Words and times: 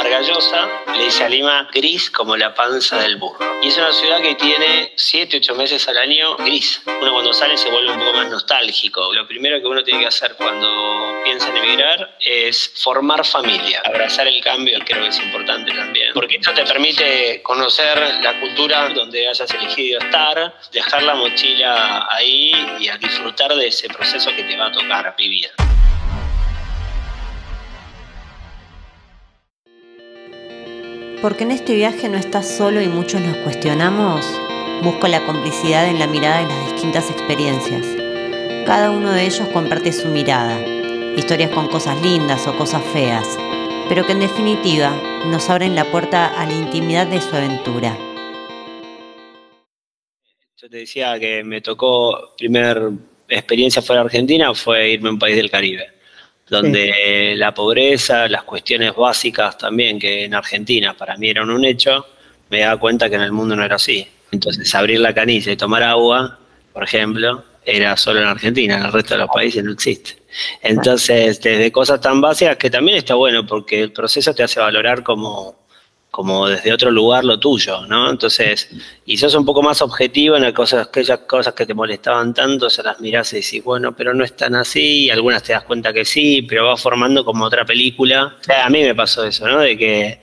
Vargallosa 0.00 0.66
le 0.96 1.04
dice 1.04 1.24
a 1.24 1.28
Lima 1.28 1.68
gris 1.74 2.10
como 2.10 2.34
la 2.34 2.54
panza 2.54 2.96
del 3.02 3.16
burro. 3.16 3.60
Y 3.62 3.68
es 3.68 3.76
una 3.76 3.92
ciudad 3.92 4.22
que 4.22 4.34
tiene 4.34 4.94
7, 4.96 5.36
8 5.36 5.54
meses 5.54 5.86
al 5.88 5.98
año 5.98 6.36
gris. 6.38 6.80
Uno 6.86 7.12
cuando 7.12 7.34
sale 7.34 7.58
se 7.58 7.70
vuelve 7.70 7.92
un 7.92 7.98
poco 7.98 8.14
más 8.14 8.30
nostálgico. 8.30 9.12
Lo 9.12 9.26
primero 9.26 9.60
que 9.60 9.66
uno 9.66 9.84
tiene 9.84 10.00
que 10.00 10.06
hacer 10.06 10.36
cuando 10.36 11.20
piensa 11.22 11.50
en 11.50 11.58
emigrar 11.58 12.16
es 12.18 12.72
formar 12.82 13.26
familia. 13.26 13.82
Abrazar 13.84 14.26
el 14.26 14.42
cambio 14.42 14.78
creo 14.86 15.02
que 15.02 15.08
es 15.08 15.20
importante 15.20 15.70
también. 15.70 16.14
Porque 16.14 16.36
esto 16.36 16.54
te 16.54 16.64
permite 16.64 17.42
conocer 17.42 17.98
la 18.22 18.40
cultura 18.40 18.88
donde 18.88 19.28
hayas 19.28 19.52
elegido 19.52 20.00
estar, 20.00 20.54
dejar 20.72 21.02
la 21.02 21.14
mochila 21.14 22.08
ahí 22.10 22.52
y 22.80 22.88
a 22.88 22.96
disfrutar 22.96 23.54
de 23.54 23.66
ese 23.66 23.86
proceso 23.88 24.30
que 24.34 24.44
te 24.44 24.56
va 24.56 24.68
a 24.68 24.72
tocar 24.72 25.14
vivir. 25.18 25.50
Porque 31.22 31.44
en 31.44 31.50
este 31.50 31.74
viaje 31.74 32.08
no 32.08 32.16
estás 32.16 32.48
solo 32.48 32.80
y 32.80 32.88
muchos 32.88 33.20
nos 33.20 33.36
cuestionamos, 33.38 34.24
busco 34.82 35.06
la 35.06 35.20
complicidad 35.26 35.86
en 35.86 35.98
la 35.98 36.06
mirada 36.06 36.38
de 36.38 36.46
las 36.46 36.72
distintas 36.72 37.10
experiencias. 37.10 37.86
Cada 38.64 38.90
uno 38.90 39.12
de 39.12 39.26
ellos 39.26 39.46
comparte 39.48 39.92
su 39.92 40.08
mirada, 40.08 40.58
historias 41.16 41.50
con 41.50 41.68
cosas 41.68 42.00
lindas 42.00 42.46
o 42.46 42.56
cosas 42.56 42.82
feas, 42.94 43.26
pero 43.90 44.06
que 44.06 44.12
en 44.12 44.20
definitiva 44.20 44.98
nos 45.26 45.50
abren 45.50 45.74
la 45.74 45.90
puerta 45.90 46.26
a 46.40 46.46
la 46.46 46.54
intimidad 46.54 47.06
de 47.06 47.20
su 47.20 47.36
aventura. 47.36 47.98
Yo 50.56 50.70
te 50.70 50.78
decía 50.78 51.18
que 51.18 51.44
me 51.44 51.60
tocó, 51.60 52.34
primer 52.38 52.92
experiencia 53.28 53.82
fuera 53.82 54.00
de 54.00 54.06
Argentina 54.06 54.54
fue 54.54 54.92
irme 54.92 55.10
a 55.10 55.12
un 55.12 55.18
país 55.18 55.36
del 55.36 55.50
Caribe 55.50 55.99
donde 56.50 57.34
la 57.36 57.54
pobreza, 57.54 58.28
las 58.28 58.42
cuestiones 58.42 58.94
básicas 58.94 59.56
también, 59.56 59.98
que 59.98 60.24
en 60.24 60.34
Argentina 60.34 60.94
para 60.94 61.16
mí 61.16 61.30
eran 61.30 61.48
un 61.48 61.64
hecho, 61.64 62.04
me 62.50 62.60
daba 62.60 62.78
cuenta 62.78 63.08
que 63.08 63.14
en 63.14 63.22
el 63.22 63.32
mundo 63.32 63.54
no 63.54 63.64
era 63.64 63.76
así. 63.76 64.06
Entonces, 64.32 64.74
abrir 64.74 65.00
la 65.00 65.14
canilla 65.14 65.52
y 65.52 65.56
tomar 65.56 65.82
agua, 65.82 66.38
por 66.72 66.82
ejemplo, 66.84 67.44
era 67.64 67.96
solo 67.96 68.20
en 68.20 68.26
Argentina, 68.26 68.76
en 68.78 68.84
el 68.86 68.92
resto 68.92 69.14
de 69.14 69.20
los 69.20 69.30
países 69.30 69.62
no 69.62 69.72
existe. 69.72 70.16
Entonces, 70.62 71.40
desde 71.40 71.70
cosas 71.72 72.00
tan 72.00 72.20
básicas 72.20 72.56
que 72.56 72.70
también 72.70 72.98
está 72.98 73.14
bueno, 73.14 73.46
porque 73.46 73.80
el 73.80 73.92
proceso 73.92 74.34
te 74.34 74.42
hace 74.42 74.60
valorar 74.60 75.02
como 75.02 75.56
como 76.10 76.48
desde 76.48 76.72
otro 76.72 76.90
lugar 76.90 77.24
lo 77.24 77.38
tuyo, 77.38 77.86
¿no? 77.86 78.10
Entonces, 78.10 78.68
y 79.04 79.16
sos 79.16 79.34
un 79.34 79.44
poco 79.44 79.62
más 79.62 79.80
objetivo 79.80 80.36
en 80.36 80.52
cosas, 80.52 80.88
aquellas 80.88 81.20
cosas 81.20 81.54
que 81.54 81.66
te 81.66 81.74
molestaban 81.74 82.34
tanto, 82.34 82.68
se 82.68 82.82
las 82.82 83.00
mirás 83.00 83.32
y 83.32 83.36
decís, 83.36 83.62
bueno, 83.62 83.94
pero 83.94 84.12
no 84.12 84.24
es 84.24 84.34
tan 84.34 84.54
así, 84.56 85.04
y 85.04 85.10
algunas 85.10 85.42
te 85.42 85.52
das 85.52 85.64
cuenta 85.64 85.92
que 85.92 86.04
sí, 86.04 86.42
pero 86.42 86.66
va 86.66 86.76
formando 86.76 87.24
como 87.24 87.44
otra 87.44 87.64
película. 87.64 88.36
a 88.62 88.70
mí 88.70 88.82
me 88.82 88.94
pasó 88.94 89.24
eso, 89.24 89.46
¿no? 89.46 89.60
De 89.60 89.78
que 89.78 90.20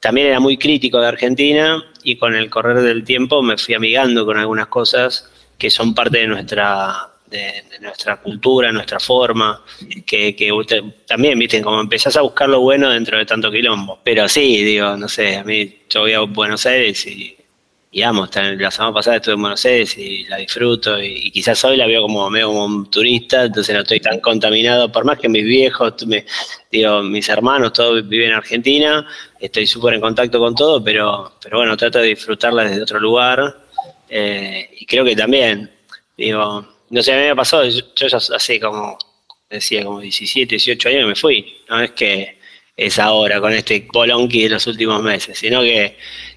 también 0.00 0.28
era 0.28 0.40
muy 0.40 0.56
crítico 0.56 1.00
de 1.00 1.08
Argentina 1.08 1.84
y 2.02 2.16
con 2.16 2.34
el 2.34 2.48
correr 2.48 2.80
del 2.80 3.04
tiempo 3.04 3.42
me 3.42 3.58
fui 3.58 3.74
amigando 3.74 4.24
con 4.24 4.38
algunas 4.38 4.68
cosas 4.68 5.30
que 5.58 5.70
son 5.70 5.94
parte 5.94 6.18
de 6.18 6.26
nuestra 6.28 7.15
de, 7.28 7.64
nuestra 7.80 8.16
cultura, 8.16 8.72
nuestra 8.72 9.00
forma, 9.00 9.62
que, 10.06 10.34
que 10.34 10.52
usted, 10.52 10.82
también, 11.06 11.38
viste, 11.38 11.62
como 11.62 11.80
empezás 11.80 12.16
a 12.16 12.22
buscar 12.22 12.48
lo 12.48 12.60
bueno 12.60 12.90
dentro 12.90 13.18
de 13.18 13.26
tanto 13.26 13.50
quilombo. 13.50 14.00
Pero 14.02 14.28
sí, 14.28 14.64
digo, 14.64 14.96
no 14.96 15.08
sé, 15.08 15.36
a 15.36 15.44
mí 15.44 15.82
yo 15.88 16.00
voy 16.00 16.12
a 16.12 16.20
Buenos 16.20 16.66
Aires 16.66 17.06
y, 17.06 17.36
y 17.96 18.02
amo, 18.02 18.28
la 18.34 18.70
semana 18.70 18.92
pasada 18.92 19.16
estuve 19.16 19.36
en 19.36 19.40
Buenos 19.40 19.64
Aires 19.64 19.96
y 19.96 20.24
la 20.24 20.36
disfruto 20.36 21.02
y, 21.02 21.30
quizás 21.30 21.64
hoy 21.64 21.78
la 21.78 21.86
veo 21.86 22.02
como 22.02 22.28
medio 22.28 22.48
como 22.48 22.66
un 22.66 22.90
turista, 22.90 23.44
entonces 23.44 23.74
no 23.74 23.80
estoy 23.80 24.00
tan 24.00 24.20
contaminado, 24.20 24.92
por 24.92 25.06
más 25.06 25.18
que 25.18 25.30
mis 25.30 25.44
viejos, 25.44 25.94
digo, 26.70 27.02
mis 27.02 27.26
hermanos, 27.30 27.72
todos 27.72 28.06
viven 28.06 28.32
en 28.32 28.36
Argentina, 28.36 29.06
estoy 29.40 29.66
súper 29.66 29.94
en 29.94 30.02
contacto 30.02 30.38
con 30.38 30.54
todo, 30.54 30.84
pero, 30.84 31.32
pero 31.42 31.56
bueno, 31.56 31.74
trato 31.74 31.98
de 32.00 32.08
disfrutarla 32.08 32.64
desde 32.64 32.82
otro 32.82 33.00
lugar 33.00 33.64
eh, 34.10 34.68
y 34.78 34.84
creo 34.84 35.04
que 35.04 35.16
también, 35.16 35.70
digo, 36.18 36.66
no 36.90 37.02
sé, 37.02 37.12
a 37.12 37.16
mí 37.16 37.22
me 37.28 37.36
pasó, 37.36 37.64
yo, 37.64 37.82
ya 37.94 38.16
hace 38.16 38.60
como, 38.60 38.98
decía, 39.50 39.84
como 39.84 40.00
17, 40.00 40.54
18 40.54 40.88
años 40.88 41.08
me 41.08 41.14
fui. 41.14 41.56
No 41.68 41.80
es 41.80 41.90
que 41.92 42.38
es 42.76 42.98
ahora 42.98 43.40
con 43.40 43.52
este 43.52 43.86
bolonqui 43.92 44.44
de 44.44 44.50
los 44.50 44.66
últimos 44.66 45.02
meses, 45.02 45.38
sino 45.38 45.62
que, 45.62 45.96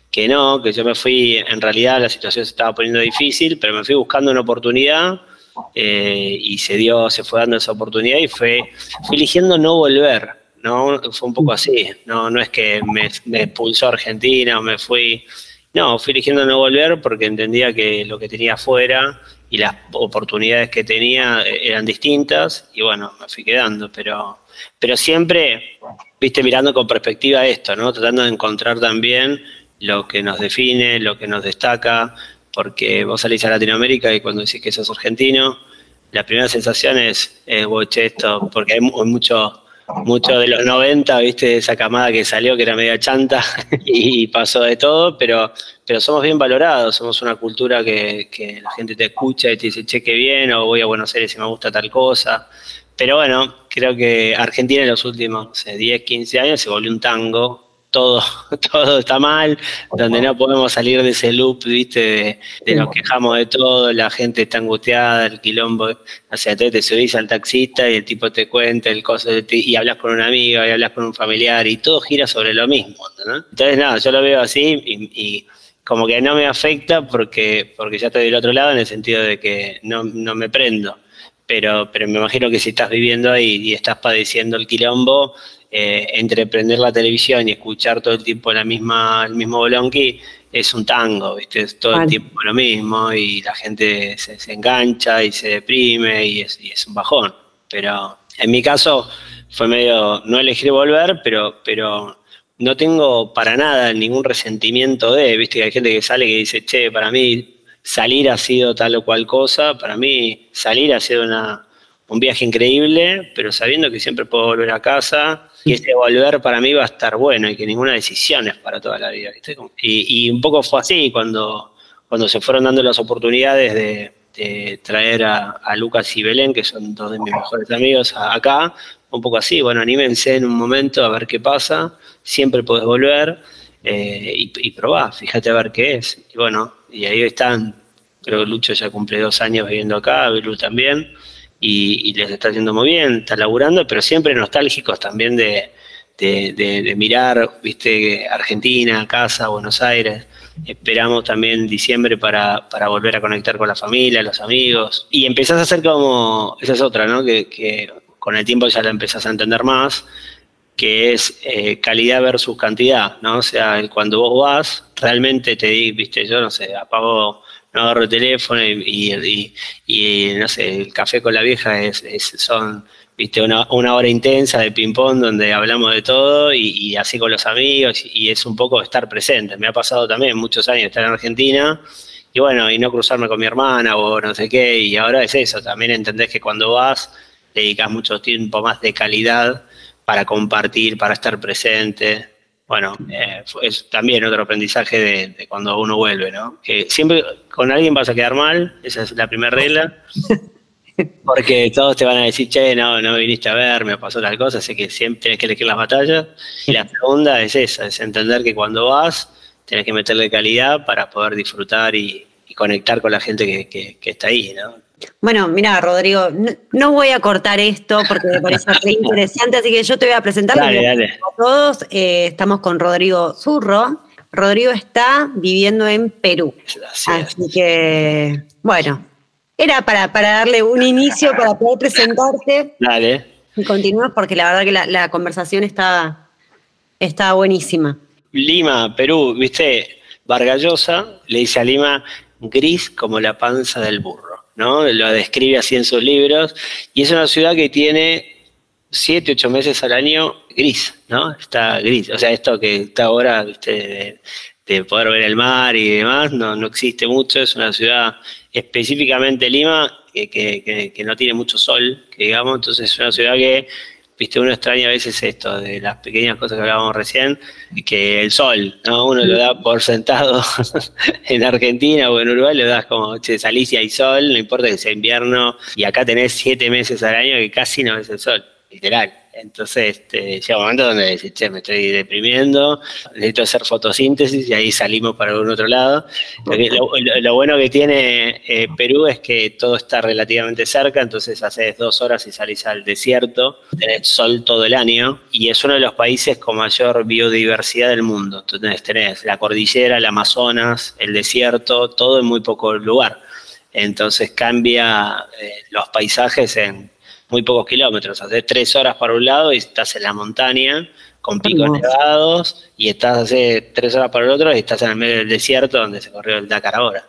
que 0.09 0.27
no, 0.27 0.61
que 0.61 0.71
yo 0.71 0.83
me 0.83 0.95
fui, 0.95 1.37
en 1.37 1.61
realidad 1.61 2.01
la 2.01 2.09
situación 2.09 2.45
se 2.45 2.51
estaba 2.51 2.73
poniendo 2.73 2.99
difícil, 2.99 3.59
pero 3.59 3.73
me 3.73 3.83
fui 3.83 3.95
buscando 3.95 4.31
una 4.31 4.41
oportunidad 4.41 5.21
eh, 5.75 6.37
y 6.39 6.57
se 6.57 6.77
dio, 6.77 7.09
se 7.09 7.23
fue 7.23 7.41
dando 7.41 7.57
esa 7.57 7.73
oportunidad 7.73 8.19
y 8.19 8.27
fue, 8.27 8.61
fui 9.05 9.17
eligiendo 9.17 9.57
no 9.57 9.75
volver. 9.75 10.39
¿no? 10.61 11.01
Fue 11.13 11.27
un 11.27 11.33
poco 11.33 11.53
así, 11.53 11.89
no, 12.05 12.29
no 12.29 12.41
es 12.41 12.49
que 12.49 12.81
me, 12.83 13.09
me 13.25 13.43
expulsó 13.43 13.87
Argentina 13.87 14.59
o 14.59 14.61
me 14.61 14.77
fui, 14.77 15.23
no, 15.73 15.97
fui 15.97 16.11
eligiendo 16.11 16.45
no 16.45 16.57
volver 16.57 17.01
porque 17.01 17.25
entendía 17.25 17.73
que 17.73 18.03
lo 18.03 18.19
que 18.19 18.27
tenía 18.27 18.55
afuera 18.55 19.21
y 19.49 19.57
las 19.57 19.75
oportunidades 19.91 20.69
que 20.69 20.83
tenía 20.83 21.41
eh, 21.41 21.69
eran 21.69 21.85
distintas 21.85 22.69
y 22.73 22.81
bueno, 22.81 23.13
me 23.19 23.27
fui 23.27 23.43
quedando, 23.43 23.91
pero, 23.91 24.39
pero 24.77 24.95
siempre, 24.95 25.79
viste, 26.19 26.43
mirando 26.43 26.73
con 26.73 26.87
perspectiva 26.87 27.45
esto, 27.47 27.75
¿no? 27.75 27.91
Tratando 27.91 28.23
de 28.23 28.29
encontrar 28.29 28.79
también 28.79 29.41
lo 29.79 30.07
que 30.07 30.21
nos 30.21 30.39
define, 30.39 30.99
lo 30.99 31.17
que 31.17 31.27
nos 31.27 31.43
destaca, 31.43 32.13
porque 32.53 33.05
vos 33.05 33.21
salís 33.21 33.43
a 33.45 33.49
Latinoamérica 33.49 34.13
y 34.13 34.21
cuando 34.21 34.41
decís 34.41 34.61
que 34.61 34.71
sos 34.71 34.89
argentino, 34.89 35.57
la 36.11 36.25
primera 36.25 36.47
sensación 36.47 36.97
es, 36.97 37.41
eh, 37.45 37.65
esto, 37.95 38.49
porque 38.51 38.73
hay 38.73 38.81
mucho 38.81 39.63
mucho 40.05 40.39
de 40.39 40.47
los 40.47 40.65
90, 40.65 41.19
viste, 41.19 41.57
esa 41.57 41.75
camada 41.75 42.11
que 42.11 42.23
salió 42.23 42.55
que 42.55 42.63
era 42.63 42.75
media 42.75 42.99
chanta 42.99 43.43
y 43.85 44.27
pasó 44.27 44.61
de 44.61 44.75
todo, 44.75 45.17
pero, 45.17 45.51
pero 45.85 45.99
somos 45.99 46.23
bien 46.23 46.37
valorados, 46.37 46.95
somos 46.95 47.21
una 47.21 47.35
cultura 47.35 47.83
que, 47.83 48.29
que 48.31 48.61
la 48.61 48.71
gente 48.71 48.95
te 48.95 49.05
escucha 49.05 49.51
y 49.51 49.57
te 49.57 49.67
dice, 49.67 49.85
che, 49.85 50.03
qué 50.03 50.13
bien, 50.13 50.51
o 50.53 50.65
voy 50.65 50.81
a 50.81 50.85
Buenos 50.85 51.13
Aires 51.15 51.33
y 51.35 51.39
me 51.39 51.45
gusta 51.45 51.71
tal 51.71 51.89
cosa. 51.89 52.47
Pero 52.95 53.15
bueno, 53.15 53.55
creo 53.69 53.95
que 53.95 54.35
Argentina 54.37 54.81
en 54.81 54.89
los 54.89 55.05
últimos 55.05 55.63
10, 55.65 56.03
15 56.03 56.39
años 56.39 56.61
se 56.61 56.69
volvió 56.69 56.91
un 56.91 56.99
tango 56.99 57.68
todo, 57.91 58.21
todo 58.71 58.99
está 58.99 59.19
mal, 59.19 59.57
donde 59.95 60.21
no 60.21 60.37
podemos 60.37 60.71
salir 60.71 61.01
de 61.01 61.09
ese 61.09 61.33
loop, 61.33 61.63
¿viste? 61.65 62.39
De, 62.65 62.75
nos 62.75 62.91
quejamos 62.91 63.37
de 63.37 63.45
todo, 63.45 63.91
la 63.93 64.09
gente 64.09 64.43
está 64.43 64.59
angustiada, 64.59 65.25
el 65.25 65.41
quilombo, 65.41 65.89
o 66.31 66.37
sea, 66.37 66.55
te, 66.55 66.71
te 66.71 66.81
subís 66.81 67.15
al 67.15 67.27
taxista 67.27 67.89
y 67.89 67.95
el 67.95 68.05
tipo 68.05 68.31
te 68.31 68.47
cuenta 68.47 68.89
el 68.89 69.03
coso 69.03 69.29
de 69.29 69.43
ti, 69.43 69.63
y 69.65 69.75
hablas 69.75 69.97
con 69.97 70.11
un 70.11 70.21
amigo, 70.21 70.63
y 70.65 70.69
hablas 70.69 70.91
con 70.91 71.05
un 71.05 71.13
familiar, 71.13 71.65
y 71.67 71.77
todo 71.77 72.01
gira 72.01 72.27
sobre 72.27 72.53
lo 72.53 72.67
mismo, 72.67 73.03
¿no? 73.25 73.37
Entonces, 73.37 73.77
nada, 73.77 73.97
yo 73.97 74.11
lo 74.11 74.21
veo 74.21 74.41
así 74.41 74.81
y, 74.85 75.47
como 75.83 76.05
que 76.05 76.21
no 76.21 76.35
me 76.35 76.45
afecta 76.45 77.07
porque, 77.07 77.73
porque 77.75 77.97
ya 77.97 78.07
estoy 78.07 78.25
del 78.25 78.35
otro 78.35 78.53
lado 78.53 78.71
en 78.71 78.77
el 78.77 78.85
sentido 78.85 79.23
de 79.23 79.39
que 79.39 79.79
no, 79.81 80.03
no 80.03 80.35
me 80.35 80.47
prendo. 80.47 80.99
Pero, 81.47 81.89
pero 81.91 82.07
me 82.07 82.19
imagino 82.19 82.47
que 82.51 82.59
si 82.59 82.69
estás 82.69 82.91
viviendo 82.91 83.31
ahí 83.31 83.55
y 83.55 83.73
estás 83.73 83.97
padeciendo 83.97 84.55
el 84.55 84.67
quilombo, 84.67 85.33
eh, 85.71 86.07
entre 86.13 86.47
prender 86.47 86.79
la 86.79 86.91
televisión 86.91 87.47
y 87.47 87.51
escuchar 87.51 88.01
todo 88.01 88.15
el 88.15 88.23
tiempo 88.23 88.51
la 88.51 88.63
misma, 88.63 89.25
el 89.27 89.35
mismo 89.35 89.59
bolonqui, 89.59 90.19
es 90.51 90.73
un 90.73 90.83
tango, 90.83 91.35
¿viste? 91.35 91.61
Es 91.61 91.79
todo 91.79 92.01
el 92.01 92.09
tiempo 92.09 92.41
lo 92.41 92.53
mismo 92.55 93.13
y 93.13 93.41
la 93.43 93.53
gente 93.53 94.17
se, 94.17 94.37
engancha 94.51 95.23
y 95.23 95.31
se 95.31 95.49
deprime 95.49 96.25
y 96.25 96.41
es, 96.41 96.59
y 96.59 96.71
es, 96.71 96.87
un 96.87 96.95
bajón. 96.95 97.35
Pero 97.69 98.17
en 98.37 98.49
mi 98.49 98.63
caso 98.63 99.07
fue 99.51 99.67
medio, 99.67 100.23
no 100.25 100.39
elegir 100.39 100.71
volver, 100.71 101.21
pero, 101.23 101.61
pero 101.63 102.17
no 102.57 102.75
tengo 102.75 103.31
para 103.33 103.55
nada 103.55 103.93
ningún 103.93 104.23
resentimiento 104.23 105.13
de, 105.13 105.37
¿viste? 105.37 105.59
Que 105.59 105.65
hay 105.65 105.71
gente 105.71 105.93
que 105.93 106.01
sale 106.01 106.25
que 106.25 106.37
dice, 106.37 106.65
che, 106.65 106.91
para 106.91 107.11
mí 107.11 107.57
salir 107.83 108.29
ha 108.31 108.37
sido 108.37 108.73
tal 108.73 108.95
o 108.95 109.05
cual 109.05 109.27
cosa, 109.27 109.77
para 109.77 109.97
mí 109.97 110.49
salir 110.51 110.95
ha 110.95 110.99
sido 110.99 111.25
una, 111.25 111.68
un 112.09 112.19
viaje 112.19 112.43
increíble, 112.43 113.31
pero 113.35 113.51
sabiendo 113.51 113.89
que 113.89 113.99
siempre 113.99 114.25
puedo 114.25 114.47
volver 114.47 114.71
a 114.71 114.81
casa 114.81 115.49
y 115.63 115.73
ese 115.73 115.93
volver 115.93 116.41
para 116.41 116.59
mí 116.59 116.73
va 116.73 116.83
a 116.83 116.85
estar 116.85 117.15
bueno 117.15 117.49
y 117.49 117.55
que 117.55 117.65
ninguna 117.65 117.93
decisión 117.93 118.47
es 118.47 118.55
para 118.55 118.81
toda 118.81 118.97
la 118.97 119.11
vida. 119.11 119.31
Y, 119.81 120.29
un 120.29 120.41
poco 120.41 120.63
fue 120.63 120.81
así 120.81 121.11
cuando, 121.11 121.75
cuando 122.07 122.27
se 122.27 122.41
fueron 122.41 122.63
dando 122.63 122.81
las 122.81 122.97
oportunidades 122.99 123.73
de, 123.73 124.13
traer 124.81 125.23
a, 125.25 125.75
Lucas 125.75 126.15
y 126.15 126.23
Belén, 126.23 126.53
que 126.53 126.63
son 126.63 126.95
dos 126.95 127.11
de 127.11 127.19
mis 127.19 127.33
mejores 127.33 127.69
amigos, 127.71 128.13
acá, 128.15 128.73
un 129.11 129.21
poco 129.21 129.37
así, 129.37 129.61
bueno, 129.61 129.81
anímense 129.81 130.37
en 130.37 130.45
un 130.45 130.55
momento 130.55 131.03
a 131.03 131.09
ver 131.09 131.27
qué 131.27 131.41
pasa, 131.41 131.97
siempre 132.23 132.63
puedes 132.63 132.85
volver 132.85 133.39
eh, 133.83 134.33
y, 134.33 134.53
y 134.55 134.71
probá, 134.71 135.11
fíjate 135.11 135.49
a 135.49 135.53
ver 135.53 135.71
qué 135.73 135.95
es. 135.95 136.21
Y 136.33 136.37
bueno, 136.37 136.73
y 136.89 137.03
ahí 137.03 137.23
están, 137.23 137.75
creo 138.23 138.39
que 138.39 138.45
Lucho 138.45 138.71
ya 138.71 138.89
cumple 138.89 139.19
dos 139.19 139.41
años 139.41 139.67
viviendo 139.67 139.97
acá, 139.97 140.29
Belu 140.29 140.55
también 140.55 141.13
y, 141.59 142.13
les 142.13 142.31
está 142.31 142.49
haciendo 142.49 142.73
muy 142.73 142.89
bien, 142.89 143.19
está 143.19 143.35
laburando, 143.35 143.85
pero 143.85 144.01
siempre 144.01 144.33
nostálgicos 144.33 144.99
también 144.99 145.35
de, 145.35 145.71
de, 146.17 146.93
mirar, 146.97 147.59
viste, 147.61 148.27
Argentina, 148.27 149.07
casa, 149.07 149.47
Buenos 149.49 149.81
Aires. 149.81 150.25
Esperamos 150.65 151.23
también 151.23 151.67
diciembre 151.67 152.17
para, 152.17 152.67
para, 152.69 152.89
volver 152.89 153.15
a 153.15 153.21
conectar 153.21 153.57
con 153.57 153.67
la 153.67 153.75
familia, 153.75 154.21
los 154.21 154.41
amigos. 154.41 155.07
Y 155.09 155.25
empezás 155.25 155.59
a 155.59 155.61
hacer 155.61 155.81
como, 155.81 156.57
esa 156.61 156.73
es 156.73 156.81
otra, 156.81 157.07
¿no? 157.07 157.23
Que, 157.23 157.47
que 157.47 157.89
con 158.19 158.35
el 158.35 158.45
tiempo 158.45 158.67
ya 158.67 158.83
la 158.83 158.89
empezás 158.89 159.25
a 159.25 159.29
entender 159.29 159.63
más, 159.63 160.05
que 160.79 161.11
es 161.11 161.39
eh, 161.43 161.79
calidad 161.81 162.21
versus 162.21 162.57
cantidad, 162.57 163.17
¿no? 163.21 163.39
O 163.39 163.41
sea, 163.41 163.81
cuando 163.89 164.19
vos 164.21 164.45
vas, 164.45 164.83
realmente 164.95 165.55
te 165.55 165.67
di, 165.67 165.91
viste, 165.91 166.25
yo 166.25 166.39
no 166.39 166.49
sé, 166.49 166.73
apago, 166.75 167.43
no 167.79 167.85
agarro 167.85 168.03
el 168.03 168.09
teléfono 168.09 168.61
y, 168.63 170.33
no 170.37 170.47
sé, 170.47 170.75
el 170.75 170.93
café 170.93 171.21
con 171.21 171.33
la 171.33 171.41
vieja 171.41 171.81
es, 171.81 172.03
son, 172.37 172.85
viste, 173.17 173.41
una, 173.41 173.67
una, 173.71 173.95
hora 173.95 174.07
intensa 174.07 174.59
de 174.59 174.71
ping-pong 174.71 175.19
donde 175.19 175.53
hablamos 175.53 175.93
de 175.93 176.01
todo 176.01 176.53
y, 176.53 176.95
así 176.97 177.17
con 177.17 177.31
los 177.31 177.45
amigos 177.45 178.03
y 178.13 178.29
es 178.29 178.45
un 178.45 178.55
poco 178.55 178.81
estar 178.81 179.07
presente. 179.07 179.57
Me 179.57 179.67
ha 179.67 179.73
pasado 179.73 180.07
también 180.07 180.37
muchos 180.37 180.67
años 180.69 180.85
estar 180.85 181.03
en 181.03 181.11
Argentina 181.11 181.81
y 182.33 182.39
bueno, 182.39 182.69
y 182.69 182.77
no 182.77 182.91
cruzarme 182.91 183.27
con 183.27 183.39
mi 183.39 183.45
hermana 183.45 183.95
o 183.95 184.21
no 184.21 184.35
sé 184.35 184.47
qué, 184.49 184.77
y 184.77 184.97
ahora 184.97 185.23
es 185.23 185.33
eso, 185.33 185.61
también 185.61 185.91
entendés 185.91 186.29
que 186.29 186.39
cuando 186.39 186.73
vas 186.73 187.11
dedicas 187.55 187.89
mucho 187.89 188.21
tiempo 188.21 188.61
más 188.61 188.81
de 188.81 188.93
calidad 188.93 189.63
para 190.05 190.25
compartir, 190.25 190.97
para 190.97 191.13
estar 191.13 191.39
presente. 191.39 192.38
Bueno, 192.69 192.95
eh, 193.09 193.43
es 193.63 193.89
también 193.89 194.23
otro 194.23 194.43
aprendizaje 194.43 194.99
de, 194.99 195.47
cuando 195.47 195.79
uno 195.79 195.97
vuelve, 195.97 196.31
¿no? 196.31 196.61
Que 196.61 196.85
siempre 196.87 197.23
con 197.49 197.71
alguien 197.71 197.95
vas 197.95 198.09
a 198.09 198.13
quedar 198.13 198.35
mal, 198.35 198.79
esa 198.83 199.01
es 199.01 199.11
la 199.13 199.27
primera 199.27 199.49
regla, 199.49 200.03
porque 201.25 201.71
todos 201.73 201.95
te 201.95 202.05
van 202.05 202.17
a 202.17 202.25
decir, 202.25 202.47
che, 202.47 202.75
no, 202.75 203.01
no 203.01 203.15
viniste 203.15 203.49
a 203.49 203.55
ver, 203.55 203.85
me 203.85 203.97
pasó 203.97 204.21
tal 204.21 204.37
cosa, 204.37 204.59
así 204.59 204.75
que 204.75 204.87
siempre 204.87 205.21
tienes 205.21 205.39
que 205.39 205.47
elegir 205.47 205.65
las 205.65 205.77
batallas. 205.77 206.27
Y 206.67 206.73
la 206.73 206.87
segunda 206.87 207.41
es 207.41 207.55
esa, 207.55 207.87
es 207.87 207.99
entender 208.01 208.43
que 208.43 208.53
cuando 208.53 208.85
vas 208.85 209.27
tienes 209.65 209.83
que 209.83 209.93
meterle 209.93 210.29
calidad 210.29 210.85
para 210.85 211.09
poder 211.09 211.33
disfrutar 211.35 211.95
y, 211.95 212.27
conectar 212.55 213.01
con 213.01 213.11
la 213.11 213.21
gente 213.21 213.67
que, 213.69 213.97
está 214.03 214.27
ahí, 214.27 214.53
¿no? 214.53 214.75
Bueno, 215.21 215.47
mira, 215.47 215.79
Rodrigo, 215.81 216.29
no, 216.71 216.91
voy 216.91 217.09
a 217.09 217.19
cortar 217.19 217.59
esto 217.59 218.01
porque 218.07 218.27
me 218.27 218.41
parece 218.41 218.91
interesante, 218.91 219.57
así 219.57 219.71
que 219.71 219.83
yo 219.83 219.97
te 219.97 220.05
voy 220.05 220.15
a 220.15 220.21
presentar 220.21 220.59
a 220.59 220.71
todos. 221.37 221.85
Eh, 221.89 222.27
estamos 222.27 222.59
con 222.59 222.79
Rodrigo 222.79 223.33
Zurro. 223.33 224.01
Rodrigo 224.31 224.71
está 224.71 225.29
viviendo 225.33 225.87
en 225.87 226.09
Perú. 226.09 226.53
Así 226.89 227.49
que, 227.51 228.43
bueno, 228.61 229.03
era 229.57 229.81
para, 229.81 230.07
darle 230.07 230.61
un 230.61 230.81
inicio, 230.81 231.31
para 231.31 231.57
poder 231.57 231.79
presentarte. 231.79 232.75
Dale. 232.79 233.25
Y 233.55 233.63
continúas 233.63 234.11
porque 234.13 234.35
la 234.35 234.45
verdad 234.45 234.63
que 234.63 234.71
la, 234.71 234.85
la 234.85 235.09
conversación 235.09 235.63
está, 235.63 236.29
está 236.99 237.33
buenísima. 237.33 237.97
Lima, 238.31 238.95
Perú, 238.95 239.33
viste, 239.33 239.99
Vargallosa 240.25 241.21
le 241.27 241.39
dice 241.39 241.59
a 241.59 241.63
Lima 241.63 242.03
gris 242.39 242.89
como 242.89 243.19
la 243.19 243.37
panza 243.37 243.81
del 243.81 243.99
burro, 243.99 244.28
¿no? 244.59 244.83
Lo 244.83 245.09
describe 245.11 245.57
así 245.57 245.77
en 245.77 245.85
sus 245.85 246.03
libros, 246.03 246.53
y 246.93 247.03
es 247.03 247.11
una 247.11 247.27
ciudad 247.27 247.55
que 247.55 247.69
tiene 247.69 248.35
siete, 248.91 249.31
ocho 249.31 249.49
meses 249.49 249.81
al 249.83 249.93
año 249.93 250.35
gris, 250.49 250.93
¿no? 251.07 251.31
Está 251.31 251.79
gris, 251.79 252.09
o 252.09 252.17
sea, 252.17 252.31
esto 252.31 252.59
que 252.59 252.75
está 252.75 253.05
ahora, 253.05 253.45
viste, 253.45 254.19
de, 254.65 254.83
poder 254.83 255.09
ver 255.09 255.21
el 255.23 255.35
mar 255.35 255.75
y 255.77 255.89
demás, 255.89 256.31
no, 256.33 256.55
no 256.57 256.67
existe 256.67 257.07
mucho, 257.07 257.39
es 257.39 257.55
una 257.55 257.71
ciudad 257.71 258.17
específicamente 258.51 259.49
Lima, 259.49 259.91
que, 260.13 260.29
que, 260.29 260.91
que 260.93 261.03
no 261.05 261.15
tiene 261.15 261.33
mucho 261.33 261.57
sol, 261.57 262.05
que 262.11 262.25
digamos, 262.25 262.55
entonces 262.55 262.91
es 262.91 262.99
una 262.99 263.11
ciudad 263.13 263.35
que 263.35 263.67
viste, 264.19 264.39
uno 264.39 264.51
extraña 264.51 264.87
a 264.87 264.91
veces 264.91 265.23
esto, 265.23 265.61
de 265.61 265.79
las 265.79 265.95
pequeñas 265.97 266.37
cosas 266.37 266.57
que 266.57 266.61
hablábamos 266.61 266.93
recién, 266.93 267.39
que 267.85 268.21
el 268.21 268.31
sol, 268.31 268.79
¿no? 268.85 269.07
Uno 269.07 269.23
lo 269.23 269.37
da 269.37 269.59
por 269.59 269.81
sentado 269.81 270.43
en 271.25 271.43
Argentina 271.43 272.11
o 272.11 272.19
en 272.19 272.29
Uruguay, 272.29 272.55
lo 272.55 272.67
das 272.67 272.85
como, 272.85 273.17
che, 273.19 273.39
salís 273.39 273.71
y 273.71 273.77
hay 273.77 273.89
sol, 273.89 274.33
no 274.33 274.37
importa 274.37 274.67
que 274.67 274.77
sea 274.77 274.91
invierno, 274.91 275.55
y 275.75 275.85
acá 275.85 276.03
tenés 276.03 276.33
siete 276.33 276.69
meses 276.69 277.01
al 277.01 277.15
año 277.15 277.37
que 277.37 277.49
casi 277.49 277.81
no 277.81 277.95
ves 277.95 278.09
el 278.09 278.19
sol, 278.19 278.43
literal. 278.69 279.18
Entonces 279.41 279.97
este, 279.97 280.39
llega 280.39 280.57
un 280.57 280.63
momento 280.63 280.85
donde 280.85 281.05
decís, 281.05 281.33
che, 281.33 281.49
me 281.49 281.59
estoy 281.59 281.87
deprimiendo, 281.87 282.81
necesito 283.13 283.43
hacer 283.43 283.65
fotosíntesis 283.65 284.47
y 284.47 284.53
ahí 284.53 284.71
salimos 284.71 285.15
para 285.15 285.31
algún 285.31 285.49
otro 285.49 285.67
lado. 285.67 286.05
Lo, 287.21 287.33
bueno 287.33 287.57
que 287.57 287.69
tiene 287.69 288.41
eh, 288.47 288.67
Perú 288.75 289.07
es 289.07 289.19
que 289.19 289.51
todo 289.51 289.75
está 289.75 290.01
relativamente 290.01 290.65
cerca, 290.65 291.01
entonces 291.01 291.41
haces 291.41 291.77
dos 291.77 292.01
horas 292.01 292.25
y 292.27 292.31
salís 292.31 292.65
al 292.65 292.83
desierto, 292.83 293.59
tenés 293.77 294.07
sol 294.07 294.43
todo 294.43 294.65
el 294.65 294.73
año 294.73 295.21
y 295.31 295.49
es 295.49 295.63
uno 295.63 295.75
de 295.75 295.79
los 295.79 295.93
países 295.93 296.37
con 296.37 296.57
mayor 296.57 297.05
biodiversidad 297.05 297.89
del 297.89 298.03
mundo. 298.03 298.39
Entonces 298.39 298.83
tenés 298.83 299.23
la 299.23 299.37
cordillera, 299.37 299.97
el 299.97 300.05
Amazonas, 300.05 300.95
el 300.99 301.13
desierto, 301.13 301.89
todo 301.89 302.19
en 302.19 302.25
muy 302.25 302.41
poco 302.41 302.73
lugar. 302.73 303.21
Entonces 303.71 304.31
cambia 304.31 305.27
eh, 305.39 305.63
los 305.69 305.89
paisajes 305.89 306.57
en 306.57 306.89
muy 307.29 307.43
pocos 307.43 307.65
kilómetros. 307.65 308.21
Haces 308.21 308.45
tres 308.45 308.75
horas 308.75 308.95
para 308.95 309.13
un 309.13 309.23
lado 309.23 309.53
y 309.53 309.57
estás 309.57 309.95
en 309.95 310.03
la 310.03 310.13
montaña 310.13 310.89
con 311.21 311.39
picos 311.39 311.69
nevados 311.69 312.69
y 312.77 312.89
estás 312.89 313.17
hace 313.17 313.61
tres 313.73 313.95
horas 313.95 314.09
para 314.09 314.25
el 314.25 314.31
otro 314.31 314.53
y 314.53 314.59
estás 314.59 314.81
en 314.81 314.91
el 314.91 314.95
medio 314.95 315.17
del 315.17 315.29
desierto 315.29 315.77
donde 315.77 316.01
se 316.01 316.11
corrió 316.11 316.37
el 316.37 316.47
Dakar 316.47 316.75
ahora. 316.75 317.05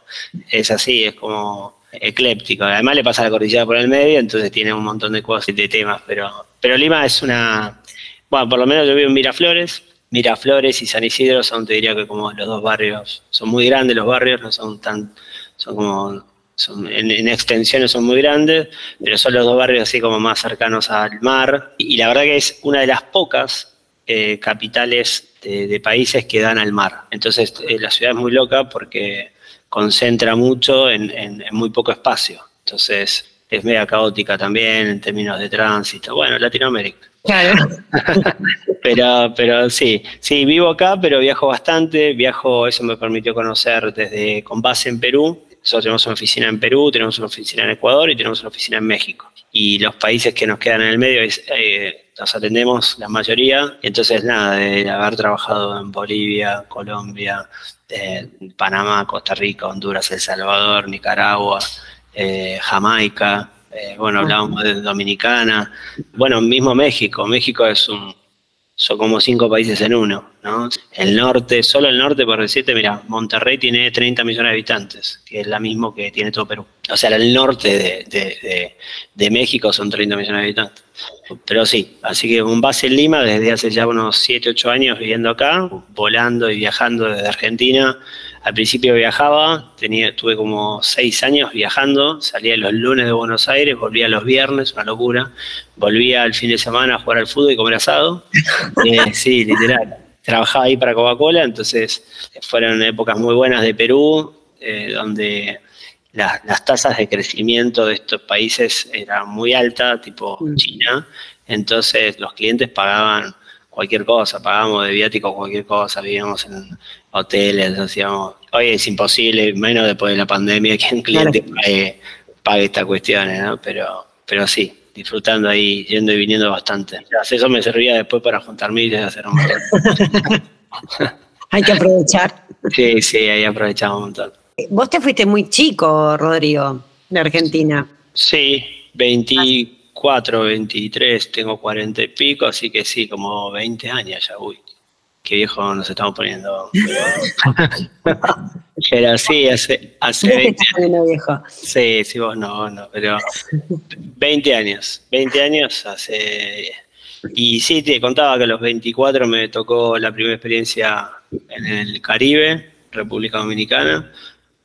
Es 0.51 0.71
así, 0.71 1.05
es 1.05 1.15
como 1.15 1.81
ecléptico. 1.93 2.65
Además 2.65 2.97
le 2.97 3.05
pasa 3.05 3.25
la 3.25 3.31
cordillera 3.31 3.67
por 3.67 3.77
el 3.77 3.89
medio, 3.89 4.19
entonces 4.19 4.51
tiene 4.51 4.73
un 4.73 4.85
montón 4.85 5.13
de 5.13 5.23
cosas 5.23 5.51
y 5.51 5.53
de 5.53 5.69
temas, 5.69 6.03
pero, 6.07 6.47
pero 6.61 6.77
Lima 6.77 7.05
es 7.05 7.23
una... 7.23 7.81
Bueno, 8.29 8.49
por 8.49 8.59
lo 8.59 8.67
menos 8.67 8.87
yo 8.87 8.95
vivo 8.95 9.09
en 9.09 9.15
Miraflores. 9.15 9.83
Miraflores 10.11 10.83
y 10.83 10.87
San 10.87 11.05
Isidro 11.05 11.43
son, 11.43 11.67
te 11.67 11.75
diría 11.75 11.95
que 11.95 12.07
como 12.07 12.33
los 12.33 12.47
dos 12.47 12.63
barrios, 12.63 13.23
son 13.31 13.49
muy 13.49 13.67
grandes 13.67 13.97
los 13.97 14.07
barrios, 14.07 14.41
no 14.41 14.51
son 14.51 14.81
tan, 14.81 15.15
son 15.57 15.77
como 15.77 16.25
en, 16.69 17.29
extensiones 17.29 17.91
son 17.91 18.05
muy 18.05 18.21
grandes, 18.21 18.69
pero 19.03 19.17
son 19.17 19.35
los 19.35 19.45
dos 19.45 19.57
barrios 19.57 19.83
así 19.83 20.01
como 20.01 20.21
más 20.21 20.41
cercanos 20.41 20.91
al 20.91 21.21
mar. 21.21 21.75
Y, 21.79 21.97
la 21.97 22.09
verdad 22.09 22.23
que 22.23 22.37
es 22.37 22.59
una 22.63 22.81
de 22.81 22.87
las 22.87 23.03
pocas 23.03 23.77
eh, 24.07 24.39
capitales 24.39 25.31
de, 25.43 25.81
países 25.81 26.27
que 26.27 26.41
dan 26.41 26.59
al 26.59 26.73
mar. 26.73 27.05
Entonces 27.11 27.55
eh, 27.67 27.79
la 27.79 27.91
ciudad 27.91 28.13
es 28.13 28.21
muy 28.21 28.33
loca 28.33 28.69
porque 28.69 29.33
concentra 29.69 30.37
mucho 30.37 30.91
en, 30.91 31.45
muy 31.53 31.71
poco 31.71 31.93
espacio. 31.93 32.43
Entonces 32.65 33.25
es 33.49 33.65
media 33.65 33.87
caótica 33.87 34.37
también 34.37 34.89
en 34.89 35.01
términos 35.01 35.39
de 35.39 35.49
tránsito. 35.49 36.15
Bueno, 36.15 36.39
Latinoamérica. 36.39 37.09
Claro. 37.25 37.69
pero, 38.83 39.33
pero 39.37 39.69
sí, 39.69 40.03
sí, 40.21 40.45
vivo 40.45 40.69
acá, 40.69 40.99
pero 41.01 41.19
viajo 41.19 41.49
bastante. 41.49 42.13
Viajo, 42.13 42.67
eso 42.67 42.83
me 42.85 42.97
permitió 42.97 43.35
conocer 43.35 43.93
desde 43.93 44.43
con 44.43 44.63
base 44.63 44.89
en 44.89 45.01
Perú, 45.01 45.43
nosotros 45.61 45.85
tenemos 45.85 46.07
una 46.07 46.15
oficina 46.15 46.49
en 46.49 46.59
Perú, 46.59 46.91
tenemos 46.91 47.19
una 47.19 47.27
oficina 47.27 47.65
en 47.65 47.71
Ecuador 47.71 48.11
y 48.11 48.17
tenemos 48.17 48.41
una 48.41 48.49
oficina 48.49 48.79
en 48.79 48.87
México. 48.87 49.31
Y 49.53 49.79
los 49.79 49.95
países 49.97 50.33
que 50.33 50.47
nos 50.47 50.59
quedan 50.59 50.83
en 50.83 50.89
el 50.89 50.99
medio 50.99 51.21
eh, 51.23 52.13
los 52.19 52.35
atendemos 52.35 52.99
la 52.99 53.09
mayoría. 53.09 53.79
Y 53.83 53.89
entonces, 53.89 54.25
nada, 54.25 54.57
de 54.57 54.89
haber 54.89 55.17
trabajado 55.17 55.79
en 55.79 55.93
Bolivia, 55.93 56.65
Colombia, 56.69 57.47
eh, 57.89 58.29
Panamá, 58.57 59.07
Costa 59.07 59.35
Rica, 59.35 59.67
Honduras, 59.67 60.11
El 60.11 60.21
Salvador, 60.21 60.89
Nicaragua, 60.89 61.59
eh, 62.15 62.59
Jamaica, 62.63 63.51
bueno, 63.99 64.21
hablábamos 64.21 64.65
de 64.65 64.75
Dominicana, 64.83 65.73
bueno, 66.15 66.41
mismo 66.41 66.75
México. 66.75 67.25
México 67.27 67.65
es 67.67 67.89
un, 67.89 68.13
son 68.81 68.97
como 68.97 69.21
cinco 69.21 69.51
países 69.51 69.79
en 69.83 69.95
uno, 69.95 70.31
¿no? 70.43 70.71
El 70.93 71.15
norte, 71.15 71.63
solo 71.63 71.91
el 71.91 71.99
norte, 71.99 72.25
por 72.25 72.41
decirte, 72.41 72.75
mira, 72.75 73.03
Monterrey 73.09 73.59
tiene 73.59 73.91
30 73.91 74.25
millones 74.25 74.49
de 74.49 74.53
habitantes, 74.55 75.23
que 75.27 75.43
es 75.43 75.47
la 75.47 75.61
mismo 75.61 75.95
que 75.95 76.11
tiene 76.11 76.33
todo 76.33 76.47
Perú. 76.47 76.65
O 76.91 76.97
sea, 76.97 77.15
el 77.15 77.35
norte 77.35 78.07
de, 78.09 79.31
México 79.31 79.71
son 79.71 79.91
30 79.91 80.17
millones 80.17 80.39
de 80.39 80.45
habitantes. 80.45 80.85
Pero 81.45 81.67
sí, 81.67 81.99
así 82.01 82.27
que 82.27 82.43
un 82.43 82.63
base 82.63 82.87
en 82.87 82.97
Lima 82.97 83.23
desde 83.23 83.53
hace 83.53 83.71
ya 83.71 83.87
unos 83.87 84.17
7, 84.17 84.49
8 84.49 84.71
años 84.71 84.99
viviendo 84.99 85.29
acá, 85.29 85.69
volando 85.91 86.51
y 86.51 86.57
viajando 86.57 87.05
desde 87.05 87.29
Argentina 87.29 87.99
al 88.43 88.55
principio 88.55 88.95
viajaba, 88.95 89.73
tenía, 89.77 90.17
tuve 90.17 90.35
como 90.35 90.83
seis 90.83 91.23
años 91.23 91.53
viajando, 91.53 92.21
salía 92.23 92.57
los 92.57 92.73
lunes 92.73 93.05
de 93.05 93.13
Buenos 93.13 93.49
Aires, 93.49 93.77
volvía 93.77 94.09
los 94.09 94.25
viernes, 94.25 94.73
una 94.73 94.85
locura, 94.85 95.31
volvía 95.77 96.23
al 96.23 96.33
fin 96.33 96.51
de 96.51 96.57
semana 96.57 96.95
a 96.95 96.99
jugar 96.99 97.19
al 97.19 97.27
fútbol 97.27 97.53
y 97.53 97.57
comer 97.57 97.75
asado. 97.75 98.25
Eh, 98.85 99.13
sí, 99.13 99.45
literal. 99.45 99.97
Trabajaba 100.23 100.65
ahí 100.65 100.77
para 100.77 100.95
Coca-Cola, 100.95 101.45
entonces 101.45 102.03
fueron 102.43 102.83
épocas 102.83 103.19
muy 103.19 103.35
buenas 103.35 103.63
de 103.63 103.75
Perú, 103.75 104.35
eh, 104.59 104.93
donde 104.95 105.61
las 106.13 106.65
tasas 106.65 106.97
de 106.97 107.09
crecimiento 107.09 107.87
de 107.87 107.95
estos 107.95 108.23
países 108.23 108.91
eran 108.93 109.29
muy 109.29 109.53
altas, 109.53 110.01
tipo 110.01 110.39
mm. 110.41 110.55
China, 110.57 111.07
entonces 111.47 112.19
los 112.19 112.33
clientes 112.33 112.69
pagaban 112.69 113.35
cualquier 113.81 114.05
cosa, 114.05 114.43
pagábamos 114.43 114.87
de 114.87 114.93
viático 114.93 115.35
cualquier 115.35 115.65
cosa, 115.65 116.03
vivíamos 116.03 116.45
en 116.45 116.77
hoteles, 117.13 117.79
hacíamos, 117.79 118.35
hoy 118.53 118.73
es 118.73 118.87
imposible, 118.87 119.55
menos 119.55 119.87
después 119.87 120.13
de 120.13 120.19
la 120.19 120.27
pandemia, 120.27 120.77
que 120.77 120.95
un 120.95 121.01
cliente 121.01 121.43
pague, 122.45 122.65
estas 122.65 122.85
cuestiones, 122.85 123.43
¿no? 123.43 123.59
Pero, 123.59 124.05
pero 124.27 124.47
sí, 124.47 124.71
disfrutando 124.95 125.49
ahí, 125.49 125.87
yendo 125.87 126.13
y 126.13 126.19
viniendo 126.19 126.51
bastante. 126.51 126.99
Eso 127.31 127.49
me 127.49 127.63
servía 127.63 127.95
después 127.95 128.23
para 128.23 128.39
juntar 128.43 128.71
miles 128.71 129.01
y 129.01 129.03
hacer 129.03 129.27
un 129.27 129.35
montón. 129.35 130.43
Hay 131.51 131.63
que 131.63 131.73
aprovechar. 131.73 132.49
Sí, 132.77 133.01
sí, 133.01 133.17
ahí 133.17 133.45
aprovechamos 133.45 133.97
un 133.97 134.03
montón. 134.03 134.33
Vos 134.69 134.91
te 134.91 135.01
fuiste 135.01 135.25
muy 135.25 135.49
chico, 135.49 136.19
Rodrigo, 136.19 136.85
de 137.09 137.19
Argentina. 137.19 137.89
Sí, 138.13 138.63
24 138.93 139.80
24, 140.01 140.45
23, 140.45 141.33
tengo 141.33 141.61
40 141.61 142.03
y 142.03 142.09
pico, 142.09 142.47
así 142.47 142.71
que 142.71 142.85
sí, 142.85 143.07
como 143.07 143.51
20 143.51 143.91
años 143.91 144.27
ya, 144.27 144.39
uy, 144.39 144.59
qué 145.23 145.37
viejo 145.37 145.75
nos 145.75 145.91
estamos 145.91 146.15
poniendo. 146.15 146.71
Pero 148.91 149.19
sí, 149.19 149.49
hace, 149.49 149.97
hace 150.01 150.37
20 150.37 150.65
años. 150.79 151.07
Viejo. 151.07 151.43
Sí, 151.49 152.03
sí, 152.05 152.19
vos 152.19 152.37
no, 152.37 152.71
no, 152.71 152.89
pero 152.91 153.19
20 154.17 154.55
años, 154.55 155.03
20 155.11 155.43
años 155.43 155.87
hace... 155.87 156.73
Y 157.35 157.61
sí, 157.61 157.83
te 157.83 158.01
contaba 158.01 158.39
que 158.39 158.45
a 158.45 158.47
los 158.47 158.61
24 158.61 159.27
me 159.27 159.49
tocó 159.49 159.99
la 159.99 160.11
primera 160.11 160.37
experiencia 160.37 161.11
en 161.51 161.67
el 161.67 162.01
Caribe, 162.01 162.71
República 162.91 163.37
Dominicana, 163.37 164.11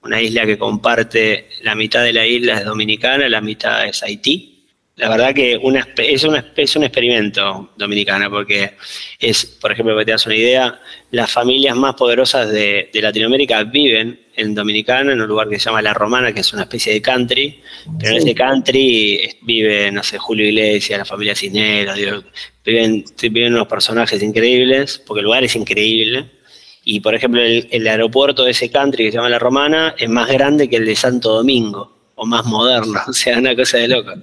una 0.02 0.22
isla 0.22 0.46
que 0.46 0.58
comparte 0.58 1.50
la 1.64 1.76
mitad 1.76 2.02
de 2.04 2.14
la 2.14 2.26
isla 2.26 2.60
es 2.60 2.64
dominicana, 2.64 3.28
la 3.28 3.42
mitad 3.42 3.86
es 3.86 4.02
Haití. 4.04 4.55
La 4.98 5.10
verdad 5.10 5.34
que 5.34 5.58
una, 5.62 5.86
es, 5.98 6.24
una, 6.24 6.54
es 6.56 6.76
un 6.78 6.86
experimento 6.86 7.72
dominicana, 7.76 8.30
porque 8.30 8.76
es, 9.20 9.46
por 9.46 9.74
ejemplo, 9.74 9.94
para 9.94 10.02
que 10.02 10.06
te 10.06 10.12
das 10.12 10.26
una 10.26 10.36
idea, 10.36 10.80
las 11.12 11.30
familias 11.30 11.76
más 11.76 11.96
poderosas 11.96 12.50
de, 12.50 12.90
Latinoamérica 12.94 13.64
viven 13.64 14.22
en 14.38 14.56
Dominicana, 14.56 15.12
en 15.12 15.20
un 15.20 15.28
lugar 15.28 15.50
que 15.50 15.60
se 15.60 15.66
llama 15.66 15.82
La 15.82 15.94
Romana, 15.94 16.32
que 16.32 16.40
es 16.40 16.54
una 16.54 16.64
especie 16.64 16.94
de 16.94 17.02
country, 17.02 17.62
pero 18.00 18.12
en 18.12 18.18
ese 18.18 18.34
country 18.34 19.38
vive, 19.42 19.92
no 19.92 20.02
sé, 20.02 20.18
Julio 20.18 20.48
Iglesias, 20.48 21.00
la 21.00 21.06
familia 21.06 21.36
Cisneros, 21.36 22.24
viven, 22.64 23.04
viven 23.22 23.54
unos 23.54 23.68
personajes 23.68 24.24
increíbles, 24.24 25.02
porque 25.06 25.20
el 25.20 25.26
lugar 25.26 25.44
es 25.44 25.56
increíble. 25.58 26.32
Y, 26.86 27.02
por 27.02 27.16
ejemplo, 27.16 27.42
el, 27.42 27.88
aeropuerto 27.88 28.46
de 28.46 28.52
ese 28.52 28.70
country 28.70 29.06
que 29.06 29.12
se 29.12 29.18
llama 29.18 29.30
La 29.30 29.40
Romana 29.40 29.96
es 29.98 30.08
más 30.08 30.32
grande 30.32 30.70
que 30.70 30.78
el 30.78 30.86
de 30.86 30.96
Santo 30.96 31.34
Domingo, 31.34 31.95
o 32.16 32.26
más 32.26 32.46
moderno, 32.46 33.00
o 33.08 33.14
sea, 33.14 33.38
una 33.38 33.56
cosa 33.56 33.78
de 33.78 33.88
loco. 33.88 34.14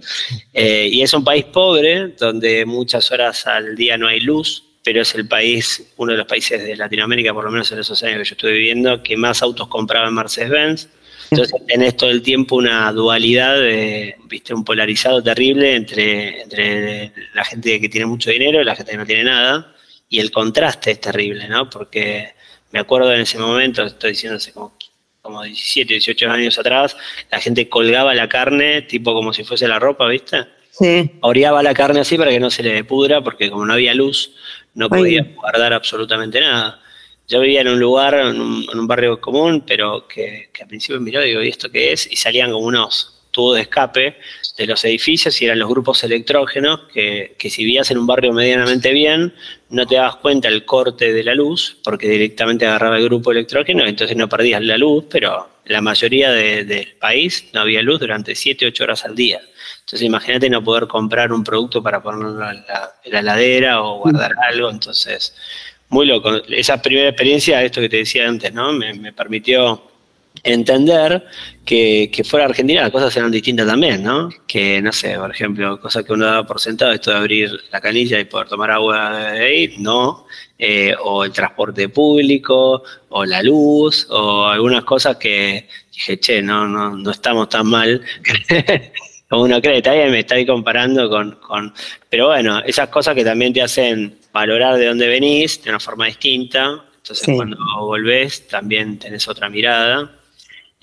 Eh, 0.52 0.88
y 0.90 1.02
es 1.02 1.12
un 1.12 1.24
país 1.24 1.44
pobre, 1.44 2.08
donde 2.18 2.64
muchas 2.64 3.10
horas 3.10 3.46
al 3.46 3.76
día 3.76 3.96
no 3.96 4.08
hay 4.08 4.20
luz, 4.20 4.64
pero 4.82 5.02
es 5.02 5.14
el 5.14 5.28
país, 5.28 5.92
uno 5.96 6.12
de 6.12 6.18
los 6.18 6.26
países 6.26 6.62
de 6.62 6.76
Latinoamérica, 6.76 7.32
por 7.32 7.44
lo 7.44 7.50
menos 7.50 7.70
en 7.70 7.78
esos 7.78 8.02
años 8.02 8.18
que 8.18 8.24
yo 8.24 8.34
estuve 8.34 8.52
viviendo, 8.52 9.02
que 9.02 9.16
más 9.16 9.42
autos 9.42 9.68
compraba 9.68 10.08
en 10.08 10.14
Mercedes-Benz. 10.14 10.88
Entonces 11.30 11.54
tenés 11.68 11.96
todo 11.96 12.10
el 12.10 12.22
tiempo 12.22 12.56
una 12.56 12.90
dualidad, 12.92 13.54
de, 13.54 14.16
viste, 14.28 14.54
un 14.54 14.64
polarizado 14.64 15.22
terrible 15.22 15.76
entre, 15.76 16.42
entre 16.42 17.12
la 17.34 17.44
gente 17.44 17.80
que 17.80 17.88
tiene 17.88 18.06
mucho 18.06 18.30
dinero 18.30 18.60
y 18.60 18.64
la 18.64 18.74
gente 18.74 18.92
que 18.92 18.98
no 18.98 19.06
tiene 19.06 19.24
nada. 19.24 19.74
Y 20.08 20.18
el 20.18 20.30
contraste 20.30 20.90
es 20.90 21.00
terrible, 21.00 21.48
¿no? 21.48 21.70
Porque 21.70 22.34
me 22.72 22.80
acuerdo 22.80 23.12
en 23.12 23.20
ese 23.20 23.38
momento, 23.38 23.82
estoy 23.84 24.10
diciendo 24.10 24.36
hace 24.36 24.52
como, 24.52 24.76
como 25.22 25.44
17, 25.44 25.94
18 25.94 26.30
años 26.30 26.58
atrás, 26.58 26.96
la 27.30 27.38
gente 27.38 27.68
colgaba 27.68 28.12
la 28.12 28.28
carne 28.28 28.82
tipo 28.82 29.14
como 29.14 29.32
si 29.32 29.44
fuese 29.44 29.68
la 29.68 29.78
ropa, 29.78 30.08
¿viste? 30.08 30.44
Sí. 30.70 31.12
Oreaba 31.20 31.62
la 31.62 31.74
carne 31.74 32.00
así 32.00 32.18
para 32.18 32.30
que 32.30 32.40
no 32.40 32.50
se 32.50 32.62
le 32.62 32.82
pudra, 32.82 33.22
porque 33.22 33.48
como 33.48 33.64
no 33.64 33.74
había 33.74 33.94
luz, 33.94 34.34
no 34.74 34.88
podía 34.88 35.22
guardar 35.36 35.72
absolutamente 35.72 36.40
nada. 36.40 36.80
Yo 37.28 37.40
vivía 37.40 37.60
en 37.60 37.68
un 37.68 37.78
lugar, 37.78 38.14
en 38.14 38.40
un, 38.40 38.86
barrio 38.88 39.20
común, 39.20 39.64
pero 39.64 40.08
que, 40.08 40.50
que 40.52 40.62
al 40.62 40.68
principio 40.68 41.00
y 41.00 41.26
digo, 41.28 41.42
¿y 41.42 41.48
esto 41.48 41.70
qué 41.70 41.92
es? 41.92 42.10
Y 42.10 42.16
salían 42.16 42.50
como 42.50 42.66
unos 42.66 43.11
tubos 43.32 43.56
de 43.56 43.62
escape 43.62 44.18
de 44.56 44.66
los 44.66 44.84
edificios 44.84 45.40
y 45.42 45.46
eran 45.46 45.58
los 45.58 45.68
grupos 45.68 46.04
electrógenos 46.04 46.80
que, 46.92 47.34
que 47.38 47.50
si 47.50 47.64
vivías 47.64 47.90
en 47.90 47.98
un 47.98 48.06
barrio 48.06 48.32
medianamente 48.32 48.92
bien, 48.92 49.34
no 49.70 49.86
te 49.86 49.96
dabas 49.96 50.16
cuenta 50.16 50.48
el 50.48 50.64
corte 50.64 51.12
de 51.12 51.24
la 51.24 51.34
luz, 51.34 51.78
porque 51.82 52.08
directamente 52.08 52.66
agarraba 52.66 52.98
el 52.98 53.04
grupo 53.04 53.32
electrógeno, 53.32 53.84
entonces 53.84 54.16
no 54.16 54.28
perdías 54.28 54.62
la 54.62 54.76
luz, 54.76 55.06
pero 55.10 55.48
la 55.64 55.80
mayoría 55.80 56.30
del 56.30 56.94
país 57.00 57.48
no 57.52 57.62
había 57.62 57.82
luz 57.82 58.00
durante 58.00 58.34
7, 58.34 58.66
8 58.66 58.84
horas 58.84 59.04
al 59.04 59.14
día. 59.14 59.40
Entonces 59.80 60.02
imagínate 60.02 60.50
no 60.50 60.62
poder 60.62 60.86
comprar 60.86 61.32
un 61.32 61.42
producto 61.42 61.82
para 61.82 62.02
ponerlo 62.02 62.50
en 62.50 62.64
la, 62.66 62.94
heladera 63.04 63.82
o 63.82 63.98
guardar 63.98 64.32
algo, 64.50 64.70
entonces 64.70 65.34
muy 65.88 66.06
loco. 66.06 66.36
Esa 66.48 66.80
primera 66.80 67.08
experiencia, 67.08 67.62
esto 67.62 67.80
que 67.80 67.88
te 67.88 67.98
decía 67.98 68.28
antes, 68.28 68.52
¿no? 68.52 68.72
Me 68.72 69.12
permitió 69.12 69.91
entender 70.44 71.24
que, 71.64 72.10
que, 72.12 72.24
fuera 72.24 72.46
Argentina 72.46 72.82
las 72.82 72.90
cosas 72.90 73.16
eran 73.16 73.30
distintas 73.30 73.66
también, 73.66 74.02
¿no? 74.02 74.28
Que, 74.46 74.82
no 74.82 74.92
sé, 74.92 75.16
por 75.16 75.30
ejemplo, 75.30 75.80
cosas 75.80 76.04
que 76.04 76.12
uno 76.12 76.26
daba 76.26 76.46
por 76.46 76.60
sentado, 76.60 76.92
esto 76.92 77.10
de 77.10 77.16
abrir 77.16 77.50
la 77.70 77.80
canilla 77.80 78.18
y 78.18 78.24
poder 78.24 78.48
tomar 78.48 78.70
agua 78.70 79.32
de 79.32 79.44
ahí, 79.44 79.74
no. 79.78 80.26
Eh, 80.58 80.94
o 81.00 81.24
el 81.24 81.32
transporte 81.32 81.88
público, 81.88 82.82
o 83.08 83.24
la 83.24 83.42
luz, 83.42 84.06
o 84.10 84.46
algunas 84.46 84.84
cosas 84.84 85.16
que 85.16 85.68
dije, 85.92 86.18
che, 86.18 86.42
no, 86.42 86.66
no, 86.66 86.96
no 86.96 87.10
estamos 87.10 87.48
tan 87.48 87.66
mal 87.66 88.00
como 89.28 89.44
uno 89.44 89.60
cree. 89.60 89.82
También 89.82 90.10
me 90.10 90.20
estoy 90.20 90.44
comparando 90.46 91.08
con, 91.08 91.32
con... 91.36 91.72
Pero 92.08 92.28
bueno, 92.28 92.60
esas 92.64 92.88
cosas 92.88 93.14
que 93.14 93.24
también 93.24 93.52
te 93.52 93.62
hacen 93.62 94.18
valorar 94.32 94.76
de 94.76 94.86
dónde 94.86 95.08
venís 95.08 95.62
de 95.62 95.70
una 95.70 95.80
forma 95.80 96.06
distinta. 96.06 96.84
Entonces 96.96 97.28
cuando 97.34 97.56
volvés 97.80 98.46
también 98.46 98.98
tenés 98.98 99.26
otra 99.28 99.48
mirada. 99.48 100.21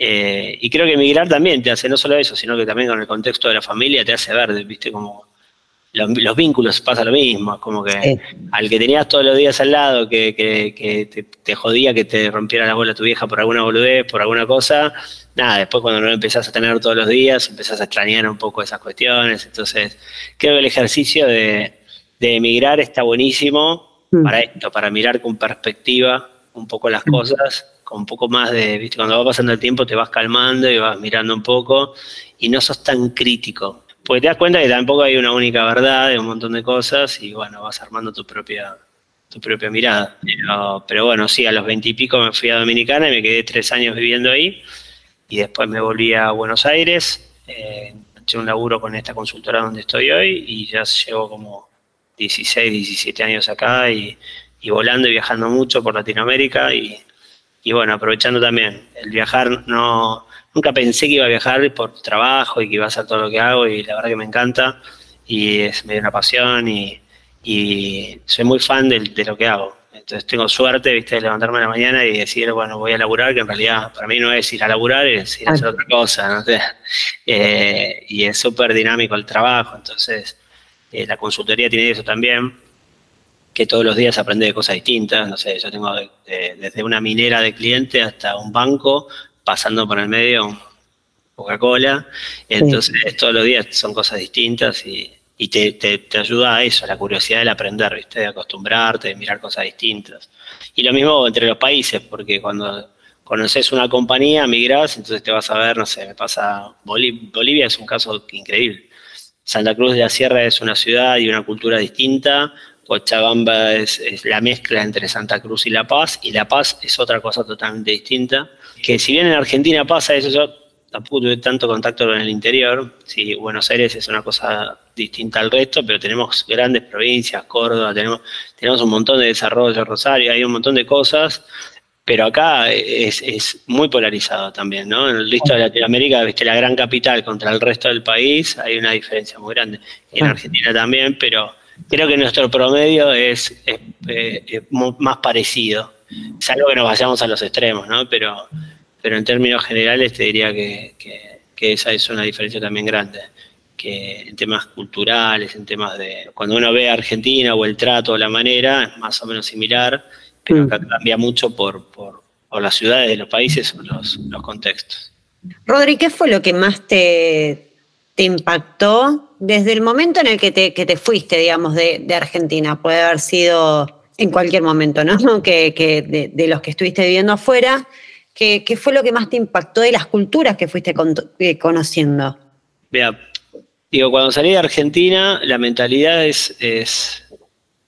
Eh, 0.01 0.57
y 0.61 0.69
creo 0.69 0.85
que 0.85 0.93
emigrar 0.93 1.27
también 1.27 1.61
te 1.61 1.71
hace 1.71 1.89
no 1.89 1.97
solo 1.97 2.15
eso, 2.15 2.33
sino 2.33 2.55
que 2.55 2.65
también 2.65 2.87
con 2.87 3.01
el 3.01 3.05
contexto 3.05 3.49
de 3.49 3.55
la 3.55 3.61
familia 3.61 4.05
te 4.05 4.13
hace 4.13 4.33
ver, 4.33 4.63
viste, 4.63 4.93
como 4.93 5.25
los, 5.91 6.35
vínculos 6.37 6.79
pasa 6.79 7.03
lo 7.03 7.11
mismo, 7.11 7.59
como 7.59 7.83
que 7.83 8.17
al 8.53 8.69
que 8.69 8.79
tenías 8.79 9.09
todos 9.09 9.25
los 9.25 9.35
días 9.35 9.59
al 9.59 9.71
lado, 9.71 10.07
que, 10.07 10.33
que, 10.33 11.25
te, 11.43 11.55
jodía 11.55 11.93
que 11.93 12.05
te 12.05 12.31
rompiera 12.31 12.65
la 12.65 12.75
bola 12.75 12.93
tu 12.93 13.03
vieja 13.03 13.27
por 13.27 13.41
alguna 13.41 13.63
boludez, 13.63 14.05
por 14.09 14.21
alguna 14.21 14.45
cosa, 14.45 14.93
nada, 15.35 15.57
después 15.57 15.81
cuando 15.81 15.99
no 15.99 16.07
lo 16.07 16.13
empezás 16.13 16.47
a 16.47 16.51
tener 16.53 16.79
todos 16.79 16.95
los 16.95 17.07
días, 17.09 17.49
empezás 17.49 17.81
a 17.81 17.83
extrañar 17.83 18.29
un 18.29 18.37
poco 18.37 18.61
esas 18.61 18.79
cuestiones, 18.79 19.45
entonces 19.47 19.97
creo 20.37 20.53
que 20.53 20.59
el 20.59 20.65
ejercicio 20.65 21.27
de, 21.27 21.73
emigrar 22.21 22.79
está 22.79 23.03
buenísimo 23.03 24.05
mm. 24.11 24.23
para 24.23 24.39
esto, 24.39 24.71
para 24.71 24.89
mirar 24.89 25.19
con 25.19 25.35
perspectiva 25.35 26.29
un 26.53 26.67
poco 26.67 26.89
las 26.89 27.05
mm. 27.05 27.11
cosas 27.11 27.65
con 27.89 28.01
un 28.01 28.05
poco 28.05 28.29
más 28.29 28.51
de, 28.51 28.77
¿viste? 28.77 28.97
cuando 28.97 29.17
va 29.17 29.25
pasando 29.25 29.51
el 29.51 29.57
tiempo 29.57 29.83
te 29.83 29.95
vas 29.95 30.11
calmando 30.11 30.69
y 30.69 30.77
vas 30.77 30.99
mirando 30.99 31.33
un 31.33 31.41
poco 31.41 31.95
y 32.37 32.47
no 32.47 32.61
sos 32.61 32.83
tan 32.83 33.09
crítico. 33.09 33.85
Porque 34.05 34.21
te 34.21 34.27
das 34.27 34.37
cuenta 34.37 34.61
que 34.61 34.69
tampoco 34.69 35.01
hay 35.01 35.17
una 35.17 35.31
única 35.31 35.65
verdad 35.65 36.09
de 36.09 36.19
un 36.19 36.27
montón 36.27 36.53
de 36.53 36.61
cosas 36.61 37.19
y 37.23 37.33
bueno, 37.33 37.63
vas 37.63 37.81
armando 37.81 38.13
tu 38.13 38.23
propia, 38.25 38.77
tu 39.27 39.39
propia 39.39 39.71
mirada. 39.71 40.19
Pero, 40.87 41.05
bueno, 41.05 41.27
sí, 41.27 41.47
a 41.47 41.51
los 41.51 41.65
veintipico 41.65 42.19
me 42.19 42.31
fui 42.31 42.51
a 42.51 42.59
Dominicana 42.59 43.09
y 43.09 43.15
me 43.15 43.23
quedé 43.23 43.41
tres 43.41 43.71
años 43.71 43.95
viviendo 43.95 44.29
ahí 44.29 44.61
y 45.27 45.37
después 45.37 45.67
me 45.67 45.81
volví 45.81 46.13
a 46.13 46.29
Buenos 46.29 46.67
Aires, 46.67 47.33
eh, 47.47 47.95
eché 48.21 48.37
un 48.37 48.45
laburo 48.45 48.79
con 48.79 48.93
esta 48.93 49.15
consultora 49.15 49.61
donde 49.61 49.81
estoy 49.81 50.11
hoy 50.11 50.43
y 50.47 50.67
ya 50.67 50.83
llevo 50.83 51.27
como 51.27 51.69
16, 52.19 52.71
17 52.71 53.23
años 53.23 53.49
acá 53.49 53.89
y, 53.89 54.15
y 54.61 54.69
volando 54.69 55.07
y 55.07 55.11
viajando 55.11 55.49
mucho 55.49 55.81
por 55.81 55.95
Latinoamérica 55.95 56.71
y 56.71 57.01
y 57.63 57.73
bueno, 57.73 57.93
aprovechando 57.93 58.39
también 58.39 58.89
el 58.95 59.09
viajar, 59.09 59.67
no 59.67 60.25
nunca 60.53 60.73
pensé 60.73 61.07
que 61.07 61.13
iba 61.13 61.25
a 61.25 61.29
viajar 61.29 61.73
por 61.73 62.01
trabajo 62.01 62.61
y 62.61 62.69
que 62.69 62.75
iba 62.75 62.85
a 62.85 62.87
hacer 62.87 63.05
todo 63.05 63.19
lo 63.19 63.29
que 63.29 63.39
hago 63.39 63.67
y 63.67 63.83
la 63.83 63.95
verdad 63.95 64.09
que 64.09 64.15
me 64.15 64.25
encanta 64.25 64.81
y 65.25 65.61
es 65.61 65.85
medio 65.85 66.01
una 66.01 66.11
pasión 66.11 66.67
y, 66.67 67.01
soy 68.25 68.45
muy 68.45 68.59
fan 68.59 68.89
de, 68.89 68.99
lo 69.25 69.37
que 69.37 69.47
hago. 69.47 69.77
Entonces 69.93 70.25
tengo 70.25 70.47
suerte, 70.49 70.93
viste, 70.93 71.15
de 71.15 71.21
levantarme 71.21 71.57
en 71.57 71.63
la 71.63 71.69
mañana 71.69 72.05
y 72.05 72.17
decir, 72.17 72.51
bueno, 72.51 72.77
voy 72.77 72.93
a 72.93 72.97
laburar, 72.97 73.33
que 73.33 73.41
en 73.41 73.47
realidad 73.47 73.93
para 73.93 74.07
mí 74.07 74.19
no 74.19 74.31
es 74.33 74.51
ir 74.53 74.63
a 74.63 74.67
laburar, 74.67 75.07
es 75.07 75.39
ir 75.41 75.47
a 75.47 75.53
hacer 75.53 75.67
otra 75.67 75.85
cosa, 75.85 76.27
¿no? 76.27 76.43
Eh, 77.25 78.05
y 78.07 78.23
es 78.23 78.39
súper 78.39 78.73
dinámico 78.73 79.13
el 79.13 79.25
trabajo, 79.25 79.75
entonces 79.75 80.35
eh, 80.91 81.05
la 81.05 81.15
consultoría 81.15 81.69
tiene 81.69 81.91
eso 81.91 82.03
también 82.03 82.55
que 83.59 83.67
todos 83.67 83.83
los 83.83 83.97
días 83.97 84.17
aprende 84.17 84.45
de 84.45 84.53
cosas 84.53 84.75
distintas. 84.75 85.27
No 85.27 85.35
sé, 85.35 85.59
yo 85.59 85.69
tengo 85.69 85.93
desde 86.25 86.81
una 86.81 87.01
minera 87.01 87.41
de 87.41 87.53
cliente 87.53 88.01
hasta 88.01 88.37
un 88.37 88.53
banco, 88.53 89.09
pasando 89.43 89.85
por 89.85 89.99
el 89.99 90.07
medio 90.07 90.57
Coca-Cola. 91.35 92.07
Entonces, 92.47 93.17
todos 93.17 93.33
los 93.33 93.43
días 93.43 93.65
son 93.71 93.93
cosas 93.93 94.17
distintas 94.17 94.85
y, 94.85 95.13
te, 95.49 96.07
ayuda 96.17 96.55
a 96.55 96.63
eso, 96.63 96.85
a 96.85 96.87
la 96.87 96.95
curiosidad 96.95 97.39
del 97.39 97.49
aprender, 97.49 97.93
¿viste? 97.93 98.21
De 98.21 98.27
acostumbrarte, 98.27 99.09
de 99.09 99.15
mirar 99.17 99.41
cosas 99.41 99.65
distintas. 99.65 100.29
Y 100.73 100.81
lo 100.81 100.93
mismo 100.93 101.27
entre 101.27 101.45
los 101.45 101.57
países, 101.57 101.99
porque 101.99 102.41
cuando 102.41 102.91
conoces 103.25 103.73
una 103.73 103.89
compañía, 103.89 104.47
migrás, 104.47 104.95
entonces 104.95 105.21
te 105.21 105.31
vas 105.31 105.51
a 105.51 105.57
ver, 105.57 105.75
no 105.75 105.85
sé, 105.85 106.07
me 106.07 106.15
pasa, 106.15 106.73
Bolivia 106.85 107.65
es 107.65 107.77
un 107.77 107.85
caso 107.85 108.25
increíble. 108.31 108.87
Santa 109.43 109.75
Cruz 109.75 109.93
de 109.93 109.99
la 109.99 110.09
Sierra 110.09 110.43
es 110.43 110.61
una 110.61 110.75
ciudad 110.75 111.17
y 111.17 111.27
una 111.27 111.43
cultura 111.43 111.79
distinta, 111.79 112.53
Cochabamba 112.89 113.75
es, 113.75 114.25
la 114.25 114.41
mezcla 114.41 114.81
entre 114.81 115.07
Santa 115.07 115.39
Cruz 115.39 115.67
y 115.67 115.69
La 115.69 115.85
Paz, 115.85 116.19
y 116.23 116.31
La 116.31 116.47
Paz 116.47 116.79
es 116.81 116.97
otra 116.97 117.21
cosa 117.21 117.43
totalmente 117.43 117.91
distinta. 117.91 118.49
Que 118.81 118.97
si 118.97 119.11
bien 119.11 119.27
en 119.27 119.33
Argentina 119.33 119.85
pasa 119.85 120.15
eso, 120.15 120.29
yo 120.29 120.51
tampoco 120.89 121.21
tuve 121.21 121.37
tanto 121.37 121.67
contacto 121.67 122.07
con 122.07 122.19
el 122.19 122.27
interior. 122.27 122.95
Sí, 123.05 123.35
Buenos 123.35 123.69
Aires 123.69 123.93
es 123.93 124.07
una 124.07 124.23
cosa 124.23 124.75
distinta 124.95 125.39
al 125.39 125.51
resto, 125.51 125.85
pero 125.85 125.99
tenemos 125.99 126.43
grandes 126.47 126.81
provincias, 126.81 127.43
Córdoba, 127.43 127.93
tenemos, 127.93 128.21
tenemos 128.55 128.81
un 128.81 128.89
montón 128.89 129.19
de 129.19 129.27
desarrollo, 129.27 129.85
Rosario, 129.85 130.31
hay 130.31 130.43
un 130.43 130.51
montón 130.51 130.73
de 130.73 130.87
cosas. 130.87 131.45
pero 132.03 132.25
acá 132.25 132.71
es, 132.71 133.21
es, 133.21 133.61
muy 133.67 133.87
polarizado 133.87 134.51
también, 134.51 134.89
¿no? 134.89 135.07
En 135.07 135.17
el 135.17 135.29
resto 135.29 135.53
de 135.53 135.59
Latinoamérica, 135.59 136.23
viste, 136.23 136.43
la 136.43 136.55
gran 136.55 136.75
capital 136.75 137.23
contra 137.23 137.51
el 137.51 137.61
resto 137.61 137.87
del 137.87 138.01
país, 138.01 138.57
hay 138.57 138.79
una 138.79 138.93
diferencia 138.93 139.37
muy 139.37 139.53
grande. 139.53 139.79
En 140.11 140.25
Argentina 140.25 140.73
también, 140.73 141.19
pero 141.19 141.58
creo 141.87 142.07
que 142.07 142.17
nuestro 142.17 142.49
promedio 142.49 143.11
es, 143.13 143.61
es, 143.65 143.79
más 144.69 145.17
parecido, 145.17 145.93
salvo 146.39 146.67
que 146.67 146.75
nos 146.75 146.85
vayamos 146.85 147.21
a 147.21 147.27
los 147.27 147.41
extremos, 147.41 147.87
¿no? 147.87 148.09
Pero, 148.09 148.47
pero 149.01 149.17
en 149.17 149.23
términos 149.23 149.63
generales 149.63 150.13
te 150.13 150.23
diría 150.23 150.51
que, 150.53 150.95
que 151.55 151.73
esa 151.73 151.91
es 151.91 152.09
una 152.09 152.23
diferencia 152.23 152.59
también 152.59 152.85
grande 152.85 153.19
que 153.79 154.23
en 154.27 154.35
temas 154.35 154.65
culturales, 154.65 155.55
en 155.55 155.65
temas 155.65 155.97
de... 155.97 156.29
Cuando 156.33 156.57
uno 156.57 156.73
ve 156.73 156.89
a 156.89 156.93
Argentina 156.93 157.55
o 157.55 157.63
el 157.63 157.77
trato 157.77 158.11
o 158.11 158.17
la 158.17 158.27
manera, 158.27 158.83
es 158.83 158.97
más 158.97 159.23
o 159.23 159.25
menos 159.25 159.45
similar, 159.45 160.05
pero 160.43 160.67
cambia 160.67 161.15
mucho 161.15 161.55
por, 161.55 161.85
por, 161.85 162.21
las 162.61 162.75
ciudades 162.75 163.07
de 163.07 163.15
los 163.15 163.29
países 163.29 163.73
o 163.73 163.81
los, 163.81 164.17
los 164.17 164.41
contextos. 164.41 165.13
Rodri, 165.65 165.95
¿qué 165.95 166.09
fue 166.09 166.29
lo 166.29 166.41
que 166.41 166.51
más 166.51 166.85
te, 166.87 167.71
te 168.15 168.23
impactó 168.23 169.28
desde 169.39 169.73
el 169.73 169.81
momento 169.81 170.19
en 170.19 170.27
el 170.27 170.39
que 170.39 170.51
te, 170.51 170.73
que 170.73 170.85
te 170.85 170.97
fuiste, 170.97 171.37
digamos, 171.37 171.75
de, 171.75 171.99
de, 172.03 172.15
Argentina? 172.15 172.81
Puede 172.81 173.01
haber 173.01 173.19
sido 173.19 174.03
en 174.17 174.31
cualquier 174.31 174.61
momento, 174.61 175.03
¿no? 175.03 175.17
Que, 175.43 175.73
que 175.73 176.01
de, 176.01 176.47
los 176.47 176.61
que 176.61 176.71
estuviste 176.71 177.03
viviendo 177.03 177.33
afuera. 177.33 177.87
¿Qué, 178.33 178.63
¿Qué, 178.63 178.77
fue 178.77 178.93
lo 178.93 179.03
que 179.03 179.11
más 179.11 179.29
te 179.29 179.37
impactó 179.37 179.81
de 179.81 179.91
las 179.91 180.05
culturas 180.05 180.55
que 180.55 180.67
fuiste 180.67 180.93
eh, 181.39 181.57
conociendo? 181.57 182.37
Vea, 182.91 183.17
Digo, 183.91 184.11
cuando 184.11 184.31
salí 184.31 184.51
de 184.51 184.57
Argentina, 184.57 185.41
la 185.43 185.57
mentalidad 185.57 186.23
es, 186.23 186.55
es 186.59 187.23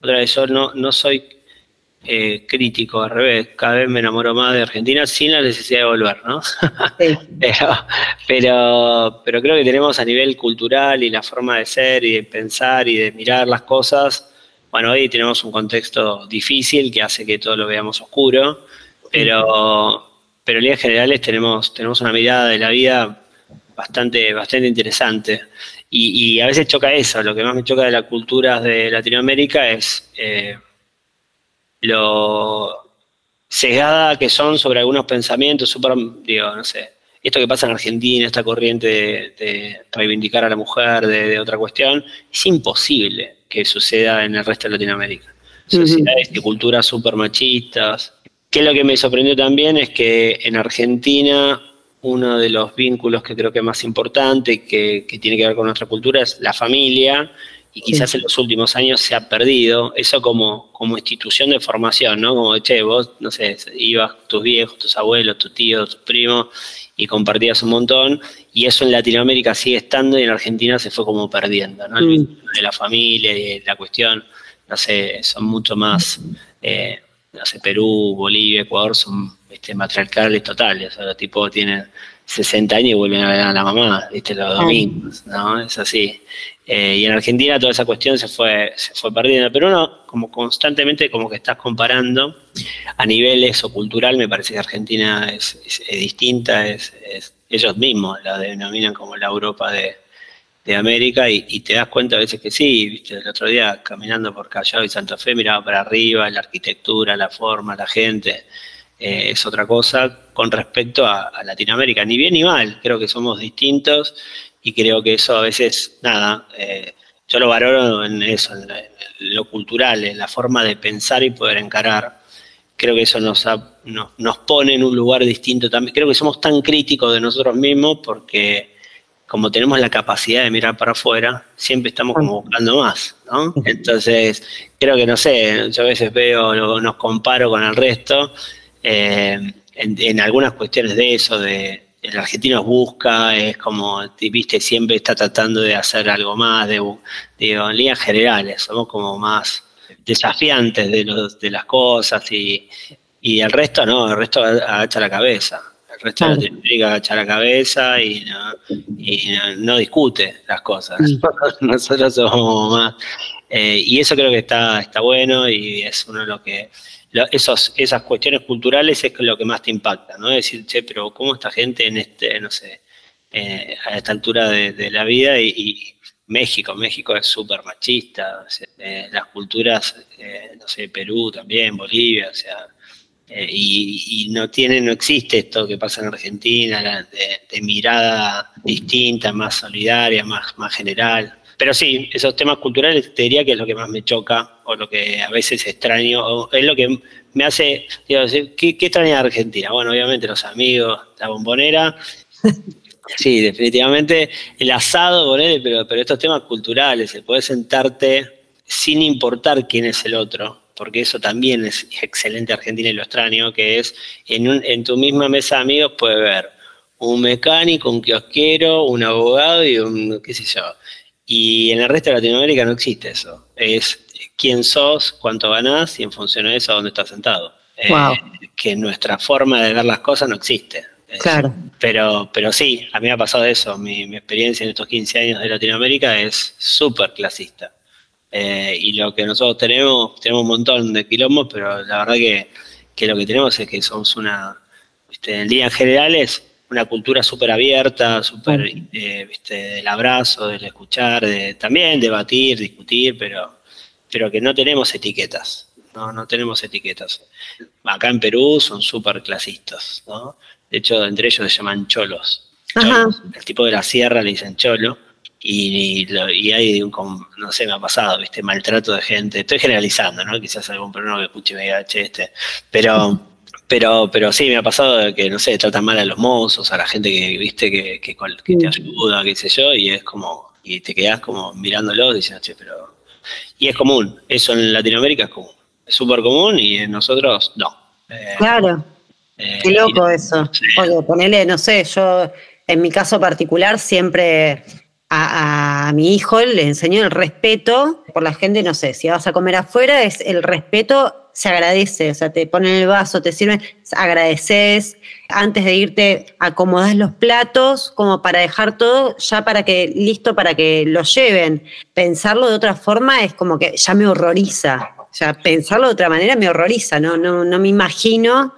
otra 0.00 0.18
vez, 0.18 0.34
yo 0.34 0.48
no, 0.48 0.74
no 0.74 0.90
soy 0.90 1.24
eh, 2.04 2.46
crítico, 2.48 3.02
al 3.02 3.10
revés, 3.10 3.48
cada 3.56 3.76
vez 3.76 3.88
me 3.88 4.00
enamoro 4.00 4.34
más 4.34 4.54
de 4.54 4.62
Argentina 4.62 5.06
sin 5.06 5.32
la 5.32 5.40
necesidad 5.40 5.80
de 5.80 5.86
volver, 5.86 6.18
¿no? 6.24 6.40
pero, 7.38 7.86
pero, 8.26 9.22
pero 9.24 9.40
creo 9.40 9.56
que 9.56 9.64
tenemos 9.64 9.98
a 9.98 10.04
nivel 10.04 10.36
cultural 10.36 11.02
y 11.02 11.10
la 11.10 11.22
forma 11.22 11.58
de 11.58 11.66
ser 11.66 12.04
y 12.04 12.14
de 12.14 12.22
pensar 12.24 12.88
y 12.88 12.96
de 12.96 13.12
mirar 13.12 13.46
las 13.46 13.62
cosas, 13.62 14.32
bueno, 14.72 14.92
hoy 14.92 15.08
tenemos 15.10 15.44
un 15.44 15.52
contexto 15.52 16.26
difícil 16.26 16.90
que 16.90 17.02
hace 17.02 17.26
que 17.26 17.38
todo 17.38 17.56
lo 17.56 17.66
veamos 17.66 18.00
oscuro, 18.00 18.66
pero, 19.10 20.22
pero 20.42 20.58
en 20.58 20.64
líneas 20.64 20.80
generales 20.80 21.20
tenemos, 21.20 21.74
tenemos 21.74 22.00
una 22.00 22.10
mirada 22.10 22.48
de 22.48 22.58
la 22.58 22.70
vida 22.70 23.22
bastante, 23.76 24.32
bastante 24.32 24.66
interesante. 24.66 25.42
Y, 25.90 26.40
a 26.40 26.46
veces 26.46 26.66
choca 26.66 26.90
eso, 26.90 27.22
lo 27.22 27.34
que 27.34 27.44
más 27.44 27.54
me 27.54 27.64
choca 27.64 27.82
de 27.82 27.90
las 27.90 28.04
culturas 28.04 28.62
de 28.62 28.90
Latinoamérica 28.90 29.68
es 29.68 30.10
eh, 30.16 30.56
lo 31.82 32.82
sesgada 33.48 34.18
que 34.18 34.30
son 34.30 34.58
sobre 34.58 34.80
algunos 34.80 35.04
pensamientos, 35.04 35.68
súper, 35.68 35.92
digo, 36.22 36.56
no 36.56 36.64
sé, 36.64 36.92
esto 37.22 37.38
que 37.38 37.46
pasa 37.46 37.66
en 37.66 37.72
Argentina, 37.72 38.26
esta 38.26 38.42
corriente 38.42 38.86
de, 39.38 39.80
reivindicar 39.92 40.44
a 40.44 40.48
la 40.48 40.56
mujer, 40.56 41.06
de, 41.06 41.38
otra 41.38 41.58
cuestión, 41.58 42.04
es 42.32 42.46
imposible 42.46 43.36
que 43.48 43.64
suceda 43.64 44.24
en 44.24 44.34
el 44.34 44.44
resto 44.44 44.68
de 44.68 44.72
Latinoamérica. 44.72 45.32
Sociedades 45.66 46.30
y 46.32 46.40
culturas 46.40 46.84
súper 46.84 47.14
machistas. 47.14 48.14
Que 48.50 48.62
lo 48.62 48.72
que 48.72 48.84
me 48.84 48.96
sorprendió 48.96 49.36
también 49.36 49.76
es 49.76 49.90
que 49.90 50.40
en 50.42 50.56
Argentina 50.56 51.60
uno 52.02 52.38
de 52.38 52.50
los 52.50 52.74
vínculos 52.74 53.22
que 53.22 53.36
creo 53.36 53.52
que 53.52 53.60
es 53.60 53.64
más 53.64 53.84
importante, 53.84 54.64
que, 54.64 55.06
que 55.06 55.18
tiene 55.20 55.36
que 55.36 55.46
ver 55.46 55.56
con 55.56 55.66
nuestra 55.66 55.86
cultura, 55.86 56.22
es 56.22 56.40
la 56.40 56.52
familia, 56.52 57.30
y 57.74 57.80
quizás 57.80 58.14
en 58.14 58.22
los 58.22 58.36
últimos 58.36 58.76
años 58.76 59.00
se 59.00 59.14
ha 59.14 59.28
perdido 59.28 59.94
eso 59.96 60.20
como, 60.20 60.70
como 60.72 60.98
institución 60.98 61.50
de 61.50 61.60
formación, 61.60 62.20
¿no? 62.20 62.34
Como, 62.34 62.58
che, 62.58 62.82
vos, 62.82 63.12
no 63.20 63.30
sé, 63.30 63.56
ibas 63.74 64.12
tus 64.28 64.42
viejos, 64.42 64.78
tus 64.78 64.96
abuelos, 64.96 65.38
tus 65.38 65.54
tíos, 65.54 65.88
tus 65.88 66.00
primos, 66.00 66.48
y 66.96 67.06
compartías 67.06 67.62
un 67.62 67.70
montón, 67.70 68.20
y 68.52 68.66
eso 68.66 68.84
en 68.84 68.92
Latinoamérica 68.92 69.54
sigue 69.54 69.78
estando 69.78 70.18
y 70.18 70.24
en 70.24 70.30
Argentina 70.30 70.78
se 70.78 70.90
fue 70.90 71.04
como 71.04 71.30
perdiendo, 71.30 71.88
¿no? 71.88 71.98
El 71.98 72.08
vínculo 72.08 72.52
de 72.54 72.62
la 72.62 72.72
familia 72.72 73.36
y 73.36 73.60
la 73.60 73.76
cuestión, 73.76 74.22
no 74.68 74.76
sé, 74.76 75.20
son 75.22 75.44
mucho 75.44 75.74
más, 75.74 76.20
eh, 76.60 77.00
no 77.32 77.46
sé, 77.46 77.58
Perú, 77.60 78.14
Bolivia, 78.14 78.62
Ecuador 78.62 78.94
son 78.94 79.32
este, 79.48 79.74
matriarcales 79.74 80.42
totales. 80.42 80.92
O 80.92 80.96
sea, 80.96 81.04
los 81.06 81.16
tipos 81.16 81.50
tienen 81.50 81.86
60 82.24 82.76
años 82.76 82.90
y 82.90 82.94
vuelven 82.94 83.22
a 83.22 83.30
ver 83.30 83.40
a 83.40 83.52
la 83.52 83.64
mamá, 83.64 84.08
¿viste? 84.12 84.34
Los 84.34 84.56
domingos, 84.56 85.26
¿no? 85.26 85.60
Es 85.60 85.78
así. 85.78 86.20
Eh, 86.64 86.96
y 86.98 87.04
en 87.04 87.12
Argentina 87.12 87.58
toda 87.58 87.72
esa 87.72 87.84
cuestión 87.84 88.18
se 88.18 88.28
fue, 88.28 88.72
se 88.76 88.94
fue 88.94 89.12
perdiendo. 89.12 89.50
Pero 89.52 89.68
uno, 89.68 90.06
como 90.06 90.30
constantemente, 90.30 91.10
como 91.10 91.28
que 91.28 91.36
estás 91.36 91.56
comparando 91.56 92.36
a 92.96 93.06
nivel 93.06 93.44
eso 93.44 93.72
cultural, 93.72 94.16
me 94.16 94.28
parece 94.28 94.54
que 94.54 94.60
Argentina 94.60 95.28
es, 95.30 95.60
distinta, 95.90 96.66
es, 96.66 96.92
ellos 97.48 97.76
mismos 97.76 98.18
la 98.24 98.38
denominan 98.38 98.94
como 98.94 99.16
la 99.16 99.26
Europa 99.26 99.70
de, 99.72 99.96
América 100.76 101.28
y, 101.28 101.60
te 101.60 101.74
das 101.74 101.88
cuenta 101.88 102.14
a 102.14 102.20
veces 102.20 102.40
que 102.40 102.50
sí, 102.50 102.88
viste, 102.88 103.14
el 103.14 103.26
otro 103.26 103.48
día 103.48 103.82
caminando 103.82 104.32
por 104.32 104.48
Callao 104.48 104.84
y 104.84 104.88
Santa 104.88 105.18
Fe 105.18 105.34
miraba 105.34 105.64
para 105.64 105.80
arriba, 105.80 106.30
la 106.30 106.38
arquitectura, 106.38 107.16
la 107.16 107.28
forma, 107.28 107.74
la 107.74 107.86
gente, 107.86 108.44
eh, 109.02 109.32
es 109.32 109.44
otra 109.46 109.66
cosa 109.66 110.16
con 110.32 110.48
respecto 110.48 111.04
a, 111.04 111.42
Latinoamérica, 111.42 112.04
ni 112.04 112.16
bien 112.16 112.34
ni 112.34 112.44
mal, 112.44 112.78
creo 112.80 113.00
que 113.00 113.08
somos 113.08 113.40
distintos 113.40 114.14
y 114.62 114.72
creo 114.72 115.02
que 115.02 115.14
eso 115.14 115.36
a 115.36 115.40
veces, 115.40 115.98
nada, 116.02 116.46
eh, 116.56 116.94
yo 117.26 117.40
lo 117.40 117.48
valoro 117.48 118.04
en 118.04 118.22
eso, 118.22 118.54
en, 118.54 118.68
lo 119.18 119.44
cultural, 119.46 120.04
en 120.04 120.18
la 120.18 120.28
forma 120.28 120.62
de 120.62 120.76
pensar 120.76 121.24
y 121.24 121.30
poder 121.30 121.58
encarar. 121.58 122.20
Creo 122.76 122.94
que 122.94 123.02
eso 123.02 123.18
nos, 123.18 123.44
nos, 124.18 124.38
pone 124.38 124.74
en 124.74 124.84
un 124.84 124.94
lugar 124.94 125.24
distinto 125.24 125.68
también. 125.68 125.94
Creo 125.94 126.06
que 126.06 126.14
somos 126.14 126.40
tan 126.40 126.62
críticos 126.62 127.12
de 127.12 127.20
nosotros 127.20 127.56
mismos 127.56 127.98
porque 128.04 128.76
como 129.26 129.50
tenemos 129.50 129.80
la 129.80 129.90
capacidad 129.90 130.44
de 130.44 130.50
mirar 130.50 130.76
para 130.76 130.92
afuera, 130.92 131.44
siempre 131.56 131.88
estamos 131.88 132.14
como 132.14 132.42
buscando 132.42 132.76
más, 132.78 133.16
¿no? 133.30 133.52
Entonces, 133.64 134.42
creo 134.78 134.94
que, 134.94 135.06
no 135.06 135.16
sé, 135.16 135.72
yo 135.72 135.82
a 135.82 135.86
veces 135.86 136.12
veo, 136.12 136.80
nos 136.80 136.96
comparo 136.96 137.50
con 137.50 137.64
el 137.64 137.74
resto 137.74 138.32
eh, 138.82 139.52
en, 139.74 140.20
algunas 140.20 140.52
cuestiones 140.52 140.96
de 140.96 141.14
eso, 141.14 141.38
de 141.38 141.82
el 142.02 142.18
argentino 142.18 142.64
busca, 142.64 143.36
es 143.36 143.56
como, 143.56 144.02
viste, 144.20 144.60
siempre 144.60 144.96
está 144.96 145.14
tratando 145.14 145.60
de 145.60 145.76
hacer 145.76 146.10
algo 146.10 146.36
más, 146.36 146.66
de, 146.66 146.80
digo, 147.38 147.70
en 147.70 147.76
líneas 147.76 148.00
generales, 148.00 148.62
somos 148.62 148.88
como 148.88 149.18
más 149.18 149.62
desafiantes 150.04 150.90
de, 150.90 151.04
los, 151.04 151.38
de 151.38 151.50
las 151.50 151.64
cosas 151.64 152.30
y, 152.32 152.68
y 153.20 153.40
el 153.40 153.52
resto 153.52 153.86
no, 153.86 154.10
el 154.10 154.16
resto 154.16 154.42
agacha 154.42 154.98
la 154.98 155.10
cabeza. 155.10 155.62
El 155.94 156.00
resto 156.00 156.24
de 156.24 156.34
Latinoamérica 156.34 156.86
agacha 156.88 157.14
la 157.14 157.26
cabeza 157.26 158.02
y 158.02 158.24
no, 158.24 158.52
y 158.98 159.34
no, 159.58 159.76
discute 159.76 160.42
las 160.48 160.62
cosas. 160.62 160.98
Nosotros 161.60 162.14
somos 162.14 162.72
más. 162.72 162.94
Eh, 163.48 163.80
y 163.86 164.00
eso 164.00 164.16
creo 164.16 164.30
que 164.30 164.38
está, 164.38 164.80
está 164.80 165.00
bueno 165.00 165.48
y 165.48 165.82
es 165.82 166.04
uno 166.08 166.20
de 166.20 166.26
lo 166.26 166.42
que 166.42 166.70
esos, 167.30 167.72
esas 167.76 168.02
cuestiones 168.02 168.42
culturales 168.42 169.04
es 169.04 169.12
lo 169.18 169.36
que 169.36 169.44
más 169.44 169.62
te 169.62 169.70
impacta, 169.70 170.16
¿no? 170.18 170.30
Es 170.30 170.46
decir, 170.46 170.66
che, 170.66 170.82
pero 170.82 171.12
¿cómo 171.12 171.34
esta 171.34 171.50
gente 171.50 171.86
en 171.86 171.98
este, 171.98 172.40
no 172.40 172.50
sé, 172.50 172.80
eh, 173.30 173.76
a 173.86 173.96
esta 173.96 174.12
altura 174.12 174.48
de, 174.48 174.90
la 174.90 175.04
vida 175.04 175.38
y, 175.40 175.94
México, 176.26 176.74
México 176.74 177.14
es 177.14 177.26
súper 177.26 177.62
machista, 177.62 178.46
eh, 178.78 179.08
las 179.10 179.26
culturas, 179.26 179.94
eh, 180.18 180.52
no 180.58 180.66
sé, 180.66 180.88
Perú 180.88 181.30
también, 181.30 181.76
Bolivia, 181.76 182.30
o 182.30 182.34
sea, 182.34 182.68
y, 183.28 184.28
no 184.30 184.48
tiene, 184.50 184.80
no 184.80 184.92
existe 184.92 185.38
esto 185.38 185.66
que 185.66 185.78
pasa 185.78 186.00
en 186.00 186.08
Argentina, 186.08 187.06
de, 187.10 187.40
de, 187.50 187.62
mirada 187.62 188.52
distinta, 188.64 189.32
más 189.32 189.56
solidaria, 189.56 190.24
más, 190.24 190.56
más 190.58 190.74
general. 190.74 191.41
Pero 191.62 191.74
sí, 191.74 192.10
esos 192.12 192.34
temas 192.34 192.58
culturales 192.58 193.14
te 193.14 193.22
diría 193.22 193.44
que 193.44 193.52
es 193.52 193.56
lo 193.56 193.64
que 193.64 193.76
más 193.76 193.88
me 193.88 194.02
choca 194.02 194.58
o 194.64 194.74
lo 194.74 194.88
que 194.88 195.22
a 195.22 195.30
veces 195.30 195.64
extraño, 195.64 196.26
o 196.26 196.50
es 196.50 196.64
lo 196.64 196.74
que 196.74 196.98
me 197.34 197.44
hace, 197.44 197.86
digo, 198.08 198.22
¿qué, 198.56 198.76
qué 198.76 198.86
extraña 198.86 199.20
Argentina? 199.20 199.70
Bueno, 199.70 199.92
obviamente 199.92 200.26
los 200.26 200.44
amigos, 200.44 200.98
la 201.20 201.28
bombonera. 201.28 201.96
Sí, 203.16 203.40
definitivamente 203.40 204.30
el 204.58 204.70
asado, 204.70 205.36
pero, 205.62 205.86
pero 205.86 206.00
estos 206.00 206.18
temas 206.18 206.42
culturales, 206.42 207.14
el 207.14 207.22
poder 207.22 207.42
sentarte 207.42 208.46
sin 208.64 209.02
importar 209.02 209.68
quién 209.68 209.84
es 209.84 210.04
el 210.04 210.14
otro, 210.14 210.62
porque 210.74 211.02
eso 211.02 211.20
también 211.20 211.64
es 211.64 211.86
excelente 212.00 212.52
Argentina 212.52 212.88
y 212.88 212.92
lo 212.92 213.02
extraño, 213.02 213.52
que 213.52 213.78
es 213.78 213.94
en, 214.26 214.48
un, 214.48 214.64
en 214.64 214.82
tu 214.82 214.96
misma 214.96 215.28
mesa 215.28 215.56
de 215.56 215.62
amigos 215.62 215.92
puede 215.98 216.16
ver 216.16 216.50
un 216.98 217.20
mecánico, 217.20 217.90
un 217.90 218.00
kiosquero, 218.00 218.84
un 218.84 219.02
abogado 219.02 219.64
y 219.64 219.78
un, 219.78 220.20
qué 220.22 220.32
sé 220.32 220.44
yo. 220.44 220.62
Y 221.34 221.70
en 221.70 221.80
el 221.80 221.88
resto 221.88 222.10
de 222.10 222.16
Latinoamérica 222.16 222.62
no 222.66 222.72
existe 222.72 223.08
eso. 223.08 223.46
Es 223.56 223.98
quién 224.36 224.62
sos, 224.62 225.12
cuánto 225.12 225.48
ganás 225.48 225.98
y 225.98 226.02
en 226.02 226.12
función 226.12 226.44
de 226.44 226.56
eso 226.56 226.74
dónde 226.74 226.90
estás 226.90 227.08
sentado. 227.08 227.54
Eh, 227.74 227.88
que 228.54 228.76
nuestra 228.76 229.18
forma 229.18 229.62
de 229.62 229.72
ver 229.72 229.86
las 229.86 230.00
cosas 230.00 230.28
no 230.28 230.36
existe. 230.36 230.84
Claro. 231.20 231.54
Pero, 231.80 232.28
pero 232.34 232.52
sí, 232.52 232.86
a 232.92 233.00
mí 233.00 233.06
me 233.06 233.12
ha 233.12 233.16
pasado 233.16 233.46
eso. 233.46 233.78
Mi, 233.78 234.02
experiencia 234.14 234.64
en 234.64 234.70
estos 234.70 234.86
15 234.86 235.18
años 235.20 235.40
de 235.40 235.48
Latinoamérica 235.48 236.20
es 236.20 236.54
súper 236.58 237.14
clasista. 237.14 237.72
Eh, 238.30 238.76
y 238.78 238.92
lo 238.92 239.14
que 239.14 239.24
nosotros 239.24 239.56
tenemos, 239.56 240.20
tenemos 240.20 240.42
un 240.42 240.48
montón 240.48 240.92
de 240.92 241.08
quilombos, 241.08 241.48
pero 241.50 241.82
la 241.82 242.00
verdad 242.00 242.14
que, 242.14 242.50
que 242.94 243.06
lo 243.06 243.16
que 243.16 243.24
tenemos 243.24 243.58
es 243.58 243.66
que 243.66 243.80
somos 243.80 244.16
una, 244.16 244.60
en 245.24 245.48
líneas 245.48 245.72
generales, 245.72 246.42
una 246.72 246.86
cultura 246.86 247.22
súper 247.22 247.50
abierta, 247.50 248.22
súper 248.22 248.64
eh, 248.92 249.28
del 249.48 249.86
abrazo, 249.86 250.48
del 250.48 250.64
escuchar, 250.64 251.24
de 251.24 251.54
también 251.54 252.00
debatir, 252.00 252.58
discutir, 252.58 253.16
pero, 253.18 253.58
pero 254.10 254.30
que 254.30 254.40
no 254.40 254.54
tenemos 254.54 254.94
etiquetas. 254.94 255.68
No, 255.94 256.10
no 256.10 256.26
tenemos 256.26 256.64
etiquetas. 256.64 257.22
Acá 257.84 258.08
en 258.08 258.18
Perú 258.18 258.58
son 258.58 258.80
súper 258.80 259.22
clasistas, 259.22 260.02
¿no? 260.06 260.36
De 260.70 260.78
hecho, 260.78 261.04
entre 261.04 261.26
ellos 261.26 261.52
se 261.52 261.58
llaman 261.58 261.86
cholos. 261.86 262.48
El 262.74 263.44
tipo 263.44 263.66
de 263.66 263.72
la 263.72 263.82
sierra 263.82 264.22
le 264.22 264.30
dicen 264.30 264.56
cholo. 264.56 264.96
Y, 265.44 266.06
y, 266.08 266.52
hay 266.52 266.80
un, 266.80 266.90
no 267.36 267.52
sé, 267.52 267.66
me 267.66 267.72
ha 267.72 267.78
pasado, 267.78 268.18
¿viste? 268.18 268.42
Maltrato 268.42 268.94
de 268.94 269.02
gente. 269.02 269.40
Estoy 269.40 269.58
generalizando, 269.58 270.24
¿no? 270.24 270.40
Quizás 270.40 270.70
algún 270.70 270.92
peruano 270.92 271.18
que 271.18 271.24
escuche 271.24 271.54
me 271.54 271.64
diga, 271.64 271.84
che, 271.84 272.02
este. 272.02 272.32
Pero, 272.70 273.31
pero, 273.68 274.10
pero 274.10 274.32
sí, 274.32 274.48
me 274.48 274.56
ha 274.56 274.62
pasado 274.62 275.14
que, 275.14 275.30
no 275.30 275.38
sé, 275.38 275.56
tratan 275.58 275.84
mal 275.84 275.98
a 275.98 276.04
los 276.04 276.18
mozos, 276.18 276.70
a 276.72 276.76
la 276.76 276.86
gente 276.86 277.10
que, 277.10 277.38
¿viste? 277.38 277.70
Que, 277.70 278.00
que, 278.00 278.14
te 278.14 278.66
ayuda, 278.66 279.24
qué 279.24 279.34
sé 279.34 279.48
yo, 279.48 279.72
y 279.72 279.90
es 279.90 280.04
como, 280.04 280.52
y 280.62 280.80
te 280.80 280.94
quedás 280.94 281.20
como 281.20 281.52
mirándolo 281.54 282.12
diciendo, 282.12 282.40
che, 282.42 282.54
pero. 282.54 282.94
Y 283.58 283.68
es 283.68 283.76
común, 283.76 284.20
eso 284.28 284.52
en 284.52 284.72
Latinoamérica 284.72 285.24
es 285.24 285.30
común. 285.30 285.52
Es 285.86 285.94
súper 285.94 286.20
común 286.20 286.58
y 286.58 286.78
en 286.78 286.90
nosotros 286.90 287.52
no. 287.56 287.74
Eh, 288.08 288.34
claro. 288.36 288.84
Eh, 289.38 289.60
Qué 289.62 289.70
loco 289.70 290.08
eso. 290.08 290.48
Oye, 290.78 291.02
ponele, 291.06 291.46
no 291.46 291.56
sé, 291.56 291.84
yo 291.84 292.30
en 292.66 292.80
mi 292.80 292.90
caso 292.90 293.18
particular 293.20 293.78
siempre 293.78 294.64
a, 295.14 295.92
mi 295.94 296.14
hijo 296.14 296.40
le 296.40 296.62
enseño 296.62 297.04
el 297.04 297.10
respeto 297.10 298.02
por 298.14 298.22
la 298.22 298.32
gente, 298.32 298.62
no 298.62 298.72
sé, 298.72 298.94
si 298.94 299.08
vas 299.08 299.26
a 299.26 299.32
comer 299.32 299.56
afuera, 299.56 300.02
es 300.02 300.20
el 300.22 300.42
respeto, 300.42 301.28
se 301.34 301.50
agradece, 301.50 302.10
o 302.10 302.14
sea, 302.14 302.32
te 302.32 302.46
ponen 302.46 302.76
el 302.76 302.86
vaso, 302.88 303.20
te 303.20 303.32
sirven, 303.32 303.62
agradeces, 303.92 304.96
antes 305.28 305.64
de 305.64 305.74
irte 305.74 306.34
acomodás 306.38 306.94
los 306.94 307.12
platos 307.12 307.90
como 307.94 308.22
para 308.22 308.40
dejar 308.40 308.78
todo 308.78 309.16
ya 309.18 309.44
para 309.44 309.64
que, 309.64 309.92
listo 309.94 310.34
para 310.34 310.54
que 310.54 310.84
lo 310.86 311.02
lleven. 311.02 311.64
Pensarlo 311.92 312.48
de 312.48 312.54
otra 312.54 312.74
forma 312.74 313.22
es 313.22 313.34
como 313.34 313.58
que 313.58 313.76
ya 313.76 313.94
me 313.94 314.06
horroriza, 314.06 314.94
o 314.98 315.08
sea, 315.10 315.34
pensarlo 315.34 315.88
de 315.88 315.92
otra 315.92 316.08
manera 316.08 316.36
me 316.36 316.48
horroriza, 316.48 317.00
no, 317.00 317.18
no, 317.18 317.44
no 317.44 317.58
me 317.58 317.68
imagino 317.68 318.54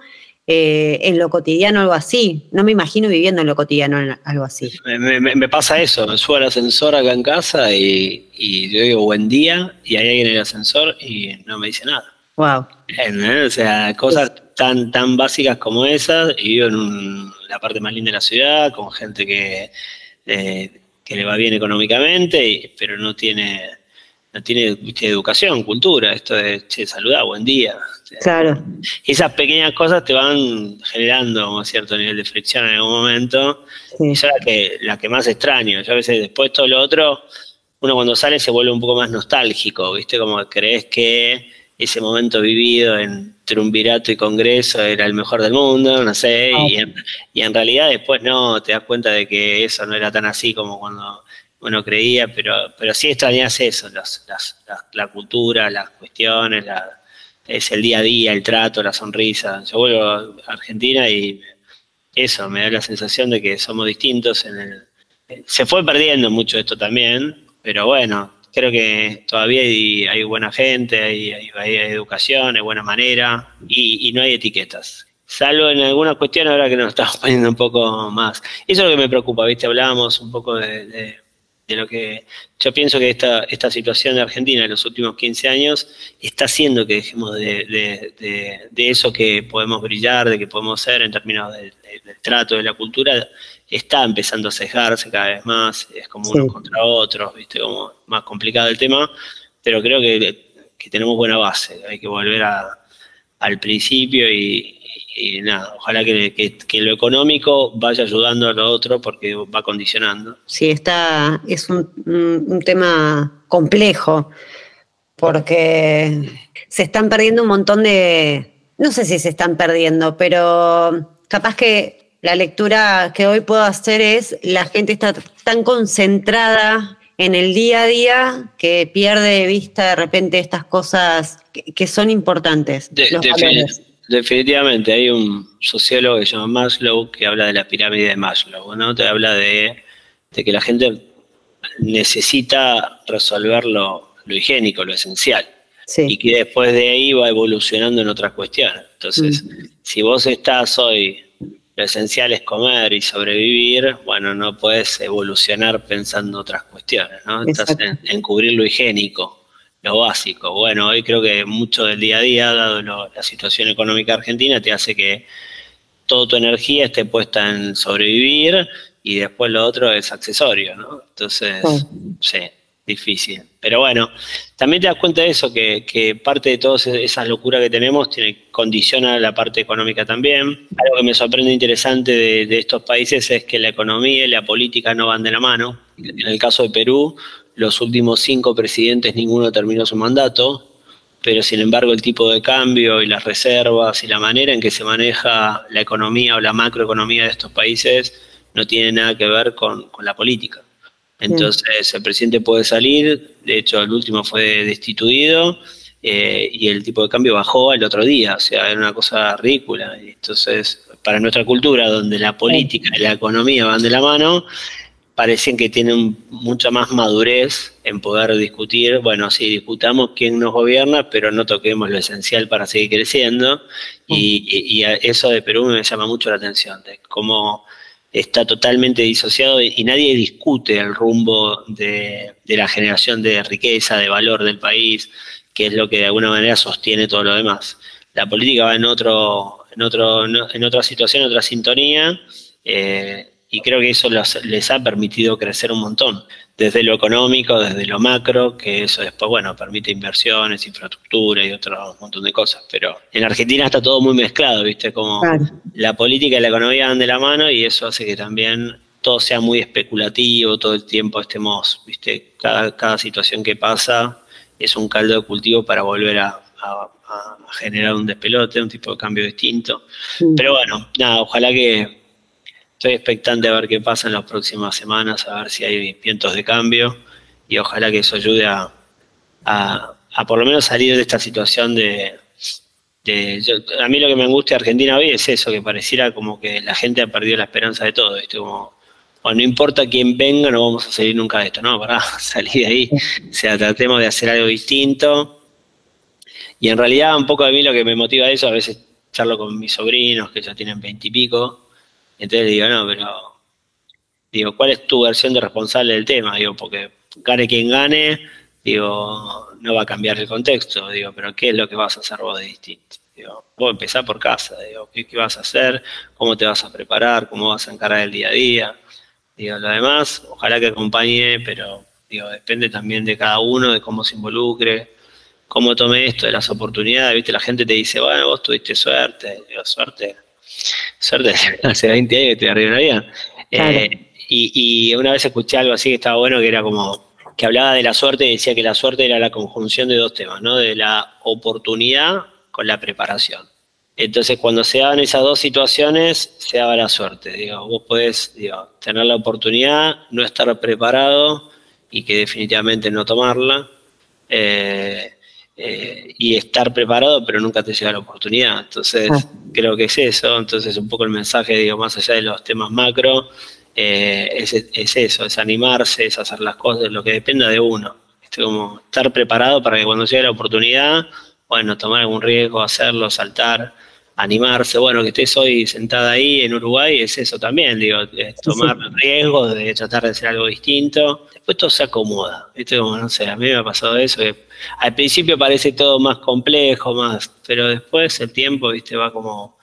eh, 0.47 0.99
en 1.01 1.17
lo 1.17 1.29
cotidiano 1.29 1.81
algo 1.81 1.93
así. 1.93 2.47
No 2.51 2.63
me 2.63 2.71
imagino 2.71 3.09
viviendo 3.09 3.41
en 3.41 3.47
lo 3.47 3.55
cotidiano 3.55 4.17
algo 4.23 4.43
así. 4.43 4.71
Me, 4.85 5.49
pasa 5.49 5.81
eso, 5.81 6.05
me 6.05 6.17
subo 6.17 6.35
al 6.35 6.43
ascensor 6.43 6.95
acá 6.95 7.13
en 7.13 7.23
casa 7.23 7.71
y, 7.71 8.69
yo 8.69 8.81
digo 8.81 9.01
buen 9.03 9.27
día 9.27 9.73
y 9.83 9.95
hay 9.95 10.07
alguien 10.07 10.27
en 10.27 10.33
el 10.35 10.41
ascensor 10.41 10.95
y 10.99 11.35
no 11.45 11.57
me 11.57 11.67
dice 11.67 11.85
nada. 11.85 12.05
Wow. 12.35 12.67
O 13.45 13.49
sea, 13.49 13.95
cosas 13.95 14.33
tan, 14.55 14.91
tan 14.91 15.17
básicas 15.17 15.57
como 15.57 15.85
esas 15.85 16.33
y 16.37 16.49
vivo 16.49 16.67
en 16.67 17.31
la 17.49 17.59
parte 17.59 17.79
más 17.79 17.93
linda 17.93 18.09
de 18.09 18.13
la 18.17 18.21
ciudad 18.21 18.71
con 18.71 18.91
gente 18.91 19.25
que, 19.25 19.71
eh, 20.25 20.81
que 21.03 21.15
le 21.15 21.25
va 21.25 21.37
bien 21.37 21.53
económicamente, 21.53 22.73
pero 22.77 22.97
no 22.97 23.15
tiene 23.15 23.61
no 24.35 24.43
tiene 24.43 24.77
educación, 25.01 25.63
cultura, 25.63 26.11
esto 26.11 26.35
de, 26.35 26.67
che, 26.67 26.85
saludá, 26.85 27.23
buen 27.23 27.45
día. 27.45 27.77
Claro. 28.19 28.61
Esas 29.05 29.31
pequeñas 29.31 29.71
cosas 29.71 30.03
te 30.03 30.11
van 30.11 30.77
generando 30.83 31.55
un 31.55 31.63
cierto 31.63 31.97
nivel 31.97 32.17
de 32.17 32.25
fricción 32.25 32.67
en 32.67 32.75
algún 32.75 32.91
momento. 32.91 33.63
Y 33.97 34.11
eso 34.11 34.27
es 34.27 34.33
la 34.37 34.45
que, 34.45 34.77
la 34.81 34.97
que 34.97 35.07
más 35.07 35.25
extraño. 35.27 35.81
Yo 35.81 35.93
a 35.93 35.95
veces 35.95 36.19
después 36.19 36.51
todo 36.51 36.67
lo 36.67 36.81
otro, 36.81 37.23
uno 37.79 37.93
cuando 37.93 38.13
sale 38.13 38.37
se 38.37 38.51
vuelve 38.51 38.73
un 38.73 38.81
poco 38.81 38.97
más 38.97 39.09
nostálgico, 39.09 39.93
¿viste? 39.93 40.19
Como 40.19 40.43
crees 40.49 40.85
que 40.85 41.49
ese 41.77 42.01
momento 42.01 42.41
vivido 42.41 42.99
en 42.99 43.37
Triunvirato 43.45 44.11
y 44.11 44.17
Congreso 44.17 44.81
era 44.81 45.05
el 45.05 45.13
mejor 45.13 45.41
del 45.41 45.53
mundo, 45.53 46.03
no 46.03 46.13
sé, 46.13 46.51
y, 46.67 46.75
en, 46.75 46.93
y 47.33 47.41
en 47.41 47.53
realidad 47.53 47.89
después 47.89 48.21
no, 48.21 48.61
te 48.61 48.73
das 48.73 48.83
cuenta 48.83 49.11
de 49.11 49.27
que 49.27 49.63
eso 49.63 49.85
no 49.85 49.95
era 49.95 50.11
tan 50.11 50.25
así 50.25 50.53
como 50.53 50.79
cuando 50.79 51.23
uno 51.65 51.83
creía, 51.83 52.27
pero, 52.27 52.73
pero 52.77 52.93
sí 52.93 53.09
extrañas 53.09 53.59
eso, 53.59 53.89
la 54.93 55.07
cultura, 55.07 55.69
las 55.69 55.89
cuestiones, 55.91 56.65
es 57.47 57.71
el 57.71 57.81
día 57.81 57.99
a 57.99 58.01
día, 58.01 58.33
el 58.33 58.43
trato, 58.43 58.81
la 58.81 58.93
sonrisa. 58.93 59.63
Yo 59.63 59.79
vuelvo 59.79 60.03
a 60.03 60.33
Argentina 60.47 61.09
y 61.09 61.41
eso, 62.15 62.49
me 62.49 62.61
da 62.61 62.69
la 62.69 62.81
sensación 62.81 63.29
de 63.29 63.41
que 63.41 63.57
somos 63.57 63.85
distintos. 63.85 64.45
En 64.45 64.59
el, 64.59 65.43
se 65.45 65.65
fue 65.65 65.85
perdiendo 65.85 66.29
mucho 66.29 66.57
esto 66.57 66.77
también, 66.77 67.45
pero 67.61 67.85
bueno, 67.87 68.33
creo 68.53 68.71
que 68.71 69.25
todavía 69.27 69.61
hay, 70.11 70.23
buena 70.23 70.51
gente, 70.51 71.01
hay, 71.01 71.31
hay, 71.31 71.75
educación, 71.75 72.55
hay 72.55 72.61
buena 72.61 72.83
manera 72.83 73.55
y, 73.67 74.11
no 74.13 74.21
hay 74.21 74.33
etiquetas. 74.33 75.07
Salvo 75.27 75.69
en 75.69 75.81
algunas 75.81 76.17
cuestiones 76.17 76.51
ahora 76.51 76.69
que 76.69 76.77
nos 76.77 76.87
estamos 76.89 77.17
poniendo 77.17 77.49
un 77.49 77.55
poco 77.55 78.11
más. 78.11 78.41
Eso 78.67 78.83
es 78.83 78.89
lo 78.89 78.95
que 78.95 79.01
me 79.01 79.09
preocupa, 79.09 79.45
¿viste? 79.45 79.65
Hablábamos 79.65 80.19
un 80.19 80.31
poco 80.31 80.55
de 80.55 81.24
lo 81.67 81.87
que 81.87 82.27
yo 82.59 82.73
pienso 82.73 82.99
que 82.99 83.09
esta, 83.09 83.43
esta 83.45 83.71
situación 83.71 84.15
de 84.15 84.21
Argentina 84.21 84.65
en 84.65 84.69
los 84.69 84.85
últimos 84.85 85.15
15 85.15 85.49
años 85.49 85.87
está 86.19 86.45
haciendo 86.45 86.85
que 86.85 86.95
dejemos 86.95 87.33
de, 87.33 88.13
de, 88.71 88.89
eso 88.89 89.11
que 89.11 89.41
podemos 89.41 89.81
brillar, 89.81 90.29
de 90.29 90.37
que 90.37 90.45
podemos 90.45 90.79
ser 90.79 91.01
en 91.01 91.11
términos 91.11 91.51
del 91.53 91.73
trato, 92.21 92.55
de 92.55 92.63
la 92.63 92.73
cultura, 92.73 93.27
está 93.67 94.03
empezando 94.03 94.49
a 94.49 94.51
sesgarse 94.51 95.09
cada 95.09 95.29
vez 95.29 95.45
más, 95.45 95.87
es 95.95 96.07
como 96.07 96.29
unos 96.29 96.53
contra 96.53 96.83
otros, 96.83 97.33
¿viste? 97.33 97.59
como 97.59 97.93
más 98.05 98.21
complicado 98.23 98.67
el 98.67 98.77
tema, 98.77 99.09
pero 99.63 99.81
creo 99.81 99.99
que, 99.99 100.69
que 100.77 100.89
tenemos 100.91 101.15
buena 101.15 101.37
base, 101.37 101.81
hay 101.89 101.97
que 101.97 102.07
volver 102.07 102.43
a, 102.43 102.85
al 103.39 103.59
principio 103.59 104.31
y, 104.31 104.74
y 105.17 105.41
nada, 105.41 105.73
ojalá 105.77 106.03
que, 106.03 106.57
lo 106.73 106.93
económico 106.93 107.71
vaya 107.71 108.03
ayudando 108.03 108.49
a 108.49 108.53
lo 108.53 108.69
otro 108.69 108.99
porque 108.99 109.33
va 109.33 109.63
condicionando. 109.63 110.37
Sí, 110.45 110.69
está, 110.69 111.41
es 111.47 111.69
un, 111.69 112.61
tema 112.65 113.45
complejo 113.47 114.29
porque 115.15 116.29
se 116.67 116.83
están 116.83 117.07
perdiendo 117.07 117.43
un 117.43 117.47
montón 117.47 117.83
de, 117.83 118.51
no 118.77 118.91
sé 118.91 119.05
si 119.05 119.17
se 119.17 119.29
están 119.29 119.55
perdiendo, 119.55 120.17
pero 120.17 121.15
capaz 121.29 121.55
que 121.55 122.17
la 122.21 122.35
lectura 122.35 123.13
que 123.15 123.25
hoy 123.25 123.39
puedo 123.39 123.63
hacer 123.63 124.01
es 124.01 124.37
la 124.43 124.65
gente 124.65 124.91
está 124.91 125.13
tan 125.45 125.63
concentrada 125.63 126.99
en 127.17 127.35
el 127.35 127.53
día 127.53 127.83
a 127.83 127.87
día 127.87 128.53
que 128.57 128.91
pierde 128.93 129.39
de 129.39 129.47
vista 129.47 129.91
de 129.91 129.95
repente 129.95 130.39
estas 130.39 130.65
cosas 130.65 131.37
que, 131.53 131.87
son 131.87 132.09
importantes. 132.09 132.91
los 133.11 133.25
Definitivamente, 134.07 134.93
hay 134.93 135.09
un 135.09 135.47
sociólogo 135.59 136.19
que 136.19 136.25
se 136.25 136.33
llama 136.33 136.47
Maslow 136.47 137.09
que 137.09 137.25
habla 137.25 137.47
de 137.47 137.53
la 137.53 137.67
pirámide 137.67 138.09
de 138.09 138.15
Maslow, 138.15 138.75
¿no? 138.75 138.93
Te 138.93 139.07
habla 139.07 139.33
de, 139.33 139.83
que 140.31 140.51
la 140.51 140.61
gente 140.61 141.01
necesita 141.79 143.01
resolver 143.07 143.65
lo, 143.65 144.15
higiénico, 144.27 144.85
lo 144.85 144.93
esencial. 144.93 145.47
Y 145.97 146.17
que 146.17 146.37
después 146.37 146.73
de 146.73 146.89
ahí 146.89 147.13
va 147.13 147.29
evolucionando 147.29 148.01
en 148.01 148.07
otras 148.07 148.33
cuestiones. 148.33 148.83
Entonces, 148.93 149.43
mm. 149.43 149.65
si 149.83 150.01
vos 150.01 150.25
estás 150.25 150.79
hoy, 150.79 151.23
lo 151.75 151.83
esencial 151.83 152.33
es 152.33 152.41
comer 152.41 152.93
y 152.93 153.01
sobrevivir, 153.01 153.97
bueno, 154.03 154.33
no 154.33 154.57
puedes 154.57 154.99
evolucionar 154.99 155.85
pensando 155.85 156.39
otras 156.39 156.63
cuestiones, 156.63 157.21
¿no? 157.25 157.43
Estás 157.43 157.75
en 157.79 158.21
cubrir 158.21 158.53
lo 158.53 158.65
higiénico 158.65 159.44
lo 159.85 159.99
básico. 159.99 160.51
Bueno, 160.51 160.87
hoy 160.87 161.03
creo 161.03 161.21
que 161.21 161.45
mucho 161.45 161.85
del 161.85 161.99
día 161.99 162.17
a 162.17 162.21
día, 162.21 162.53
dado 162.53 162.81
la 162.81 163.23
situación 163.23 163.69
económica 163.69 164.15
argentina, 164.15 164.59
te 164.59 164.73
hace 164.73 164.95
que 164.95 165.27
toda 166.07 166.27
tu 166.27 166.35
energía 166.35 166.85
esté 166.85 167.05
puesta 167.05 167.49
en 167.49 167.75
sobrevivir 167.75 168.67
y 169.03 169.17
después 169.17 169.51
lo 169.51 169.63
otro 169.63 169.91
es 169.91 170.11
accesorio, 170.11 170.75
¿no? 170.75 171.03
Entonces, 171.07 171.63
sí, 172.19 172.39
difícil. 172.85 173.43
Pero 173.59 173.79
bueno, 173.81 174.09
también 174.55 174.81
te 174.81 174.87
das 174.87 174.97
cuenta 174.97 175.21
de 175.21 175.29
eso, 175.29 175.53
que, 175.53 176.19
parte 176.23 176.49
de 176.49 176.57
todas 176.57 176.87
esas 176.87 177.27
locuras 177.27 177.61
que 177.61 177.69
tenemos 177.69 178.09
tiene, 178.09 178.45
condiciona 178.49 179.19
la 179.19 179.35
parte 179.35 179.61
económica 179.61 180.03
también. 180.03 180.67
Algo 180.77 180.97
que 180.97 181.03
me 181.03 181.13
sorprende 181.13 181.53
interesante 181.53 182.11
de, 182.11 182.45
de 182.47 182.57
estos 182.57 182.81
países 182.81 183.29
es 183.29 183.43
que 183.43 183.59
la 183.59 183.69
economía 183.69 184.25
y 184.25 184.29
la 184.29 184.43
política 184.43 184.95
no 184.95 185.05
van 185.07 185.21
de 185.21 185.31
la 185.31 185.39
mano. 185.39 185.79
En 185.97 186.27
el 186.27 186.39
caso 186.39 186.63
de 186.63 186.71
Perú, 186.71 187.15
los 187.55 187.81
últimos 187.81 188.19
cinco 188.19 188.53
presidentes 188.53 189.15
ninguno 189.15 189.51
terminó 189.51 189.85
su 189.85 189.95
mandato, 189.95 190.67
pero 191.23 191.41
sin 191.41 191.61
embargo 191.61 191.93
el 191.93 192.01
tipo 192.01 192.29
de 192.31 192.41
cambio 192.41 193.01
y 193.01 193.07
las 193.07 193.23
reservas 193.23 194.03
y 194.03 194.07
la 194.07 194.19
manera 194.19 194.53
en 194.53 194.59
que 194.59 194.71
se 194.71 194.83
maneja 194.83 195.65
la 195.69 195.81
economía 195.81 196.35
o 196.35 196.41
la 196.41 196.53
macroeconomía 196.53 197.23
de 197.23 197.29
estos 197.29 197.51
países 197.51 198.13
no 198.53 198.67
tiene 198.67 198.91
nada 198.91 199.17
que 199.17 199.27
ver 199.27 199.55
con, 199.55 199.89
la 200.01 200.15
política. 200.15 200.61
Entonces 201.19 201.93
el 201.93 202.03
presidente 202.03 202.41
puede 202.41 202.63
salir, 202.63 203.35
de 203.43 203.57
hecho 203.57 203.81
el 203.81 203.91
último 203.91 204.23
fue 204.23 204.65
destituido 204.65 205.57
eh, 206.03 206.49
y 206.51 206.67
el 206.67 206.83
tipo 206.83 207.01
de 207.01 207.09
cambio 207.09 207.33
bajó 207.33 207.73
el 207.73 207.83
otro 207.83 208.03
día, 208.05 208.35
o 208.35 208.39
sea, 208.39 208.69
era 208.69 208.79
una 208.79 208.93
cosa 208.93 209.35
ridícula. 209.37 209.97
Entonces, 209.97 210.87
para 211.03 211.19
nuestra 211.19 211.43
cultura, 211.45 211.89
donde 211.89 212.19
la 212.19 212.37
política 212.37 212.89
y 212.95 212.99
la 212.99 213.13
economía 213.13 213.65
van 213.65 213.81
de 213.81 213.89
la 213.89 214.01
mano, 214.01 214.45
parecen 215.15 215.55
que 215.55 215.69
tienen 215.69 216.17
mucha 216.29 216.69
más 216.71 216.91
madurez 216.91 217.73
en 217.85 218.01
poder 218.01 218.35
discutir, 218.35 218.99
bueno, 218.99 219.31
sí, 219.31 219.49
discutamos 219.49 220.11
quién 220.13 220.37
nos 220.37 220.51
gobierna, 220.51 221.09
pero 221.09 221.31
no 221.31 221.45
toquemos 221.45 221.89
lo 221.89 221.97
esencial 221.97 222.49
para 222.49 222.67
seguir 222.67 222.89
creciendo. 222.89 223.61
Y, 224.07 224.83
eso 225.01 225.29
de 225.29 225.41
Perú 225.41 225.65
me 225.65 225.81
llama 225.81 226.05
mucho 226.05 226.29
la 226.29 226.35
atención, 226.35 226.83
de 226.83 226.99
cómo 227.07 227.65
está 228.11 228.45
totalmente 228.45 229.01
disociado 229.03 229.61
y, 229.61 229.83
nadie 229.85 230.15
discute 230.15 230.77
el 230.77 230.93
rumbo 230.93 231.63
de, 231.67 232.35
la 232.45 232.67
generación 232.67 233.21
de 233.21 233.41
riqueza, 233.43 233.97
de 233.97 234.09
valor 234.09 234.43
del 234.43 234.59
país, 234.59 235.09
que 235.53 235.67
es 235.67 235.73
lo 235.73 235.89
que 235.89 235.99
de 235.99 236.05
alguna 236.07 236.29
manera 236.29 236.57
sostiene 236.57 237.07
todo 237.07 237.23
lo 237.23 237.35
demás. 237.35 237.77
La 238.13 238.27
política 238.27 238.65
va 238.65 238.75
en 238.75 238.83
otro, 238.83 239.65
en 239.73 239.81
otro, 239.81 240.25
en 240.25 240.63
otra 240.63 240.83
situación, 240.83 241.23
en 241.23 241.29
otra 241.29 241.41
sintonía. 241.41 242.19
Eh, 242.63 243.29
y 243.55 243.61
creo 243.61 243.79
que 243.79 243.89
eso 243.89 244.09
les 244.09 244.71
ha 244.71 244.83
permitido 244.83 245.37
crecer 245.37 245.71
un 245.71 245.79
montón, 245.79 246.25
desde 246.57 246.83
lo 246.83 246.93
económico, 246.93 247.57
desde 247.57 247.85
lo 247.85 247.99
macro, 247.99 248.57
que 248.57 248.83
eso 248.83 249.01
después, 249.01 249.29
bueno, 249.29 249.55
permite 249.55 249.91
inversiones, 249.91 250.67
infraestructura 250.67 251.45
y 251.45 251.53
otro 251.53 251.95
montón 252.01 252.23
de 252.23 252.33
cosas. 252.33 252.65
Pero 252.69 252.97
en 253.13 253.23
Argentina 253.23 253.63
está 253.63 253.81
todo 253.81 254.01
muy 254.01 254.13
mezclado, 254.13 254.63
¿viste? 254.63 254.91
Como 254.91 255.21
la 255.73 255.95
política 255.95 256.37
y 256.37 256.41
la 256.41 256.49
economía 256.49 256.89
van 256.89 256.99
de 256.99 257.07
la 257.07 257.17
mano 257.17 257.49
y 257.49 257.63
eso 257.63 257.87
hace 257.87 258.05
que 258.05 258.17
también 258.17 258.77
todo 258.99 259.21
sea 259.21 259.39
muy 259.39 259.59
especulativo, 259.59 260.59
todo 260.59 260.73
el 260.73 260.83
tiempo 260.83 261.21
estemos, 261.21 261.81
¿viste? 261.87 262.33
Cada, 262.41 262.75
cada 262.75 262.97
situación 262.97 263.41
que 263.41 263.55
pasa 263.55 264.19
es 264.59 264.75
un 264.75 264.89
caldo 264.89 265.21
de 265.21 265.25
cultivo 265.25 265.63
para 265.63 265.81
volver 265.81 266.19
a, 266.19 266.41
generar 267.51 267.93
un 267.93 268.05
despelote, 268.05 268.61
un 268.61 268.67
tipo 268.67 268.91
de 268.91 268.97
cambio 268.97 269.23
distinto. 269.23 269.83
Pero 270.35 270.53
bueno, 270.53 270.89
nada, 270.97 271.21
ojalá 271.21 271.49
que 271.49 272.04
estoy 272.77 272.93
expectante 272.93 273.47
a 273.47 273.53
ver 273.53 273.67
qué 273.67 273.81
pasa 273.81 274.07
en 274.07 274.13
las 274.13 274.25
próximas 274.25 274.75
semanas, 274.75 275.27
a 275.27 275.41
ver 275.41 275.49
si 275.49 275.63
hay 275.63 275.93
vientos 275.93 276.33
de 276.33 276.43
cambio 276.43 276.97
y 277.47 277.57
ojalá 277.57 277.91
que 277.91 277.99
eso 277.99 278.15
ayude 278.15 278.45
a, 278.45 278.71
a, 279.45 280.25
por 280.27 280.39
lo 280.39 280.45
menos 280.45 280.65
salir 280.65 280.95
de 280.95 281.01
esta 281.01 281.19
situación 281.19 281.75
de... 281.75 282.15
a 283.79 283.87
mí 283.87 283.99
lo 283.99 284.07
que 284.07 284.15
me 284.15 284.23
angustia 284.23 284.57
de 284.57 284.63
Argentina 284.63 284.97
hoy 284.97 285.11
es 285.11 285.27
eso, 285.29 285.51
que 285.51 285.61
pareciera 285.61 286.13
como 286.13 286.39
que 286.39 286.61
la 286.61 286.75
gente 286.75 287.01
ha 287.01 287.07
perdido 287.07 287.37
la 287.37 287.45
esperanza 287.45 287.85
de 287.85 287.93
todo, 287.93 288.15
¿viste? 288.15 288.37
Como, 288.37 288.73
no 289.23 289.41
importa 289.41 289.87
quién 289.87 290.17
venga, 290.17 290.51
no 290.51 290.65
vamos 290.65 290.87
a 290.87 290.91
salir 290.91 291.15
nunca 291.15 291.39
de 291.39 291.47
esto, 291.47 291.61
¿no? 291.61 291.79
Para 291.81 291.99
salir 292.19 292.53
de 292.53 292.65
ahí, 292.65 292.89
o 292.91 293.33
sea, 293.33 293.57
tratemos 293.57 293.99
de 293.99 294.07
hacer 294.07 294.29
algo 294.29 294.47
distinto. 294.47 295.41
Y 296.59 296.69
en 296.69 296.77
realidad 296.77 297.17
un 297.17 297.25
poco 297.25 297.43
a 297.43 297.51
mí 297.51 297.63
lo 297.63 297.73
que 297.73 297.83
me 297.83 297.95
motiva 297.95 298.29
eso, 298.29 298.47
a 298.47 298.51
veces 298.51 298.79
charlo 299.11 299.37
con 299.37 299.57
mis 299.57 299.71
sobrinos 299.71 300.31
que 300.31 300.41
ya 300.41 300.53
tienen 300.55 300.79
veintipico, 300.79 301.64
entonces 302.19 302.47
digo, 302.47 302.67
no, 302.67 302.87
pero 302.87 303.35
digo, 304.31 304.55
¿cuál 304.55 304.71
es 304.71 304.87
tu 304.87 305.01
versión 305.01 305.33
de 305.33 305.41
responsable 305.41 305.93
del 305.93 306.05
tema? 306.05 306.35
Digo, 306.35 306.55
porque 306.55 306.91
gane 307.17 307.47
quien 307.47 307.69
gane, 307.69 308.19
digo, 308.63 309.49
no 309.61 309.75
va 309.75 309.83
a 309.83 309.85
cambiar 309.85 310.19
el 310.19 310.27
contexto, 310.27 310.89
digo, 310.89 311.13
pero 311.13 311.35
¿qué 311.35 311.49
es 311.49 311.55
lo 311.55 311.67
que 311.67 311.75
vas 311.75 311.97
a 311.97 312.01
hacer 312.01 312.19
vos 312.19 312.39
de 312.39 312.45
distinto? 312.45 312.97
Digo, 313.15 313.45
vos 313.57 313.71
empezar 313.71 314.05
por 314.05 314.19
casa, 314.19 314.57
digo, 314.61 314.89
¿qué, 314.93 315.07
vas 315.15 315.37
a 315.37 315.41
hacer? 315.41 315.81
¿Cómo 316.15 316.35
te 316.35 316.45
vas 316.45 316.63
a 316.65 316.71
preparar? 316.71 317.29
¿Cómo 317.29 317.49
vas 317.49 317.67
a 317.67 317.73
encarar 317.73 318.01
el 318.01 318.11
día 318.11 318.29
a 318.29 318.31
día? 318.31 318.75
Digo, 319.37 319.57
lo 319.57 319.69
demás, 319.69 320.23
ojalá 320.29 320.59
que 320.59 320.67
acompañe, 320.67 321.39
pero 321.39 321.85
digo, 322.09 322.27
depende 322.29 322.69
también 322.69 323.05
de 323.05 323.17
cada 323.17 323.39
uno, 323.39 323.71
de 323.71 323.81
cómo 323.81 324.03
se 324.03 324.15
involucre, 324.15 324.95
cómo 325.47 325.75
tome 325.75 326.05
esto 326.05 326.25
de 326.25 326.33
las 326.33 326.49
oportunidades, 326.49 327.15
viste, 327.15 327.31
la 327.31 327.39
gente 327.39 327.65
te 327.65 327.73
dice, 327.73 327.99
bueno, 327.99 328.27
vos 328.27 328.43
tuviste 328.43 328.75
suerte, 328.75 329.43
digo, 329.47 329.63
suerte, 329.63 330.17
suerte, 330.99 331.33
hace 331.63 331.87
20 331.87 332.15
años 332.15 332.25
que 332.25 332.31
estoy 332.33 332.47
arriba 332.47 332.77
de 332.77 333.03
eh, 333.51 334.11
y, 334.27 334.95
una 334.95 335.11
vez 335.11 335.25
escuché 335.25 335.57
algo 335.57 335.73
así 335.73 335.89
que 335.89 335.95
estaba 335.95 336.17
bueno, 336.17 336.39
que 336.39 336.47
era 336.47 336.61
como 336.61 337.15
que 337.37 337.45
hablaba 337.45 337.73
de 337.73 337.83
la 337.83 337.93
suerte 337.93 338.25
y 338.25 338.31
decía 338.31 338.55
que 338.55 338.63
la 338.63 338.73
suerte 338.73 339.05
era 339.05 339.19
la 339.19 339.29
conjunción 339.29 339.89
de 339.89 339.97
dos 339.97 340.13
temas, 340.13 340.41
¿no? 340.41 340.55
De 340.55 340.75
la 340.75 341.17
oportunidad 341.23 342.23
con 342.49 342.65
la 342.65 342.79
preparación. 342.79 343.47
Entonces, 343.97 344.39
cuando 344.39 344.63
se 344.63 344.79
dan 344.79 344.99
esas 344.99 345.21
dos 345.21 345.39
situaciones, 345.39 346.33
se 346.37 346.57
daba 346.57 346.75
la 346.75 346.89
suerte. 346.89 347.31
Digo, 347.31 347.67
vos 347.67 347.83
podés 347.87 348.33
digo, 348.35 348.71
tener 348.79 349.05
la 349.05 349.15
oportunidad, 349.15 350.07
no 350.11 350.23
estar 350.23 350.59
preparado 350.59 351.51
y 351.91 352.03
que 352.03 352.17
definitivamente 352.17 352.91
no 352.91 353.05
tomarla. 353.05 353.69
Eh, 354.27 355.14
eh, 355.57 356.13
y 356.17 356.35
estar 356.35 356.73
preparado, 356.73 357.25
pero 357.25 357.39
nunca 357.39 357.63
te 357.63 357.73
llega 357.73 357.91
la 357.91 357.99
oportunidad. 357.99 358.59
Entonces, 358.59 359.09
ah. 359.11 359.23
creo 359.53 359.77
que 359.77 359.85
es 359.85 359.97
eso. 359.97 360.37
Entonces, 360.37 360.75
un 360.77 360.89
poco 360.89 361.05
el 361.05 361.09
mensaje, 361.09 361.55
digo, 361.57 361.77
más 361.77 361.97
allá 361.97 362.15
de 362.15 362.21
los 362.23 362.43
temas 362.43 362.71
macro, 362.71 363.29
eh, 363.73 364.29
es, 364.33 364.53
eso, 364.95 365.25
es 365.25 365.37
animarse, 365.37 366.05
es 366.05 366.17
hacer 366.19 366.39
las 366.41 366.55
cosas, 366.55 366.91
lo 366.91 367.03
que 367.03 367.13
dependa 367.13 367.47
de 367.49 367.59
uno. 367.59 367.95
Este, 368.21 368.43
como 368.43 368.81
estar 368.85 369.11
preparado 369.13 369.61
para 369.61 369.77
que 369.77 369.85
cuando 369.85 370.05
llegue 370.05 370.23
la 370.23 370.31
oportunidad, 370.31 371.07
bueno, 371.47 371.77
tomar 371.77 372.01
algún 372.01 372.21
riesgo, 372.21 372.61
hacerlo, 372.61 373.09
saltar 373.09 373.73
animarse, 374.17 374.77
bueno, 374.77 375.01
que 375.01 375.09
estés 375.09 375.35
hoy 375.35 375.67
sentada 375.67 376.11
ahí 376.11 376.41
en 376.41 376.53
Uruguay 376.53 377.01
es 377.01 377.17
eso 377.17 377.37
también, 377.37 377.79
digo, 377.79 377.97
tomar 378.41 378.77
riesgos, 378.95 379.53
de 379.53 379.73
tratar 379.73 380.03
de 380.03 380.09
hacer 380.09 380.29
algo 380.29 380.45
distinto, 380.45 381.27
después 381.33 381.57
todo 381.57 381.69
se 381.69 381.83
acomoda, 381.83 382.47
¿viste? 382.55 382.77
Como, 382.77 382.97
no 382.97 383.09
sé, 383.09 383.27
a 383.27 383.35
mí 383.35 383.47
me 383.47 383.55
ha 383.55 383.63
pasado 383.63 383.97
eso, 383.97 384.21
que 384.21 384.45
al 384.79 384.95
principio 384.95 385.37
parece 385.37 385.73
todo 385.73 385.99
más 385.99 386.19
complejo, 386.19 386.93
más, 386.93 387.29
pero 387.45 387.67
después 387.67 388.19
el 388.21 388.31
tiempo, 388.31 388.69
¿viste? 388.69 388.95
Va 388.95 389.11
como 389.11 389.57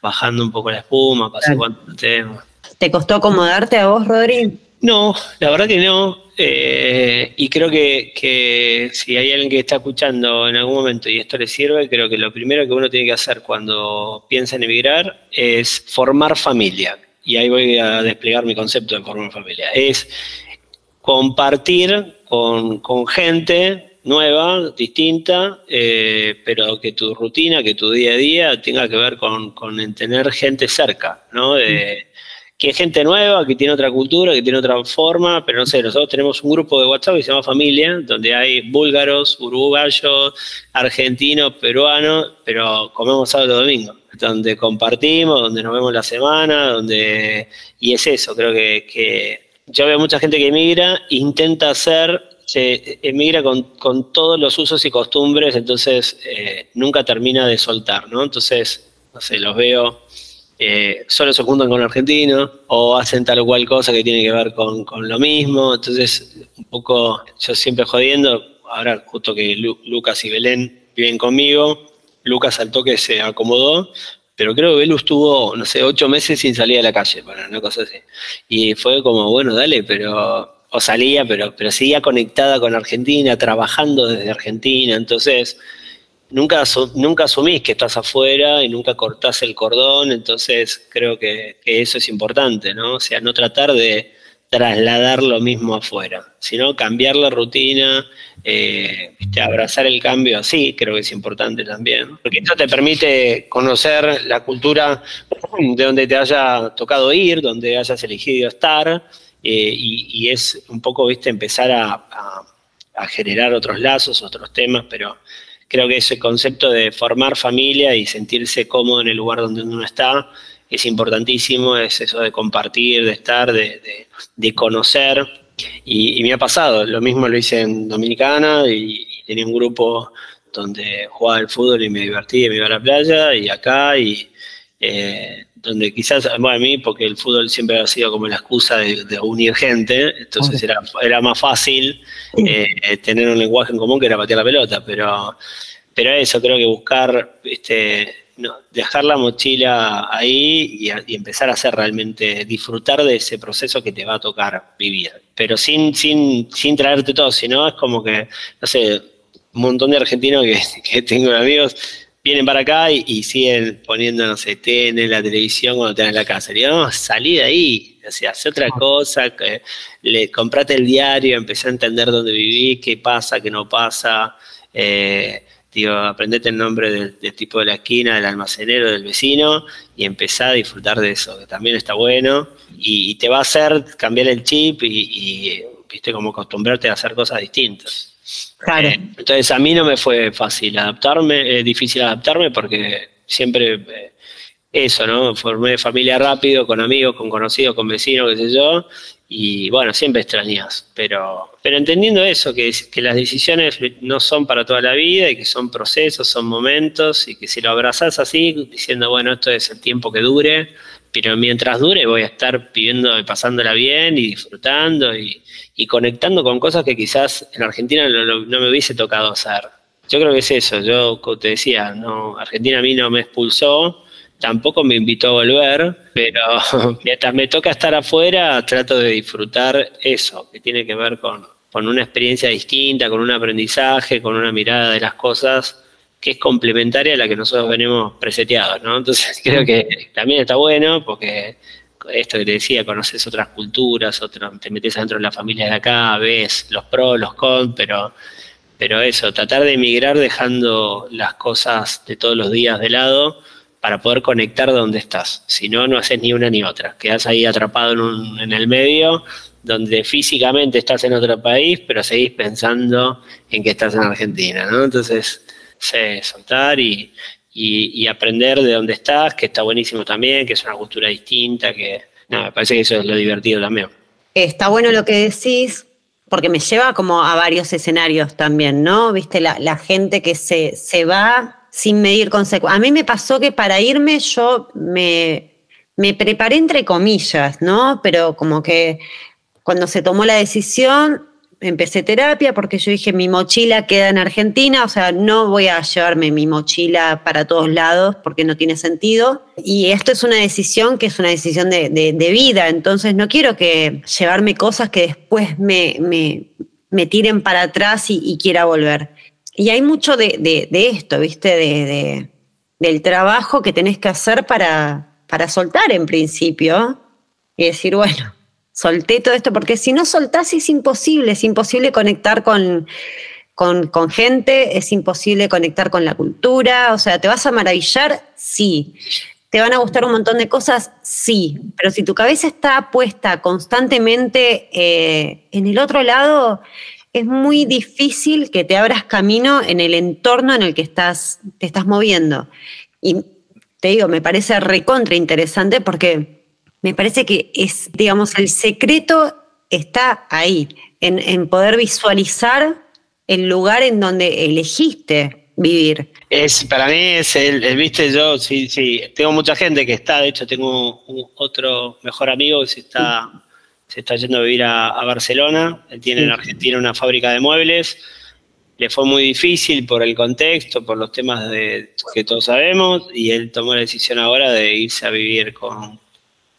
bajando 0.00 0.44
un 0.44 0.52
poco 0.52 0.70
la 0.70 0.78
espuma, 0.78 1.32
pasa 1.32 1.56
cuánto 1.56 1.94
tema. 1.96 2.44
¿Te 2.78 2.90
costó 2.92 3.16
acomodarte 3.16 3.78
a 3.78 3.88
vos, 3.88 4.06
Rodri? 4.06 4.58
No, 4.80 5.14
la 5.40 5.50
verdad 5.50 5.66
que 5.66 5.78
no. 5.78 6.28
Eh, 6.36 7.32
y 7.36 7.48
creo 7.48 7.68
que, 7.68 8.90
si 8.92 9.16
hay 9.16 9.32
alguien 9.32 9.50
que 9.50 9.58
está 9.58 9.76
escuchando 9.76 10.48
en 10.48 10.56
algún 10.56 10.74
momento 10.74 11.08
y 11.10 11.18
esto 11.18 11.36
le 11.36 11.48
sirve, 11.48 11.88
creo 11.88 12.08
que 12.08 12.16
lo 12.16 12.32
primero 12.32 12.64
que 12.64 12.72
uno 12.72 12.88
tiene 12.88 13.06
que 13.06 13.12
hacer 13.12 13.42
cuando 13.42 14.24
piensa 14.28 14.54
en 14.56 14.62
emigrar 14.62 15.26
es 15.32 15.84
formar 15.88 16.36
familia. 16.36 16.96
Y 17.24 17.36
ahí 17.36 17.48
voy 17.48 17.78
a 17.78 18.02
desplegar 18.02 18.44
mi 18.44 18.54
concepto 18.54 18.96
de 18.96 19.02
formar 19.02 19.32
familia. 19.32 19.70
Es 19.74 20.08
compartir 21.00 22.14
con, 22.28 23.06
gente 23.08 23.98
nueva, 24.04 24.70
distinta, 24.70 25.58
eh, 25.68 26.36
pero 26.44 26.80
que 26.80 26.92
tu 26.92 27.14
rutina, 27.14 27.62
que 27.62 27.74
tu 27.74 27.90
día 27.90 28.12
a 28.12 28.16
día 28.16 28.62
tenga 28.62 28.88
que 28.88 28.96
ver 28.96 29.16
con, 29.16 29.54
tener 29.94 30.30
gente 30.30 30.68
cerca, 30.68 31.24
¿no? 31.32 31.54
De, 31.54 32.07
que 32.58 32.70
es 32.70 32.76
gente 32.76 33.04
nueva, 33.04 33.46
que 33.46 33.54
tiene 33.54 33.72
otra 33.72 33.88
cultura, 33.88 34.32
que 34.32 34.42
tiene 34.42 34.58
otra 34.58 34.84
forma, 34.84 35.46
pero 35.46 35.60
no 35.60 35.66
sé, 35.66 35.80
nosotros 35.80 36.08
tenemos 36.08 36.42
un 36.42 36.50
grupo 36.50 36.80
de 36.80 36.88
WhatsApp 36.88 37.14
que 37.14 37.22
se 37.22 37.30
llama 37.30 37.44
Familia, 37.44 38.00
donde 38.02 38.34
hay 38.34 38.68
búlgaros, 38.68 39.38
uruguayos, 39.38 40.34
argentinos, 40.72 41.52
peruanos, 41.54 42.32
pero 42.44 42.90
comemos 42.92 43.30
sábado 43.30 43.60
y 43.60 43.60
domingo, 43.60 43.94
donde 44.14 44.56
compartimos, 44.56 45.40
donde 45.40 45.62
nos 45.62 45.72
vemos 45.72 45.92
la 45.92 46.02
semana, 46.02 46.72
donde... 46.72 47.48
Y 47.78 47.94
es 47.94 48.04
eso, 48.08 48.34
creo 48.34 48.52
que, 48.52 49.50
yo 49.66 49.86
veo 49.86 50.00
mucha 50.00 50.18
gente 50.18 50.36
que 50.36 50.48
emigra, 50.48 51.00
intenta 51.10 51.70
hacer 51.70 52.20
se 52.44 52.98
emigra 53.02 53.42
con, 53.42 54.12
todos 54.12 54.40
los 54.40 54.58
usos 54.58 54.82
y 54.84 54.90
costumbres, 54.90 55.54
entonces 55.54 56.18
eh, 56.24 56.70
nunca 56.74 57.04
termina 57.04 57.46
de 57.46 57.58
soltar, 57.58 58.10
¿no? 58.10 58.24
Entonces, 58.24 58.90
no 59.12 59.20
sé, 59.20 59.38
los 59.38 59.54
veo 59.54 60.00
eh, 60.58 61.04
solo 61.06 61.32
se 61.32 61.42
juntan 61.44 61.68
con 61.68 61.80
argentinos 61.80 62.50
o 62.66 62.96
hacen 62.96 63.24
tal 63.24 63.38
o 63.40 63.46
cual 63.46 63.64
cosa 63.64 63.92
que 63.92 64.02
tiene 64.02 64.22
que 64.22 64.32
ver 64.32 64.54
con, 64.54 64.84
lo 65.08 65.18
mismo. 65.18 65.74
Entonces, 65.74 66.36
un 66.56 66.64
poco, 66.64 67.22
yo 67.38 67.54
siempre 67.54 67.84
jodiendo, 67.84 68.42
ahora 68.70 69.04
justo 69.06 69.34
que 69.34 69.56
Lucas 69.56 70.24
y 70.24 70.30
Belén 70.30 70.88
viven 70.96 71.16
conmigo, 71.16 71.86
Lucas 72.24 72.58
al 72.58 72.72
toque 72.72 72.96
se 72.96 73.20
acomodó, 73.22 73.92
pero 74.34 74.54
creo 74.54 74.72
que 74.72 74.78
Belu 74.80 74.96
estuvo, 74.96 75.56
no 75.56 75.64
sé, 75.64 75.82
ocho 75.82 76.08
meses 76.08 76.40
sin 76.40 76.54
salir 76.54 76.80
a 76.80 76.82
la 76.82 76.92
calle, 76.92 77.22
para 77.22 77.48
una 77.48 77.60
cosa 77.60 77.82
así. 77.82 77.96
Y 78.48 78.74
fue 78.74 79.02
como, 79.02 79.30
bueno, 79.30 79.54
dale, 79.54 79.82
pero, 79.84 80.64
o 80.70 80.80
salía, 80.80 81.24
pero, 81.24 81.54
pero 81.56 81.70
seguía 81.70 82.00
conectada 82.00 82.60
con 82.60 82.74
Argentina, 82.74 83.36
trabajando 83.36 84.06
desde 84.06 84.30
Argentina, 84.30 84.96
entonces 84.96 85.58
nunca, 86.30 86.62
nunca 86.94 87.24
asumís 87.24 87.62
que 87.62 87.72
estás 87.72 87.96
afuera 87.96 88.62
y 88.62 88.68
nunca 88.68 88.94
cortás 88.94 89.42
el 89.42 89.54
cordón, 89.54 90.12
entonces 90.12 90.86
creo 90.90 91.18
que, 91.18 91.56
eso 91.64 91.98
es 91.98 92.08
importante, 92.08 92.74
¿no? 92.74 92.94
O 92.94 93.00
sea, 93.00 93.20
no 93.20 93.32
tratar 93.32 93.72
de 93.72 94.14
trasladar 94.48 95.22
lo 95.22 95.40
mismo 95.40 95.74
afuera, 95.74 96.34
sino 96.38 96.74
cambiar 96.74 97.16
la 97.16 97.28
rutina, 97.28 98.06
eh, 98.42 99.14
abrazar 99.42 99.84
el 99.86 100.00
cambio 100.00 100.38
así, 100.38 100.74
creo 100.74 100.94
que 100.94 101.00
es 101.00 101.12
importante 101.12 101.64
también, 101.64 102.16
porque 102.22 102.38
esto 102.38 102.56
te 102.56 102.66
permite 102.66 103.46
conocer 103.48 104.24
la 104.24 104.44
cultura 104.44 105.02
de 105.58 105.84
donde 105.84 106.06
te 106.06 106.16
haya 106.16 106.70
tocado 106.70 107.12
ir, 107.12 107.42
donde 107.42 107.76
hayas 107.76 108.02
elegido 108.02 108.48
estar, 108.48 108.88
eh, 109.42 109.74
y, 109.76 110.30
es 110.30 110.64
un 110.68 110.80
poco, 110.80 111.06
viste, 111.06 111.28
empezar 111.30 111.70
a 111.70 113.06
generar 113.08 113.52
otros 113.54 113.78
lazos, 113.78 114.22
otros 114.22 114.52
temas, 114.52 114.84
pero 114.88 115.18
creo 115.68 115.86
que 115.86 115.98
ese 115.98 116.18
concepto 116.18 116.70
de 116.70 116.90
formar 116.90 117.36
familia 117.36 117.94
y 117.94 118.06
sentirse 118.06 118.66
cómodo 118.66 119.02
en 119.02 119.08
el 119.08 119.16
lugar 119.16 119.38
donde 119.40 119.62
uno 119.62 119.84
está 119.84 120.30
es 120.70 120.84
importantísimo, 120.86 121.76
es 121.76 122.00
eso 122.00 122.20
de 122.20 122.32
compartir, 122.32 123.04
de 123.04 123.12
estar, 123.12 123.52
de, 123.52 124.06
de, 124.36 124.54
conocer. 124.54 125.26
Y, 125.84 126.22
me 126.22 126.32
ha 126.32 126.38
pasado, 126.38 126.84
lo 126.84 127.00
mismo 127.00 127.28
lo 127.28 127.38
hice 127.38 127.60
en 127.60 127.88
Dominicana 127.88 128.64
y, 128.68 129.06
tenía 129.26 129.46
un 129.46 129.54
grupo 129.54 130.12
donde 130.52 131.06
jugaba 131.10 131.40
el 131.40 131.48
fútbol 131.48 131.82
y 131.82 131.90
me 131.90 132.00
divertía, 132.00 132.48
me 132.48 132.56
iba 132.56 132.66
a 132.66 132.70
la 132.70 132.80
playa 132.80 133.34
y 133.34 133.50
acá 133.50 133.98
y 133.98 134.30
eh, 134.80 135.44
donde 135.62 135.92
quizás, 135.92 136.28
bueno, 136.38 136.56
a 136.56 136.58
mí, 136.58 136.78
porque 136.78 137.04
el 137.04 137.16
fútbol 137.16 137.48
siempre 137.50 137.78
ha 137.80 137.86
sido 137.86 138.10
como 138.10 138.28
la 138.28 138.36
excusa 138.36 138.78
de, 138.78 139.18
unir 139.20 139.54
gente, 139.54 140.14
entonces 140.18 140.62
era, 140.62 140.80
era 141.02 141.20
más 141.20 141.38
fácil 141.38 142.00
eh, 142.36 142.96
tener 142.98 143.28
un 143.28 143.38
lenguaje 143.38 143.72
en 143.72 143.78
común 143.78 143.98
que 143.98 144.06
era 144.06 144.16
patear 144.16 144.38
la 144.38 144.44
pelota, 144.44 144.84
pero, 144.84 145.36
pero 145.94 146.12
eso, 146.12 146.40
creo 146.40 146.56
que 146.56 146.66
buscar 146.66 147.40
este, 147.42 148.14
no, 148.36 148.56
dejar 148.70 149.04
la 149.04 149.16
mochila 149.16 150.08
ahí 150.10 150.90
y, 151.06 151.14
empezar 151.14 151.50
a 151.50 151.54
hacer 151.54 151.74
realmente, 151.74 152.44
disfrutar 152.44 153.02
de 153.02 153.16
ese 153.16 153.38
proceso 153.38 153.82
que 153.82 153.92
te 153.92 154.04
va 154.04 154.14
a 154.14 154.20
tocar 154.20 154.74
vivir. 154.78 155.10
Pero 155.34 155.56
sin, 155.56 155.94
sin, 155.94 156.48
sin 156.52 156.76
traerte 156.76 157.12
todo, 157.12 157.32
sino 157.32 157.66
es 157.66 157.74
como 157.74 158.02
que, 158.02 158.28
no 158.60 158.66
sé, 158.66 159.02
un 159.54 159.62
montón 159.62 159.90
de 159.90 159.96
argentinos 159.96 160.44
que, 160.44 160.60
que 160.88 161.02
tengo 161.02 161.32
amigos 161.32 161.74
vienen 162.28 162.44
para 162.44 162.60
acá 162.60 162.90
y, 162.90 163.22
siguen 163.22 163.82
poniendo, 163.86 164.26
no 164.26 164.36
sé, 164.36 164.58
en 164.64 165.10
la 165.10 165.22
televisión 165.22 165.76
cuando 165.78 166.02
en 166.02 166.14
la 166.14 166.24
casa. 166.24 166.52
Le 166.52 166.60
digo, 166.60 166.90
salí 166.92 167.36
de 167.36 167.42
ahí, 167.42 167.98
o 168.06 168.10
sea, 168.10 168.32
hace 168.32 168.50
otra 168.50 168.68
cosa, 168.68 169.32
le, 170.02 170.30
comprate 170.30 170.74
el 170.74 170.84
diario, 170.84 171.38
empecé 171.38 171.68
a 171.68 171.70
entender 171.70 172.10
dónde 172.10 172.32
viví, 172.32 172.76
qué 172.80 172.98
pasa, 172.98 173.40
qué 173.40 173.50
no 173.50 173.66
pasa. 173.66 174.36
Eh, 174.74 175.42
digo, 175.72 175.94
aprendete 175.94 176.50
el 176.50 176.58
nombre 176.58 176.90
del, 176.90 177.34
tipo 177.34 177.60
de 177.60 177.64
la 177.64 177.74
esquina, 177.74 178.16
del 178.16 178.26
almacenero, 178.26 178.90
del 178.90 179.04
vecino, 179.04 179.64
y 179.96 180.04
empezá 180.04 180.48
a 180.48 180.52
disfrutar 180.52 181.00
de 181.00 181.12
eso, 181.12 181.38
que 181.38 181.46
también 181.46 181.76
está 181.76 181.94
bueno, 181.94 182.48
y, 182.76 183.14
te 183.14 183.30
va 183.30 183.38
a 183.38 183.42
hacer 183.42 183.84
cambiar 183.96 184.28
el 184.28 184.42
chip 184.42 184.82
y, 184.82 185.62
viste, 185.90 186.12
como 186.12 186.30
acostumbrarte 186.30 186.90
a 186.90 186.92
hacer 186.92 187.14
cosas 187.14 187.40
distintas. 187.40 188.07
Claro. 188.58 188.88
Eh, 188.88 188.94
entonces 188.94 189.50
a 189.50 189.58
mí 189.58 189.74
no 189.74 189.84
me 189.84 189.96
fue 189.96 190.32
fácil 190.32 190.78
adaptarme, 190.78 191.58
es 191.58 191.64
difícil 191.64 192.02
adaptarme 192.02 192.50
porque 192.50 193.08
siempre 193.26 193.74
eh, 193.74 194.12
eso, 194.72 195.06
¿no? 195.06 195.34
Formé 195.34 195.78
familia 195.78 196.18
rápido, 196.18 196.66
con 196.66 196.80
amigos, 196.80 197.16
con 197.16 197.30
conocidos, 197.30 197.74
con 197.74 197.88
vecinos, 197.88 198.30
qué 198.30 198.36
sé 198.36 198.54
yo, 198.54 198.86
y 199.28 199.70
bueno, 199.70 199.94
siempre 199.94 200.22
extrañas, 200.22 200.90
pero, 200.94 201.52
pero 201.62 201.76
entendiendo 201.78 202.22
eso, 202.22 202.52
que, 202.52 202.70
que 202.90 203.02
las 203.02 203.14
decisiones 203.14 203.78
no 204.00 204.20
son 204.20 204.46
para 204.46 204.64
toda 204.64 204.80
la 204.80 204.92
vida 204.92 205.30
y 205.30 205.36
que 205.36 205.44
son 205.44 205.70
procesos, 205.70 206.28
son 206.28 206.46
momentos 206.46 207.28
y 207.28 207.36
que 207.36 207.46
si 207.46 207.60
lo 207.60 207.70
abrazás 207.70 208.18
así, 208.18 208.68
diciendo, 208.70 209.10
bueno, 209.10 209.34
esto 209.34 209.50
es 209.50 209.70
el 209.70 209.80
tiempo 209.80 210.12
que 210.12 210.20
dure, 210.20 210.74
pero 211.12 211.36
mientras 211.36 211.80
dure 211.80 212.06
voy 212.06 212.22
a 212.22 212.26
estar 212.26 212.70
viviendo 212.72 213.18
y 213.18 213.24
pasándola 213.24 213.72
bien 213.72 214.18
y 214.18 214.28
disfrutando 214.28 215.16
y, 215.16 215.42
conectando 215.86 216.42
con 216.42 216.58
cosas 216.58 216.84
que 216.84 216.96
quizás 216.96 217.48
en 217.54 217.62
Argentina 217.62 218.08
no, 218.08 218.24
no, 218.24 218.60
me 218.60 218.68
hubiese 218.68 218.94
tocado 218.94 219.30
hacer. 219.32 219.62
Yo 220.08 220.18
creo 220.18 220.32
que 220.32 220.40
es 220.40 220.50
eso, 220.50 220.80
yo 220.80 221.20
como 221.20 221.38
te 221.38 221.48
decía, 221.48 221.94
no, 221.94 222.36
Argentina 222.38 222.78
a 222.78 222.82
mí 222.82 222.94
no 222.94 223.10
me 223.10 223.20
expulsó, 223.20 224.04
tampoco 224.40 224.82
me 224.84 224.96
invitó 224.96 225.28
a 225.28 225.32
volver, 225.32 226.10
pero 226.14 226.40
mientras 227.04 227.34
me 227.34 227.46
toca 227.48 227.70
estar 227.70 227.94
afuera, 227.94 228.64
trato 228.64 228.98
de 228.98 229.10
disfrutar 229.10 229.92
eso, 230.00 230.50
que 230.50 230.60
tiene 230.60 230.86
que 230.86 230.94
ver 230.94 231.18
con, 231.18 231.46
una 231.74 232.02
experiencia 232.02 232.48
distinta, 232.48 233.08
con 233.08 233.20
un 233.20 233.30
aprendizaje, 233.30 234.20
con 234.20 234.34
una 234.34 234.50
mirada 234.50 234.90
de 234.90 235.00
las 235.00 235.14
cosas 235.14 235.84
que 236.20 236.32
es 236.32 236.38
complementaria 236.38 237.14
a 237.14 237.16
la 237.16 237.28
que 237.28 237.36
nosotros 237.36 237.68
venimos 237.68 238.14
preseteados, 238.20 238.82
¿no? 238.82 238.96
Entonces 238.96 239.40
creo 239.44 239.64
que 239.64 240.10
también 240.14 240.40
está 240.40 240.56
bueno 240.56 241.04
porque 241.04 241.56
esto 242.12 242.38
que 242.38 242.44
te 242.44 242.52
decía, 242.52 242.84
conoces 242.84 243.26
otras 243.26 243.48
culturas, 243.48 244.20
te 244.60 244.70
metes 244.70 244.94
dentro 244.94 245.18
de 245.18 245.22
la 245.22 245.32
familia 245.32 245.66
de 245.66 245.74
acá, 245.74 246.16
ves 246.18 246.66
los 246.70 246.84
pros, 246.84 247.18
los 247.18 247.34
cons, 247.34 247.74
pero, 247.76 248.12
pero 248.76 249.00
eso, 249.00 249.32
tratar 249.32 249.62
de 249.62 249.74
emigrar 249.74 250.18
dejando 250.18 251.08
las 251.10 251.34
cosas 251.34 252.04
de 252.06 252.16
todos 252.16 252.36
los 252.36 252.50
días 252.50 252.80
de 252.80 252.90
lado 252.90 253.42
para 253.80 254.00
poder 254.00 254.22
conectar 254.22 254.72
donde 254.72 254.98
estás. 254.98 255.44
Si 255.46 255.68
no, 255.68 255.86
no 255.86 255.98
haces 255.98 256.20
ni 256.20 256.32
una 256.32 256.50
ni 256.50 256.62
otra. 256.64 256.96
Quedas 256.98 257.26
ahí 257.26 257.46
atrapado 257.46 257.92
en, 257.92 258.38
en 258.40 258.52
el 258.52 258.66
medio, 258.66 259.24
donde 259.62 260.02
físicamente 260.02 260.78
estás 260.78 261.04
en 261.04 261.12
otro 261.12 261.40
país, 261.40 261.80
pero 261.86 262.02
seguís 262.02 262.30
pensando 262.30 263.22
en 263.50 263.62
que 263.62 263.70
estás 263.70 263.94
en 263.94 264.00
Argentina, 264.00 264.66
¿no? 264.70 264.84
Entonces, 264.84 265.44
sé, 265.78 266.22
soltar 266.22 266.78
y, 266.78 267.12
y, 267.52 268.06
aprender 268.06 268.60
de 268.60 268.72
dónde 268.72 268.92
estás, 268.92 269.34
que 269.34 269.46
está 269.46 269.62
buenísimo 269.62 270.04
también, 270.04 270.46
que 270.46 270.52
es 270.52 270.64
una 270.64 270.74
cultura 270.74 271.08
distinta, 271.08 271.74
que 271.74 272.02
nada, 272.28 272.46
me 272.46 272.52
parece 272.52 272.74
que 272.74 272.80
eso 272.80 272.96
es 272.96 273.04
lo 273.04 273.16
divertido 273.16 273.60
también. 273.60 273.88
Está 274.34 274.68
bueno 274.68 274.92
lo 274.92 275.04
que 275.04 275.28
decís, 275.30 275.86
porque 276.28 276.48
me 276.48 276.60
lleva 276.60 276.94
como 276.94 277.22
a 277.24 277.34
varios 277.34 277.72
escenarios 277.72 278.36
también, 278.36 278.82
¿no? 278.82 279.12
Viste, 279.12 279.40
la, 279.40 279.58
la 279.58 279.76
gente 279.76 280.22
que 280.22 280.34
se, 280.34 280.76
se 280.76 281.04
va 281.04 281.66
sin 281.70 282.00
medir 282.00 282.30
consecuencias. 282.30 282.76
A 282.76 282.80
mí 282.80 282.92
me 282.92 283.04
pasó 283.04 283.40
que 283.40 283.52
para 283.52 283.80
irme 283.80 284.18
yo 284.20 284.68
me, 284.74 285.58
me 285.96 286.14
preparé 286.14 286.56
entre 286.56 286.84
comillas, 286.84 287.60
¿no? 287.60 288.00
Pero 288.02 288.36
como 288.36 288.62
que 288.62 289.00
cuando 289.62 289.86
se 289.86 290.02
tomó 290.02 290.24
la 290.24 290.34
decisión, 290.34 291.27
empecé 291.60 292.02
terapia 292.02 292.54
porque 292.54 292.78
yo 292.78 292.90
dije, 292.90 293.12
mi 293.12 293.28
mochila 293.28 293.86
queda 293.86 294.08
en 294.08 294.18
Argentina, 294.18 294.84
o 294.84 294.88
sea, 294.88 295.12
no 295.12 295.48
voy 295.48 295.68
a 295.68 295.82
llevarme 295.82 296.30
mi 296.30 296.46
mochila 296.46 297.22
para 297.24 297.46
todos 297.46 297.68
lados 297.68 298.16
porque 298.22 298.44
no 298.44 298.56
tiene 298.56 298.76
sentido. 298.76 299.42
Y 299.56 299.86
esto 299.86 300.12
es 300.12 300.22
una 300.22 300.36
decisión 300.36 300.98
que 300.98 301.06
es 301.06 301.18
una 301.18 301.30
decisión 301.30 301.70
de, 301.70 302.28
vida, 302.30 302.68
entonces 302.68 303.14
no 303.14 303.28
quiero 303.28 303.56
que 303.56 304.02
llevarme 304.18 304.54
cosas 304.54 304.90
que 304.90 305.08
después 305.08 305.58
me, 305.58 305.96
me, 306.90 307.06
tiren 307.06 307.42
para 307.42 307.62
atrás 307.62 308.06
y 308.08 308.38
quiera 308.38 308.64
volver. 308.64 309.10
Y 309.58 309.70
hay 309.70 309.82
mucho 309.82 310.16
de, 310.16 310.68
esto, 310.70 311.18
¿viste? 311.18 311.48
De, 311.48 312.30
del 312.78 313.02
trabajo 313.02 313.60
que 313.60 313.72
tenés 313.72 313.98
que 313.98 314.08
hacer 314.08 314.46
para, 314.46 315.18
para 315.26 315.48
soltar 315.48 315.90
en 315.90 316.06
principio 316.06 317.00
y 317.56 317.64
decir, 317.64 317.96
bueno, 317.96 318.32
solté 318.78 319.20
todo 319.20 319.34
esto, 319.34 319.52
porque 319.52 319.76
si 319.76 319.92
no 319.92 320.04
soltás 320.04 320.52
es 320.52 320.68
imposible, 320.68 321.32
es 321.32 321.42
imposible 321.42 321.90
conectar 321.90 322.44
con, 322.44 322.86
con, 323.56 323.88
con, 323.88 324.08
gente, 324.08 324.78
es 324.78 324.92
imposible 324.92 325.48
conectar 325.48 325.90
con 325.90 326.04
la 326.04 326.14
cultura, 326.14 326.94
o 326.94 326.98
sea, 326.98 327.20
¿te 327.20 327.26
vas 327.26 327.44
a 327.44 327.50
maravillar? 327.50 328.22
Sí. 328.36 328.94
¿Te 329.50 329.60
van 329.60 329.72
a 329.72 329.78
gustar 329.78 330.04
un 330.04 330.12
montón 330.12 330.38
de 330.38 330.48
cosas? 330.48 330.92
Sí. 331.02 331.58
Pero 331.76 331.90
si 331.90 332.04
tu 332.04 332.14
cabeza 332.14 332.46
está 332.46 332.92
puesta 332.92 333.42
constantemente 333.42 334.68
eh, 334.72 335.48
en 335.50 335.66
el 335.66 335.80
otro 335.80 336.04
lado, 336.04 336.60
es 337.12 337.24
muy 337.24 337.64
difícil 337.64 338.52
que 338.52 338.62
te 338.62 338.76
abras 338.76 339.02
camino 339.02 339.60
en 339.60 339.80
el 339.80 339.92
entorno 339.92 340.54
en 340.54 340.62
el 340.62 340.74
que 340.74 340.82
estás, 340.82 341.40
te 341.58 341.66
estás 341.66 341.84
moviendo. 341.84 342.48
Y 343.00 343.24
te 343.80 343.88
digo, 343.88 344.06
me 344.06 344.22
parece 344.22 344.60
recontra 344.60 345.16
interesante 345.16 345.80
porque 345.80 346.37
me 346.82 346.94
parece 346.94 347.24
que 347.24 347.50
es, 347.54 347.90
digamos, 347.92 348.38
el 348.38 348.48
secreto 348.48 349.34
está 349.70 350.26
ahí, 350.30 350.68
en, 351.00 351.48
poder 351.48 351.76
visualizar 351.76 352.82
el 353.26 353.48
lugar 353.48 353.82
en 353.82 354.00
donde 354.00 354.46
elegiste 354.46 355.52
vivir. 355.56 356.12
Es, 356.30 356.64
para 356.64 356.86
mí 356.86 356.94
es 356.94 357.36
el, 357.36 357.76
viste, 357.76 358.10
yo 358.12 358.38
sí, 358.38 358.68
sí, 358.68 359.02
tengo 359.14 359.32
mucha 359.32 359.54
gente 359.54 359.84
que 359.84 359.94
está, 359.94 360.20
de 360.20 360.28
hecho 360.28 360.46
tengo 360.46 361.04
otro 361.36 361.98
mejor 362.02 362.30
amigo 362.30 362.60
que 362.60 362.66
se 362.68 362.80
está 362.80 363.44
se 363.88 364.00
está 364.00 364.16
yendo 364.16 364.38
a 364.38 364.42
vivir 364.42 364.62
a, 364.62 365.02
Barcelona, 365.04 365.84
él 365.88 366.00
tiene 366.00 366.22
en 366.22 366.30
Argentina 366.30 366.76
una 366.76 366.92
fábrica 366.92 367.30
de 367.32 367.40
muebles, 367.40 367.96
le 368.76 368.90
fue 368.90 369.06
muy 369.06 369.22
difícil 369.24 369.86
por 369.86 370.02
el 370.02 370.14
contexto, 370.14 370.84
por 370.84 370.98
los 370.98 371.10
temas 371.10 371.50
de, 371.50 371.94
que 372.14 372.22
todos 372.22 372.44
sabemos, 372.44 373.08
y 373.14 373.30
él 373.30 373.50
tomó 373.50 373.74
la 373.74 373.80
decisión 373.80 374.18
ahora 374.18 374.52
de 374.52 374.74
irse 374.74 375.06
a 375.06 375.10
vivir 375.10 375.54
con, 375.54 375.98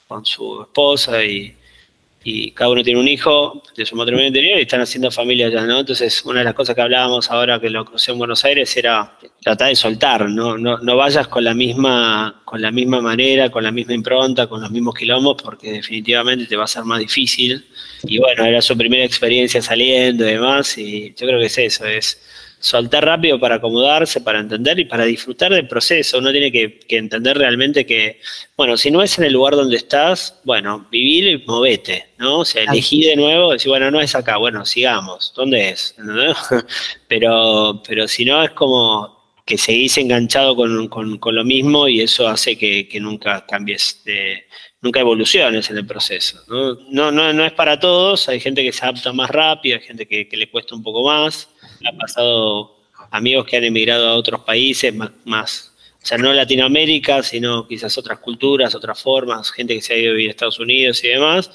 con 0.10 0.26
su 0.26 0.63
esposa 0.63 1.24
y, 1.24 1.56
y 2.24 2.50
cada 2.52 2.72
uno 2.72 2.84
tiene 2.84 3.00
un 3.00 3.08
hijo 3.08 3.62
de 3.78 3.86
su 3.86 3.95
matrimonio 3.95 4.28
anterior 4.28 4.58
y 4.58 4.63
están 4.63 4.82
haciendo 4.82 5.12
familia 5.12 5.50
ya, 5.50 5.62
¿no? 5.62 5.82
Entonces, 5.82 6.26
una 6.26 6.39
de 6.39 6.45
las 6.45 6.56
cosas 6.56 6.74
que 6.74 6.82
hablábamos 6.82 7.30
ahora 7.30 7.60
que 7.60 7.69
lo 7.69 7.86
crucé 7.86 8.12
en 8.12 8.17
Buenos 8.17 8.43
Aires 8.43 8.76
era 8.76 9.19
tratar 9.39 9.69
de 9.69 9.76
soltar, 9.76 10.28
¿no? 10.28 10.58
No, 10.58 10.80
no 10.80 10.95
vayas 10.95 11.28
con 11.28 11.43
la 11.43 11.54
misma, 11.54 12.41
con 12.43 12.60
la 12.60 12.72
misma 12.72 13.02
manera, 13.02 13.52
con 13.52 13.63
la 13.63 13.72
misma 13.72 13.93
impronta, 13.93 14.48
con 14.48 14.62
los 14.62 14.72
mismos 14.72 14.95
quilombos, 14.95 15.43
porque 15.43 15.74
definitivamente 15.74 16.48
te 16.48 16.58
va 16.58 16.63
a 16.63 16.67
ser 16.67 16.86
más 16.86 17.00
difícil. 17.00 17.63
Y 18.02 18.17
bueno, 18.17 18.45
era 18.45 18.63
su 18.63 18.76
primera 18.76 19.06
experiencia 19.06 19.62
saliendo 19.62 20.28
y 20.28 20.32
demás, 20.32 20.76
y 20.80 21.14
yo 21.16 21.28
creo 21.28 21.39
que 21.39 21.45
es 21.45 21.57
eso, 21.60 21.86
es 21.86 22.20
soltar 22.60 23.05
rápido 23.05 23.39
para 23.39 23.55
acomodarse, 23.55 24.22
para 24.22 24.39
entender 24.39 24.80
y 24.80 24.86
para 24.86 25.05
disfrutar 25.05 25.51
del 25.51 25.68
proceso. 25.68 26.18
Uno 26.18 26.32
tiene 26.32 26.51
que, 26.51 26.80
entender 26.89 27.38
realmente 27.38 27.86
que, 27.86 28.20
bueno, 28.57 28.78
si 28.78 28.91
no 28.91 29.01
es 29.01 29.18
en 29.18 29.26
el 29.26 29.34
lugar 29.34 29.55
donde 29.55 29.78
estás, 29.78 30.39
bueno, 30.43 30.88
vivir 30.91 31.28
y 31.28 31.43
movete, 31.45 32.10
¿no? 32.18 32.39
O 32.39 32.45
sea, 32.45 32.64
elegí 32.64 33.05
de 33.05 33.16
nuevo, 33.16 33.53
decir, 33.53 33.70
bueno, 33.70 33.89
no 33.89 34.01
es 34.01 34.14
acá, 34.16 34.38
bueno, 34.38 34.66
sigamos, 34.66 35.34
¿dónde 35.36 35.70
es? 35.70 35.95
pero, 37.07 37.82
pero 37.88 38.07
si 38.07 38.26
no, 38.26 38.43
es 38.43 38.51
como 38.51 39.20
que 39.49 39.57
seguís 39.57 39.97
enganchado 39.97 40.55
con, 40.55 41.36
lo 41.36 41.43
mismo 41.43 41.88
y 41.88 42.01
eso 42.01 42.28
hace 42.28 42.55
que, 42.55 42.88
nunca 43.01 43.47
cambies, 43.47 44.03
nunca 44.80 44.99
evoluciones 44.99 45.68
en 45.72 45.78
el 45.78 45.88
proceso. 45.88 46.39
¿no? 46.47 47.12
No, 47.12 47.34
no, 47.34 47.43
es 47.43 47.53
para 47.53 47.80
todos, 47.80 48.30
hay 48.30 48.39
gente 48.39 48.62
que 48.62 48.72
se 48.72 48.86
adapta 48.86 49.12
más 49.12 49.32
rápido, 49.32 49.80
hay 49.80 49.84
gente 49.84 50.07
que, 50.07 50.28
le 50.32 50.51
cuesta 50.51 50.76
un 50.76 50.84
poco 50.84 51.03
más. 51.03 51.49
Ha 51.86 51.97
pasado 51.97 52.77
amigos 53.11 53.45
que 53.45 53.57
han 53.57 53.63
emigrado 53.63 54.07
a 54.09 54.15
otros 54.15 54.41
países 54.41 54.93
más, 55.25 55.73
o 56.01 56.05
sea, 56.05 56.17
no 56.17 56.34
Latinoamérica, 56.34 57.23
sino 57.23 57.67
quizás 57.67 57.97
otras 57.97 58.19
culturas, 58.19 58.73
otras 58.75 59.01
formas, 59.01 59.51
gente 59.51 59.75
que 59.75 59.82
se 59.82 59.93
ha 59.93 59.97
ido 59.97 60.11
a 60.11 60.15
vivir 60.15 60.30
a 60.30 60.32
Estados 60.32 60.59
Unidos 60.59 61.03
y 61.03 61.09
demás, 61.09 61.51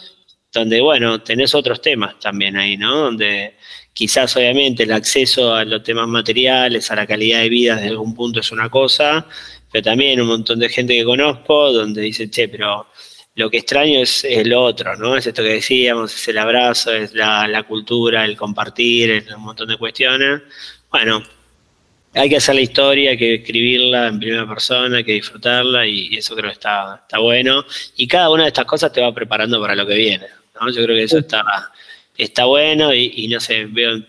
donde, 0.53 0.81
bueno, 0.81 1.23
tenés 1.23 1.55
otros 1.55 1.81
temas 1.81 2.19
también 2.21 2.57
ahí, 2.57 2.77
¿no? 2.77 2.97
Donde 2.97 3.57
quizás 3.93 4.37
obviamente 4.37 4.83
el 4.83 4.93
acceso 4.93 5.55
a 5.55 5.65
los 5.65 5.83
temas 5.83 6.09
materiales, 6.09 6.91
a 6.91 6.97
la 6.97 7.07
calidad 7.07 7.41
de 7.41 7.49
vida 7.49 7.77
desde 7.77 7.89
algún 7.91 8.15
punto 8.15 8.41
es 8.41 8.53
una 8.53 8.69
cosa, 8.69 9.27
pero 9.73 9.83
también 9.83 10.21
un 10.21 10.29
montón 10.29 10.59
de 10.59 10.69
gente 10.69 10.95
que 10.95 11.05
conozco 11.05 11.73
donde 11.73 12.03
dice, 12.03 12.31
che, 12.31 12.49
pero 12.49 12.87
lo 13.37 13.51
que 13.51 13.59
extraño 13.59 14.01
es, 14.01 14.25
el 14.25 14.51
lo 14.51 14.63
otro, 14.63 14.97
¿no? 14.97 15.17
Es 15.17 15.27
esto 15.27 15.43
que 15.43 15.55
decíamos, 15.55 16.15
es 16.15 16.29
el 16.29 16.39
abrazo, 16.39 16.93
es 16.93 17.15
la, 17.15 17.65
cultura, 17.67 18.25
el 18.25 18.37
compartir, 18.37 19.11
es 19.11 19.31
un 19.33 19.43
montón 19.43 19.69
de 19.69 19.77
cuestiones. 19.77 20.43
Bueno, 20.91 21.23
hay 22.15 22.29
que 22.29 22.37
hacer 22.37 22.55
la 22.55 22.61
historia, 22.61 23.11
hay 23.11 23.19
que 23.19 23.35
escribirla 23.35 24.09
en 24.09 24.21
primera 24.21 24.47
persona, 24.49 24.99
hay 24.99 25.05
que 25.05 25.15
disfrutarla 25.15 25.87
y, 25.87 26.17
eso 26.17 26.37
creo 26.37 26.51
que 26.51 26.55
está, 26.55 27.01
está 27.03 27.19
bueno. 27.19 27.65
Y 27.97 28.07
cada 28.07 28.31
una 28.31 28.45
de 28.45 28.49
estas 28.49 28.67
cosas 28.67 28.93
te 28.93 29.01
va 29.01 29.13
preparando 29.13 29.61
para 29.61 29.75
lo 29.75 29.87
que 29.87 29.95
viene, 29.95 30.27
¿no? 30.61 30.71
Yo 30.71 30.85
creo 30.85 30.97
que 30.97 31.03
eso 31.03 31.19
está 31.19 31.45
está 32.17 32.45
bueno 32.45 32.95
y, 32.95 33.29
no 33.29 33.41
sé, 33.41 33.67
veo, 33.67 34.01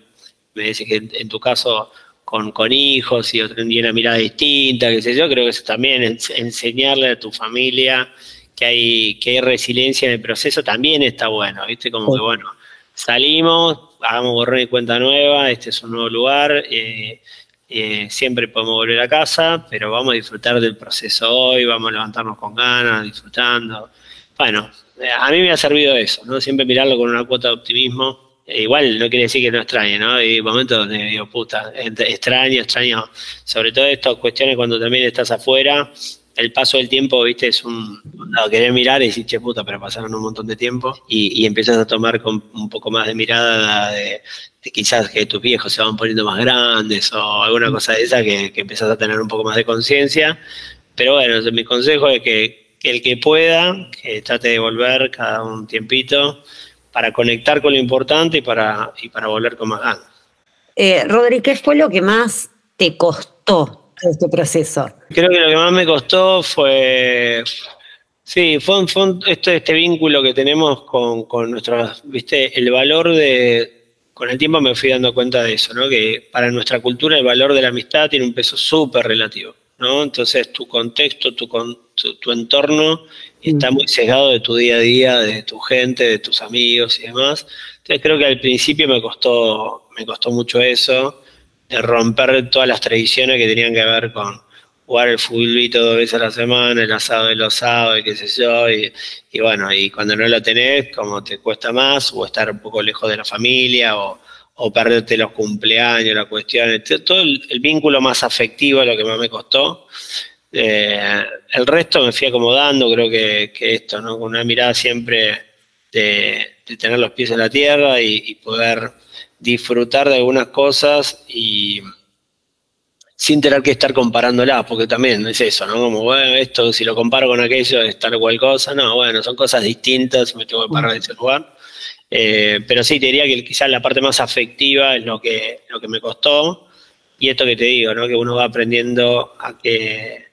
me 0.54 0.64
dice 0.64 0.86
que 0.86 0.96
en, 1.12 1.30
tu 1.30 1.40
caso 1.40 1.92
con, 2.24 2.52
con, 2.52 2.72
hijos 2.72 3.34
y, 3.34 3.42
otro, 3.42 3.64
una 3.64 3.94
mirada 3.94 4.18
distinta, 4.18 4.90
qué 4.90 5.02
sé 5.02 5.16
yo, 5.16 5.28
creo 5.28 5.46
que 5.46 5.50
eso 5.50 5.64
también 5.64 6.04
enseñarle 6.04 7.10
a 7.10 7.20
tu 7.20 7.32
familia 7.32 8.12
que 8.56 8.66
hay, 8.66 9.16
que 9.20 9.32
hay 9.32 9.42
resiliencia 9.42 10.08
en 10.08 10.14
el 10.14 10.22
proceso 10.22 10.64
también 10.64 11.04
está 11.04 11.28
bueno, 11.28 11.66
¿viste? 11.68 11.92
Como 11.92 12.14
que 12.14 12.22
bueno, 12.22 12.52
salimos, 12.94 13.80
hagamos 14.02 14.34
borrón 14.34 14.60
y 14.60 14.68
cuenta 14.68 14.98
nueva, 15.00 15.52
este 15.52 15.70
es 15.70 15.84
un 15.84 15.92
nuevo 15.92 16.10
lugar, 16.10 16.64
eh, 16.70 17.22
eh, 17.68 18.08
siempre 18.10 18.48
podemos 18.48 18.76
volver 18.76 19.00
a 19.00 19.08
casa, 19.08 19.66
pero 19.70 19.92
vamos 19.92 20.14
a 20.14 20.16
disfrutar 20.16 20.60
del 20.60 20.78
proceso 20.78 21.30
hoy, 21.30 21.66
vamos 21.66 21.90
a 21.90 21.94
levantarnos 21.94 22.38
con 22.38 22.56
ganas, 22.56 23.04
disfrutando. 23.04 23.90
Bueno, 24.38 24.70
eh, 25.00 25.10
a 25.12 25.30
mí 25.32 25.42
me 25.42 25.52
ha 25.52 25.58
servido 25.58 25.96
eso, 25.96 26.24
¿no? 26.26 26.40
Siempre 26.40 26.66
mirarlo 26.66 26.98
con 26.98 27.10
una 27.10 27.26
cuota 27.26 27.50
de 27.50 27.56
optimismo. 27.56 28.26
Igual 28.48 29.00
no 29.00 29.10
quiere 29.10 29.24
decir 29.24 29.42
que 29.42 29.52
no 29.52 29.62
extrañe, 29.62 29.98
¿no? 29.98 30.14
Hay 30.14 30.40
momentos 30.42 30.78
donde 30.78 31.04
digo, 31.04 31.28
puta, 31.28 31.74
extraño, 31.76 32.62
extraño. 32.62 33.10
Sobre 33.44 33.72
todo 33.72 33.86
estas 33.86 34.16
cuestiones 34.16 34.56
cuando 34.56 34.80
también 34.80 35.08
estás 35.08 35.32
afuera, 35.32 35.92
el 36.36 36.52
paso 36.52 36.78
del 36.78 36.90
tiempo, 36.90 37.24
viste, 37.24 37.48
es 37.48 37.64
un. 37.64 38.02
No, 38.04 38.50
querer 38.50 38.72
mirar 38.74 39.02
y 39.02 39.08
decir, 39.08 39.26
che, 39.26 39.40
puta, 39.40 39.64
pero 39.64 39.80
pasaron 39.80 40.14
un 40.14 40.22
montón 40.22 40.48
de 40.48 40.56
tiempo. 40.56 40.94
Y, 41.08 41.42
y 41.42 41.46
empiezas 41.46 41.78
a 41.78 41.86
tomar 41.86 42.22
con 42.22 42.44
un 42.54 42.70
poco 42.70 42.92
más 42.92 43.08
de 43.08 43.16
mirada 43.16 43.92
de, 43.92 44.22
quizás 44.62 45.10
que 45.10 45.26
tus 45.26 45.42
viejos 45.42 45.72
se 45.72 45.82
van 45.82 45.96
poniendo 45.96 46.26
más 46.26 46.40
grandes 46.40 47.12
o 47.14 47.44
alguna 47.44 47.72
cosa 47.72 47.94
de 47.94 48.04
esa 48.04 48.24
que, 48.24 48.52
que 48.52 48.62
empiezas 48.62 48.90
a 48.90 48.98
tener 48.98 49.20
un 49.20 49.28
poco 49.28 49.44
más 49.44 49.56
de 49.56 49.66
conciencia. 49.66 50.40
Pero 50.96 51.14
bueno, 51.14 51.52
mi 51.52 51.64
consejo 51.64 52.08
es 52.10 52.22
que 52.22 52.76
el 52.86 53.02
que 53.02 53.18
pueda, 53.18 53.90
que 54.02 54.22
trate 54.22 54.50
de 54.50 54.60
volver 54.60 55.12
cada 55.12 55.44
un 55.44 55.68
tiempito 55.68 56.44
para 56.92 57.12
conectar 57.12 57.62
con 57.62 57.74
lo 57.74 57.80
importante 57.80 58.38
y 58.38 58.42
para, 58.42 58.94
y 59.02 59.10
para 59.10 59.28
volver 59.28 59.58
con 59.58 59.70
más 59.70 59.82
ganas. 59.82 60.08
Eh, 60.76 61.04
Rodri, 61.06 61.42
¿qué 61.42 61.56
fue 61.56 61.76
lo 61.76 61.90
que 61.90 62.02
más 62.02 62.50
te 62.78 62.96
costó 62.96 63.85
este 64.02 64.30
proceso? 64.30 64.88
Creo 65.10 65.30
que 65.30 65.40
lo 65.40 65.48
que 65.50 65.56
más 65.56 65.72
me 65.72 65.86
costó 65.86 66.44
fue, 66.44 67.44
sí, 68.24 68.60
fue, 68.60 68.86
este, 69.28 69.58
este 69.58 69.74
vínculo 69.74 70.22
que 70.22 70.34
tenemos 70.34 70.84
con, 70.84 71.26
con 71.26 71.52
nuestra, 71.52 71.96
viste, 72.04 72.58
el 72.58 72.72
valor 72.72 73.14
de, 73.14 73.96
con 74.14 74.30
el 74.30 74.38
tiempo 74.38 74.62
me 74.62 74.76
fui 74.76 74.90
dando 74.90 75.14
cuenta 75.14 75.44
de 75.44 75.54
eso, 75.54 75.74
¿no? 75.74 75.90
Que 75.90 76.30
para 76.32 76.52
nuestra 76.52 76.80
cultura 76.80 77.18
el 77.18 77.26
valor 77.26 77.54
de 77.54 77.62
la 77.62 77.70
amistad 77.70 78.10
tiene 78.10 78.26
un 78.26 78.34
peso 78.34 78.58
súper 78.58 79.06
relativo. 79.08 79.56
¿no? 79.78 80.04
Entonces 80.04 80.52
tu 80.54 80.68
contexto, 80.68 81.34
tu, 81.34 81.48
tu, 81.48 82.32
entorno 82.32 83.06
está 83.42 83.72
muy 83.72 83.88
sesgado 83.88 84.32
de 84.32 84.40
tu 84.40 84.56
día 84.56 84.76
a 84.76 84.80
día, 84.80 85.20
de 85.20 85.44
tu 85.44 85.60
gente, 85.60 86.04
de 86.06 86.20
tus 86.20 86.42
amigos 86.42 87.00
y 87.00 87.04
demás. 87.04 87.46
Entonces 87.78 88.02
creo 88.02 88.18
que 88.18 88.26
al 88.26 88.40
principio 88.40 88.88
me 88.88 89.02
costó, 89.02 89.90
me 89.98 90.06
costó 90.06 90.32
mucho 90.32 90.60
eso, 90.62 91.24
romper 91.82 92.50
todas 92.50 92.68
las 92.68 92.82
tradiciones 92.82 93.38
que 93.38 93.48
tenían 93.48 93.74
que 93.74 93.84
ver 93.84 94.14
con 94.14 94.42
jugar 94.86 95.10
el 95.10 95.20
futbolito 95.20 95.84
dos 95.84 95.98
veces 95.98 96.14
a 96.16 96.26
la 96.26 96.32
semana, 96.32 96.84
el 96.84 96.92
asado 96.92 97.28
de 97.28 97.36
los 97.36 97.54
sábados, 97.56 98.02
qué 98.04 98.16
sé 98.16 98.28
yo, 98.28 98.70
y, 98.70 98.94
bueno, 99.40 99.74
y 99.74 99.90
cuando 99.90 100.16
no 100.16 100.28
lo 100.28 100.42
tenés, 100.42 100.96
como 100.96 101.24
te 101.24 101.40
cuesta 101.40 101.72
más, 101.72 102.12
o 102.14 102.26
estar 102.26 102.52
un 102.52 102.60
poco 102.60 102.82
lejos 102.82 103.10
de 103.10 103.18
la 103.18 103.26
familia, 103.26 103.98
o, 103.98 104.20
perderte 104.74 105.18
los 105.18 105.32
cumpleaños, 105.32 106.16
la 106.16 106.26
cuestión, 106.26 106.82
todo 107.06 107.20
el, 107.22 107.60
vínculo 107.60 108.00
más 108.00 108.24
afectivo 108.24 108.82
es 108.82 108.88
lo 108.88 108.96
que 108.96 109.04
más 109.04 109.20
me 109.20 109.30
costó. 109.30 109.88
Eh, 110.52 111.26
el 111.52 111.68
resto 111.68 112.02
me 112.06 112.14
fui 112.14 112.28
acomodando, 112.28 112.90
creo 112.94 113.10
que, 113.10 113.52
esto, 113.60 114.00
¿no? 114.02 114.18
Con 114.18 114.30
una 114.30 114.44
mirada 114.46 114.74
siempre 114.74 115.42
de, 115.92 116.48
tener 116.80 117.00
los 117.00 117.12
pies 117.12 117.32
en 117.32 117.40
la 117.40 117.50
tierra 117.50 118.00
y, 118.02 118.36
poder 118.36 118.94
disfrutar 119.46 120.10
de 120.10 120.16
algunas 120.16 120.48
cosas 120.48 121.24
y 121.28 121.82
sin 123.16 123.40
tener 123.40 123.62
que 123.62 123.72
estar 123.72 123.94
comparándolas, 123.94 124.66
porque 124.66 124.88
también 124.88 125.26
es 125.28 125.40
eso, 125.40 125.66
¿no? 125.68 125.76
Como, 125.76 126.02
bueno, 126.02 126.34
esto, 126.34 126.74
si 126.74 126.84
lo 126.84 126.96
comparo 126.96 127.28
con 127.28 127.40
aquello, 127.40 127.82
es 127.82 127.98
tal 127.98 128.20
cual 128.20 128.38
cosa, 128.40 128.74
no, 128.74 128.96
bueno, 128.96 129.24
son 129.24 129.36
cosas 129.36 129.64
distintas, 129.64 130.36
me 130.36 130.46
tengo 130.46 130.68
que 130.68 130.74
parar 130.74 130.92
en 130.92 130.98
ese 130.98 131.14
lugar. 131.14 131.56
Eh, 132.10 132.60
pero 132.68 132.84
sí, 132.84 133.00
te 133.00 133.06
diría 133.08 133.26
que 133.26 133.44
quizás 133.44 133.70
la 133.70 133.82
parte 133.82 134.02
más 134.02 134.20
afectiva 134.20 134.96
es 134.96 135.06
lo 135.06 135.22
que, 135.22 135.62
lo 135.70 135.80
que 135.80 135.88
me 135.88 136.02
costó. 136.02 136.68
Y 137.20 137.30
esto 137.30 137.46
que 137.46 137.56
te 137.56 137.66
digo, 137.66 137.94
¿no? 137.94 138.08
que 138.08 138.16
uno 138.16 138.36
va 138.36 138.46
aprendiendo 138.46 139.36
a 139.40 139.58
que 139.58 140.26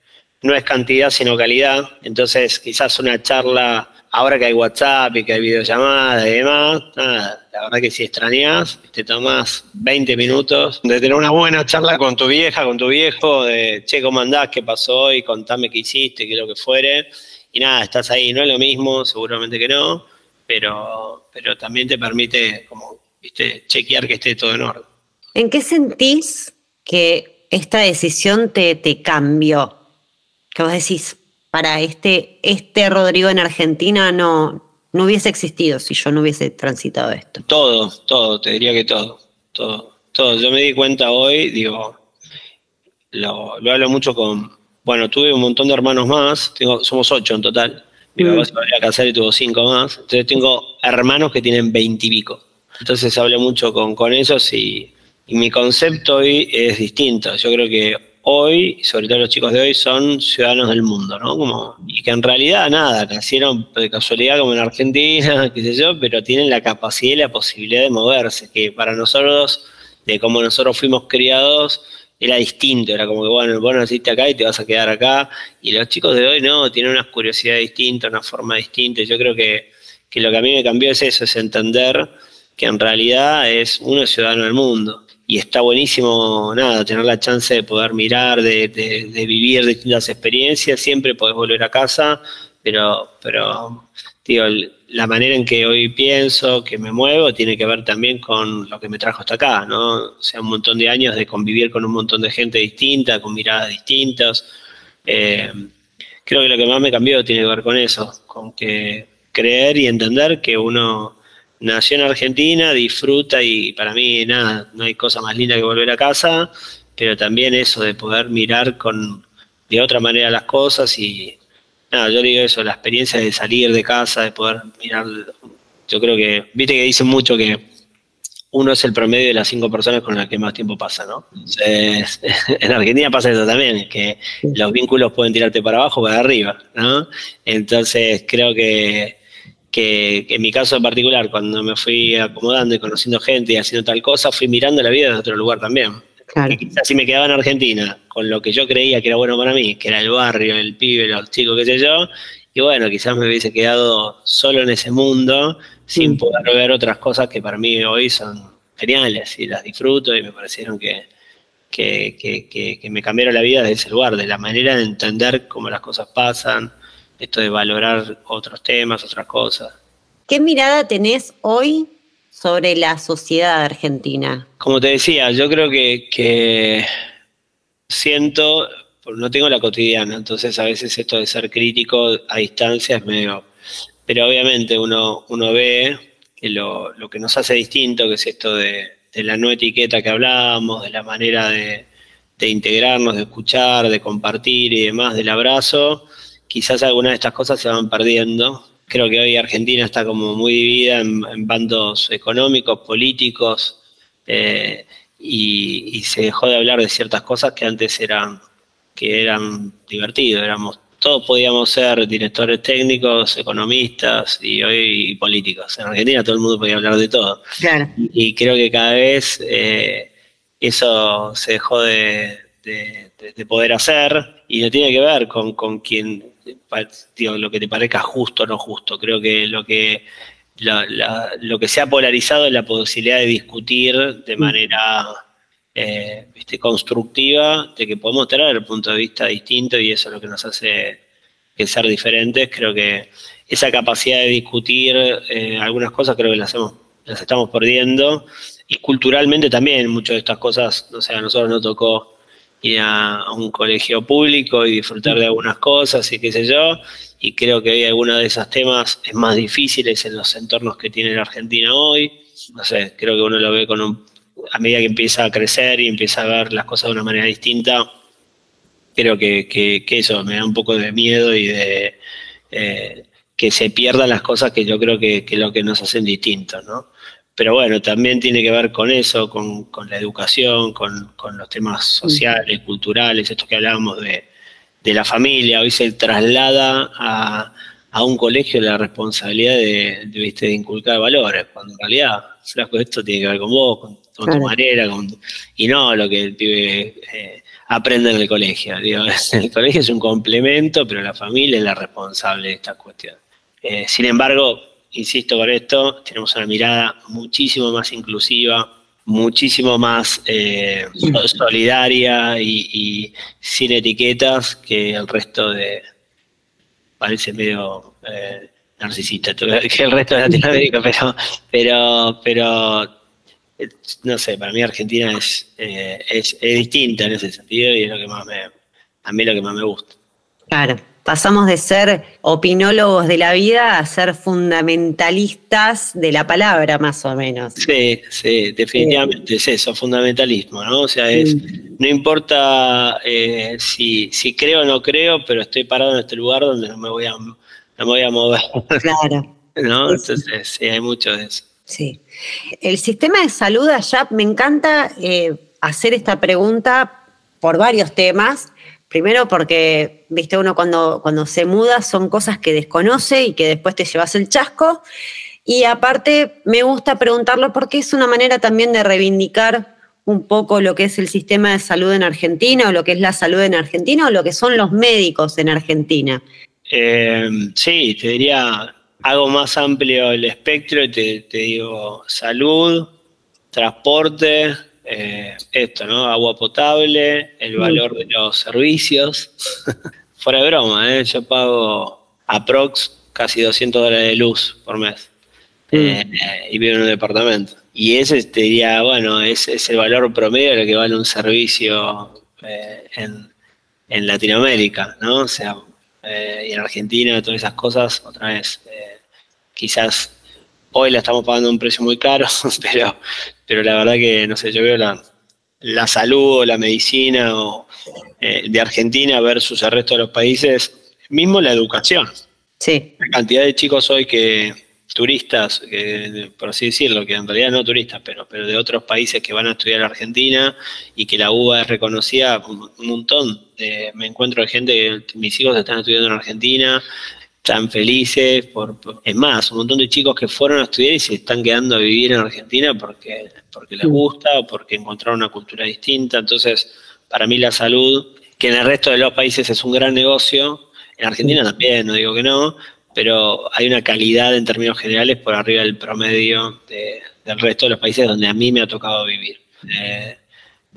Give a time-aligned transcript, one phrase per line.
[0.42, 1.84] no es cantidad sino calidad.
[2.02, 7.46] Entonces, quizás una charla, ahora que hay WhatsApp y que hay videollamadas y demás, nada,
[7.52, 12.14] la verdad que si extrañas, te tomas 20 minutos de tener una buena charla con
[12.14, 14.48] tu vieja, con tu viejo, de che, ¿cómo andás?
[14.48, 15.22] ¿Qué pasó hoy?
[15.22, 17.08] Contame qué hiciste, qué es lo que fuere.
[17.50, 20.12] Y nada, estás ahí, no es lo mismo, seguramente que no
[20.52, 23.64] pero, pero también te permite como, ¿viste?
[23.66, 24.82] chequear que esté todo en orden.
[25.34, 26.52] ¿En qué sentís
[26.84, 29.78] que esta decisión te, te cambió?
[30.54, 31.16] Que vos decís,
[31.52, 37.12] para este, este Rodrigo en Argentina no, no hubiese existido si yo no hubiese transitado
[37.12, 37.42] esto.
[37.46, 39.20] Todo, todo, te diría que todo,
[39.52, 40.40] todo, todo.
[40.40, 41.94] Yo me di cuenta hoy, digo,
[43.10, 44.50] lo, lo hablo mucho con,
[44.82, 47.84] bueno, tuve un montón de hermanos más, tengo, somos ocho en total,
[48.14, 49.96] mi papá se volvió a casar y tuvo cinco más.
[49.96, 52.42] Entonces tengo hermanos que tienen veintipico.
[52.80, 54.94] Entonces hablé mucho con, con esos y,
[55.28, 57.36] mi concepto hoy es distinto.
[57.36, 61.36] Yo creo que hoy, sobre todo los chicos de hoy, son ciudadanos del mundo, ¿no?
[61.36, 65.98] Como, y que en realidad nada, nacieron de casualidad como en Argentina, qué sé yo,
[65.98, 69.64] pero tienen la capacidad y la posibilidad de moverse, que para nosotros,
[70.06, 71.82] de cómo nosotros fuimos criados,
[72.22, 75.28] era distinto, era como que, bueno, vos naciste acá y te vas a quedar acá.
[75.60, 79.02] Y los chicos de hoy no, tienen una curiosidad distinta, una forma distinta.
[79.02, 79.72] Yo creo que,
[80.14, 82.08] lo que a mí me cambió es eso, es entender
[82.56, 85.01] que en realidad es uno ciudadano del mundo.
[85.32, 88.68] Y está buenísimo, nada, tener la chance de poder mirar, de,
[89.26, 90.78] vivir distintas experiencias.
[90.78, 92.20] Siempre podés volver a casa,
[92.62, 93.88] pero, pero
[94.26, 94.44] digo,
[94.88, 98.78] la manera en que hoy pienso, que me muevo, tiene que ver también con lo
[98.78, 100.02] que me trajo hasta acá, ¿no?
[100.18, 103.32] O sea, un montón de años de convivir con un montón de gente distinta, con
[103.32, 104.44] miradas distintas.
[105.06, 105.50] Eh,
[106.24, 109.78] creo que lo que más me cambió tiene que ver con eso, con que creer
[109.78, 111.21] y entender que uno
[111.62, 115.90] nació en Argentina, disfruta y para mí nada, no hay cosa más linda que volver
[115.90, 116.50] a casa,
[116.96, 119.24] pero también eso de poder mirar con
[119.68, 121.38] de otra manera las cosas y
[121.90, 125.06] nada, yo digo eso, la experiencia de salir de casa, de poder mirar,
[125.88, 127.72] yo creo que, viste que dicen mucho que
[128.50, 131.26] uno es el promedio de las cinco personas con las que más tiempo pasa, ¿no?
[131.32, 132.20] Entonces,
[132.60, 136.58] en Argentina pasa eso también, que los vínculos pueden tirarte para abajo o para arriba,
[136.74, 137.08] ¿no?
[137.46, 139.21] Entonces, creo que,
[139.72, 143.84] que, en mi caso en particular, cuando me fui acomodando y conociendo gente y haciendo
[143.84, 145.94] tal cosa, fui mirando la vida de otro lugar también.
[146.26, 146.56] Claro.
[146.56, 149.52] quizás si me quedaba en Argentina con lo que yo creía que era bueno para
[149.52, 152.08] mí, que era el barrio, el pibe, los chicos, qué sé yo,
[152.54, 157.28] y bueno, quizás me hubiese quedado solo en ese mundo sin poder ver otras cosas
[157.28, 161.06] que para mí hoy son geniales y las disfruto y me parecieron que,
[161.70, 165.48] que, que, que me cambiaron la vida desde ese lugar, de la manera de entender
[165.48, 166.72] cómo las cosas pasan,
[167.22, 169.72] esto de valorar otros temas, otras cosas.
[170.26, 171.86] ¿Qué mirada tenés hoy
[172.30, 174.48] sobre la sociedad argentina?
[174.58, 176.84] Como te decía, yo creo que, que
[177.88, 178.68] siento,
[179.06, 183.44] no tengo la cotidiana, entonces a veces esto de ser crítico a distancia es medio...
[184.04, 185.96] Pero obviamente uno, uno ve
[186.34, 190.02] que lo, lo que nos hace distinto, que es esto de, de la no etiqueta
[190.02, 191.86] que hablábamos, de la manera de,
[192.36, 196.08] de, integrarnos, de escuchar, de compartir y demás, del abrazo,
[196.52, 200.52] quizás algunas de estas cosas se van perdiendo Creo que hoy Argentina está como muy
[200.52, 203.80] dividida en, bandos económicos, políticos,
[204.26, 204.84] eh,
[205.18, 208.38] y, se dejó de hablar de ciertas cosas que antes eran,
[208.94, 215.78] que eran divertidos, éramos, todos podíamos ser directores técnicos, economistas y hoy políticos.
[215.78, 217.42] En Argentina todo el mundo podía hablar de todo.
[218.12, 220.12] Y, creo que cada vez eh,
[220.60, 222.38] eso se dejó de,
[223.48, 226.31] poder hacer y no tiene que ver con, con quien
[227.38, 228.98] lo que te parezca justo o no justo.
[228.98, 230.04] Creo que lo que
[230.58, 234.40] lo que se ha polarizado es la posibilidad de discutir de mm.
[234.40, 235.06] manera
[235.74, 236.28] eh,
[236.60, 240.26] constructiva, de que podemos tener el punto de vista distinto y eso es lo que
[240.28, 241.00] nos hace
[241.56, 242.50] que ser diferentes.
[242.50, 243.10] Creo que
[243.48, 246.74] esa capacidad de discutir eh, algunas cosas creo que las, hemos,
[247.04, 248.26] las estamos perdiendo
[248.68, 252.11] y culturalmente también muchas de estas cosas, o sea, a nosotros nos tocó
[252.62, 256.78] ir a, un colegio público y disfrutar de algunas cosas y qué sé yo.
[257.20, 260.90] Y creo que hoy algunos de esos temas es más difíciles en los entornos que
[260.90, 262.10] tiene la Argentina hoy.
[262.54, 264.04] No sé, creo que uno lo ve con un,
[264.52, 267.26] a medida que empieza a crecer y empieza a ver las cosas de una manera
[267.26, 267.92] distinta.
[268.94, 271.98] Creo que, que, eso me da un poco de miedo y de
[272.50, 273.04] eh,
[273.36, 276.64] que se pierdan las cosas que yo creo que, que lo que nos hacen distintos,
[276.64, 276.91] ¿no?
[277.34, 282.60] Pero bueno, también tiene que ver con eso, con, la educación, con, los temas sociales,
[282.60, 284.24] culturales, esto que hablábamos de,
[284.92, 285.60] la familia.
[285.60, 287.52] Hoy se traslada a,
[288.04, 292.24] un colegio la responsabilidad de, de, inculcar valores, cuando en realidad,
[292.72, 293.78] esto tiene que ver con vos,
[294.14, 294.86] con, tu manera,
[295.56, 298.76] y no lo que el pibe eh, aprende en el colegio.
[299.32, 303.16] el colegio es un complemento, pero la familia es la responsable de esta cuestión.
[303.62, 308.70] Eh, sin embargo, insisto con esto, tenemos una mirada muchísimo más inclusiva,
[309.04, 310.86] muchísimo más eh,
[311.26, 315.82] solidaria y, sin etiquetas que el resto de,
[316.98, 321.16] parece medio eh, narcisista, que el resto de Latinoamérica, pero,
[321.50, 322.82] pero, pero
[323.58, 323.68] eh,
[324.04, 327.98] no sé, para mí Argentina es, es, es distinta en ese sentido y es lo
[327.98, 328.42] que más me,
[329.04, 329.94] a mí lo que más me gusta.
[330.48, 337.04] Claro pasamos de ser opinólogos de la vida a ser fundamentalistas de la palabra, más
[337.04, 337.54] o menos.
[337.54, 340.82] Sí, sí, definitivamente es eso, fundamentalismo, ¿no?
[340.82, 341.76] O sea, es, mm.
[341.78, 346.42] no importa eh, si, si creo o no creo, pero estoy parado en este lugar
[346.42, 347.36] donde no me voy a, no
[347.78, 348.40] me voy a mover.
[348.80, 349.36] Claro.
[349.56, 349.90] ¿No?
[349.90, 351.44] Entonces, sí, hay mucho de eso.
[351.64, 352.00] Sí.
[352.60, 357.02] El sistema de salud allá, me encanta eh, hacer esta pregunta
[357.40, 358.52] por varios temas.
[358.92, 363.74] Primero porque, viste, uno cuando, cuando se muda son cosas que desconoce y que después
[363.74, 364.82] te llevas el chasco.
[365.46, 370.74] Y aparte me gusta preguntarlo porque es una manera también de reivindicar un poco lo
[370.74, 373.54] que es el sistema de salud en Argentina o lo que es la salud en
[373.54, 376.22] Argentina o lo que son los médicos en Argentina.
[376.70, 382.88] Eh, sí, te diría, hago más amplio el espectro y te, te digo salud,
[383.50, 384.54] transporte,
[384.84, 386.06] eh, esto, ¿no?
[386.06, 389.30] Agua potable, el valor de los servicios.
[390.16, 391.04] Fuera de broma, ¿eh?
[391.04, 395.10] Yo pago aprox casi 200 dólares de luz por mes
[395.70, 395.76] mm.
[395.76, 397.54] eh, y vivo en un departamento.
[397.74, 401.04] Y ese te diría, bueno, es, es el valor promedio de lo que vale un
[401.04, 403.32] servicio eh, en,
[403.88, 405.16] en, Latinoamérica, ¿no?
[405.16, 405.56] O sea,
[406.02, 408.60] eh, y en Argentina, todas esas cosas, otra vez,
[409.54, 410.12] quizás
[410.72, 412.26] hoy la estamos pagando a un precio muy caro,
[412.62, 412.96] pero,
[413.52, 414.98] pero la verdad que, no sé, yo veo la,
[415.60, 417.68] la salud o la medicina o,
[418.18, 422.08] de Argentina versus el resto de los países, mismo la educación.
[422.58, 422.94] Sí.
[422.98, 424.54] La cantidad de chicos hoy que,
[424.94, 425.60] turistas,
[426.38, 429.46] por así decirlo, que en realidad no turistas, pero, pero de otros países que van
[429.46, 430.56] a estudiar a Argentina
[430.96, 433.48] y que la UBA es reconocida un montón.
[433.92, 436.82] me encuentro de gente que mis hijos están estudiando en Argentina,
[437.44, 441.14] están felices, por, es más, un montón de chicos que fueron a estudiar y se
[441.14, 445.64] están quedando a vivir en Argentina porque, porque les gusta o porque encontraron una cultura
[445.64, 446.18] distinta.
[446.18, 446.72] Entonces,
[447.08, 450.70] para mí la salud, que en el resto de los países es un gran negocio,
[450.96, 452.56] en Argentina también, no digo que no,
[452.94, 457.80] pero hay una calidad en términos generales por arriba del promedio del resto de los
[457.80, 459.40] países donde a mí me ha tocado vivir.
[459.80, 460.16] Eh,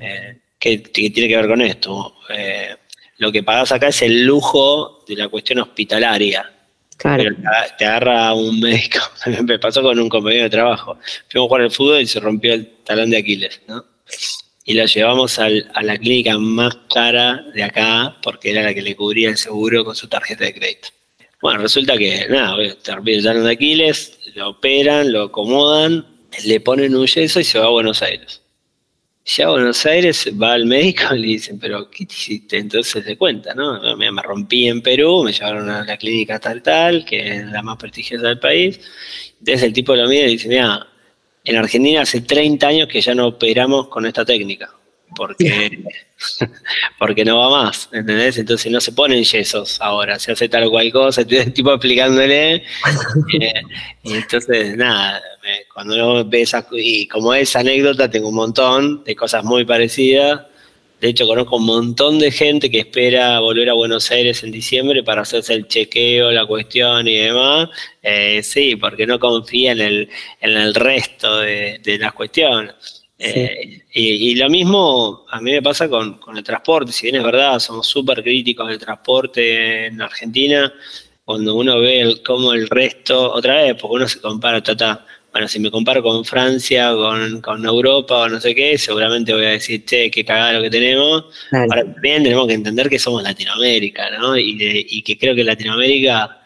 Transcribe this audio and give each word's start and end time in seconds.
eh, 0.00 0.38
¿qué, 0.58 0.78
tiene 0.78 1.28
que 1.28 1.36
ver 1.36 1.46
con 1.46 1.62
esto? 1.62 2.16
Eh, 2.28 2.74
lo 3.18 3.30
que 3.30 3.44
pagas 3.44 3.70
acá 3.70 3.86
es 3.86 4.02
el 4.02 4.24
lujo 4.24 5.04
de 5.06 5.14
la 5.14 5.28
cuestión 5.28 5.60
hospitalaria. 5.60 6.54
Pero 7.02 7.36
te 7.78 7.84
agarra 7.84 8.34
un 8.34 8.58
médico. 8.60 9.00
Me 9.44 9.58
pasó 9.58 9.82
con 9.82 9.98
un 9.98 10.08
compañero 10.08 10.44
de 10.44 10.50
trabajo. 10.50 10.98
Fuimos 11.28 11.46
a 11.46 11.48
jugar 11.48 11.62
al 11.62 11.70
fútbol 11.70 12.00
y 12.00 12.06
se 12.06 12.20
rompió 12.20 12.54
el 12.54 12.68
talón 12.84 13.10
de 13.10 13.18
Aquiles, 13.18 13.60
¿no? 13.68 13.84
y 14.66 14.74
la 14.74 14.84
llevamos 14.86 15.38
a 15.38 15.48
la 15.48 15.96
clínica 15.96 16.36
más 16.38 16.76
cara 16.92 17.44
de 17.54 17.62
acá 17.62 18.16
porque 18.20 18.50
era 18.50 18.62
la 18.62 18.74
que 18.74 18.82
le 18.82 18.96
cubría 18.96 19.30
el 19.30 19.36
seguro 19.36 19.84
con 19.84 19.94
su 19.94 20.08
tarjeta 20.08 20.44
de 20.44 20.54
crédito. 20.54 20.88
Bueno, 21.40 21.60
resulta 21.60 21.96
que, 21.96 22.26
nada, 22.28 22.56
te 22.56 23.12
el 23.12 23.22
talón 23.22 23.44
de 23.44 23.52
Aquiles, 23.52 24.18
lo 24.34 24.50
operan, 24.50 25.12
lo 25.12 25.24
acomodan, 25.24 26.04
le 26.44 26.60
ponen 26.60 26.96
un 26.96 27.06
yeso 27.06 27.38
y 27.38 27.44
se 27.44 27.60
va 27.60 27.66
a 27.66 27.70
Buenos 27.70 28.02
Aires. 28.02 28.42
Ya 29.28 29.46
a 29.46 29.50
Buenos 29.50 29.84
Aires 29.84 30.30
va 30.40 30.52
al 30.52 30.66
médico 30.66 31.12
y 31.12 31.18
le 31.18 31.26
dicen, 31.26 31.58
pero 31.58 31.90
¿qué 31.90 32.06
te 32.06 32.14
hiciste? 32.14 32.58
Entonces 32.58 33.04
se 33.04 33.16
cuenta, 33.18 33.54
¿no? 33.54 33.96
Me, 33.96 34.12
me 34.12 34.22
rompí 34.22 34.68
en 34.68 34.80
Perú, 34.80 35.24
me 35.24 35.32
llevaron 35.32 35.68
a 35.68 35.84
la 35.84 35.96
clínica 35.96 36.38
tal 36.38 36.62
tal, 36.62 37.04
que 37.04 37.38
es 37.38 37.46
la 37.46 37.60
más 37.60 37.76
prestigiosa 37.76 38.28
del 38.28 38.38
país. 38.38 38.78
Entonces 39.40 39.64
el 39.64 39.72
tipo 39.72 39.96
lo 39.96 40.08
mira 40.08 40.28
y 40.28 40.32
dice, 40.32 40.48
mira, 40.48 40.86
en 41.42 41.56
Argentina 41.56 42.02
hace 42.02 42.20
30 42.20 42.68
años 42.68 42.88
que 42.88 43.00
ya 43.00 43.16
no 43.16 43.26
operamos 43.26 43.88
con 43.88 44.06
esta 44.06 44.24
técnica, 44.24 44.72
porque, 45.16 45.82
porque 46.98 47.24
no 47.24 47.38
va 47.38 47.64
más, 47.64 47.88
¿entendés? 47.92 48.38
Entonces 48.38 48.70
no 48.70 48.80
se 48.80 48.92
ponen 48.92 49.24
yesos 49.24 49.80
ahora, 49.80 50.18
se 50.18 50.32
hace 50.32 50.48
tal 50.48 50.64
o 50.64 50.70
cual 50.70 50.92
cosa, 50.92 51.24
tipo 51.54 51.72
explicándole. 51.72 52.62
Eh, 53.40 53.62
y 54.04 54.14
entonces, 54.14 54.76
nada, 54.76 55.20
cuando 55.74 55.94
uno 55.94 56.24
ve 56.24 56.42
esa, 56.42 56.66
y 56.72 57.08
como 57.08 57.34
esa 57.34 57.60
anécdota, 57.60 58.08
tengo 58.08 58.28
un 58.28 58.36
montón 58.36 59.04
de 59.04 59.16
cosas 59.16 59.42
muy 59.42 59.64
parecidas 59.64 60.42
de 61.00 61.08
hecho, 61.08 61.26
conozco 61.26 61.56
un 61.56 61.66
montón 61.66 62.18
de 62.18 62.30
gente 62.30 62.70
que 62.70 62.78
espera 62.78 63.38
volver 63.40 63.68
a 63.68 63.74
Buenos 63.74 64.10
Aires 64.10 64.42
en 64.42 64.50
diciembre 64.50 65.02
para 65.02 65.22
hacerse 65.22 65.52
el 65.52 65.68
chequeo, 65.68 66.30
la 66.30 66.46
cuestión 66.46 67.06
y 67.06 67.18
demás. 67.18 67.68
Eh, 68.02 68.42
sí, 68.42 68.76
porque 68.76 69.06
no 69.06 69.18
confía 69.18 69.72
en 69.72 69.80
el, 69.80 70.08
en 70.40 70.50
el 70.56 70.74
resto 70.74 71.40
de, 71.40 71.98
las 72.00 72.14
cuestiones. 72.14 72.95
Eh, 73.18 73.82
y, 73.94 74.34
lo 74.34 74.50
mismo 74.50 75.24
a 75.30 75.40
mí 75.40 75.52
me 75.52 75.62
pasa 75.62 75.88
con, 75.88 76.20
el 76.34 76.44
transporte. 76.44 76.92
Si 76.92 77.06
bien 77.06 77.16
es 77.16 77.24
verdad, 77.24 77.58
somos 77.58 77.86
súper 77.86 78.22
críticos 78.22 78.68
del 78.68 78.78
transporte 78.78 79.86
en 79.86 80.02
Argentina, 80.02 80.72
cuando 81.24 81.54
uno 81.54 81.80
ve 81.80 82.20
cómo 82.24 82.52
el 82.52 82.68
resto, 82.68 83.32
otra 83.32 83.62
vez, 83.62 83.76
porque 83.80 83.96
uno 83.96 84.08
se 84.08 84.20
compara, 84.20 84.62
trata 84.62 85.04
bueno, 85.36 85.48
si 85.48 85.60
me 85.60 85.70
comparo 85.70 86.02
con 86.02 86.24
Francia, 86.24 86.94
con, 86.94 87.42
con, 87.42 87.62
Europa 87.66 88.22
o 88.22 88.28
no 88.30 88.40
sé 88.40 88.54
qué, 88.54 88.78
seguramente 88.78 89.34
voy 89.34 89.44
a 89.44 89.50
decir, 89.50 89.84
che, 89.84 90.10
qué 90.10 90.24
cagada 90.24 90.54
lo 90.54 90.62
que 90.62 90.70
tenemos. 90.70 91.26
Ahora 91.52 91.84
también 91.84 92.22
tenemos 92.22 92.46
que 92.46 92.54
entender 92.54 92.88
que 92.88 92.98
somos 92.98 93.22
Latinoamérica, 93.22 94.08
¿no? 94.18 94.34
Y, 94.38 95.02
que 95.02 95.18
creo 95.18 95.34
que 95.34 95.44
Latinoamérica, 95.44 96.40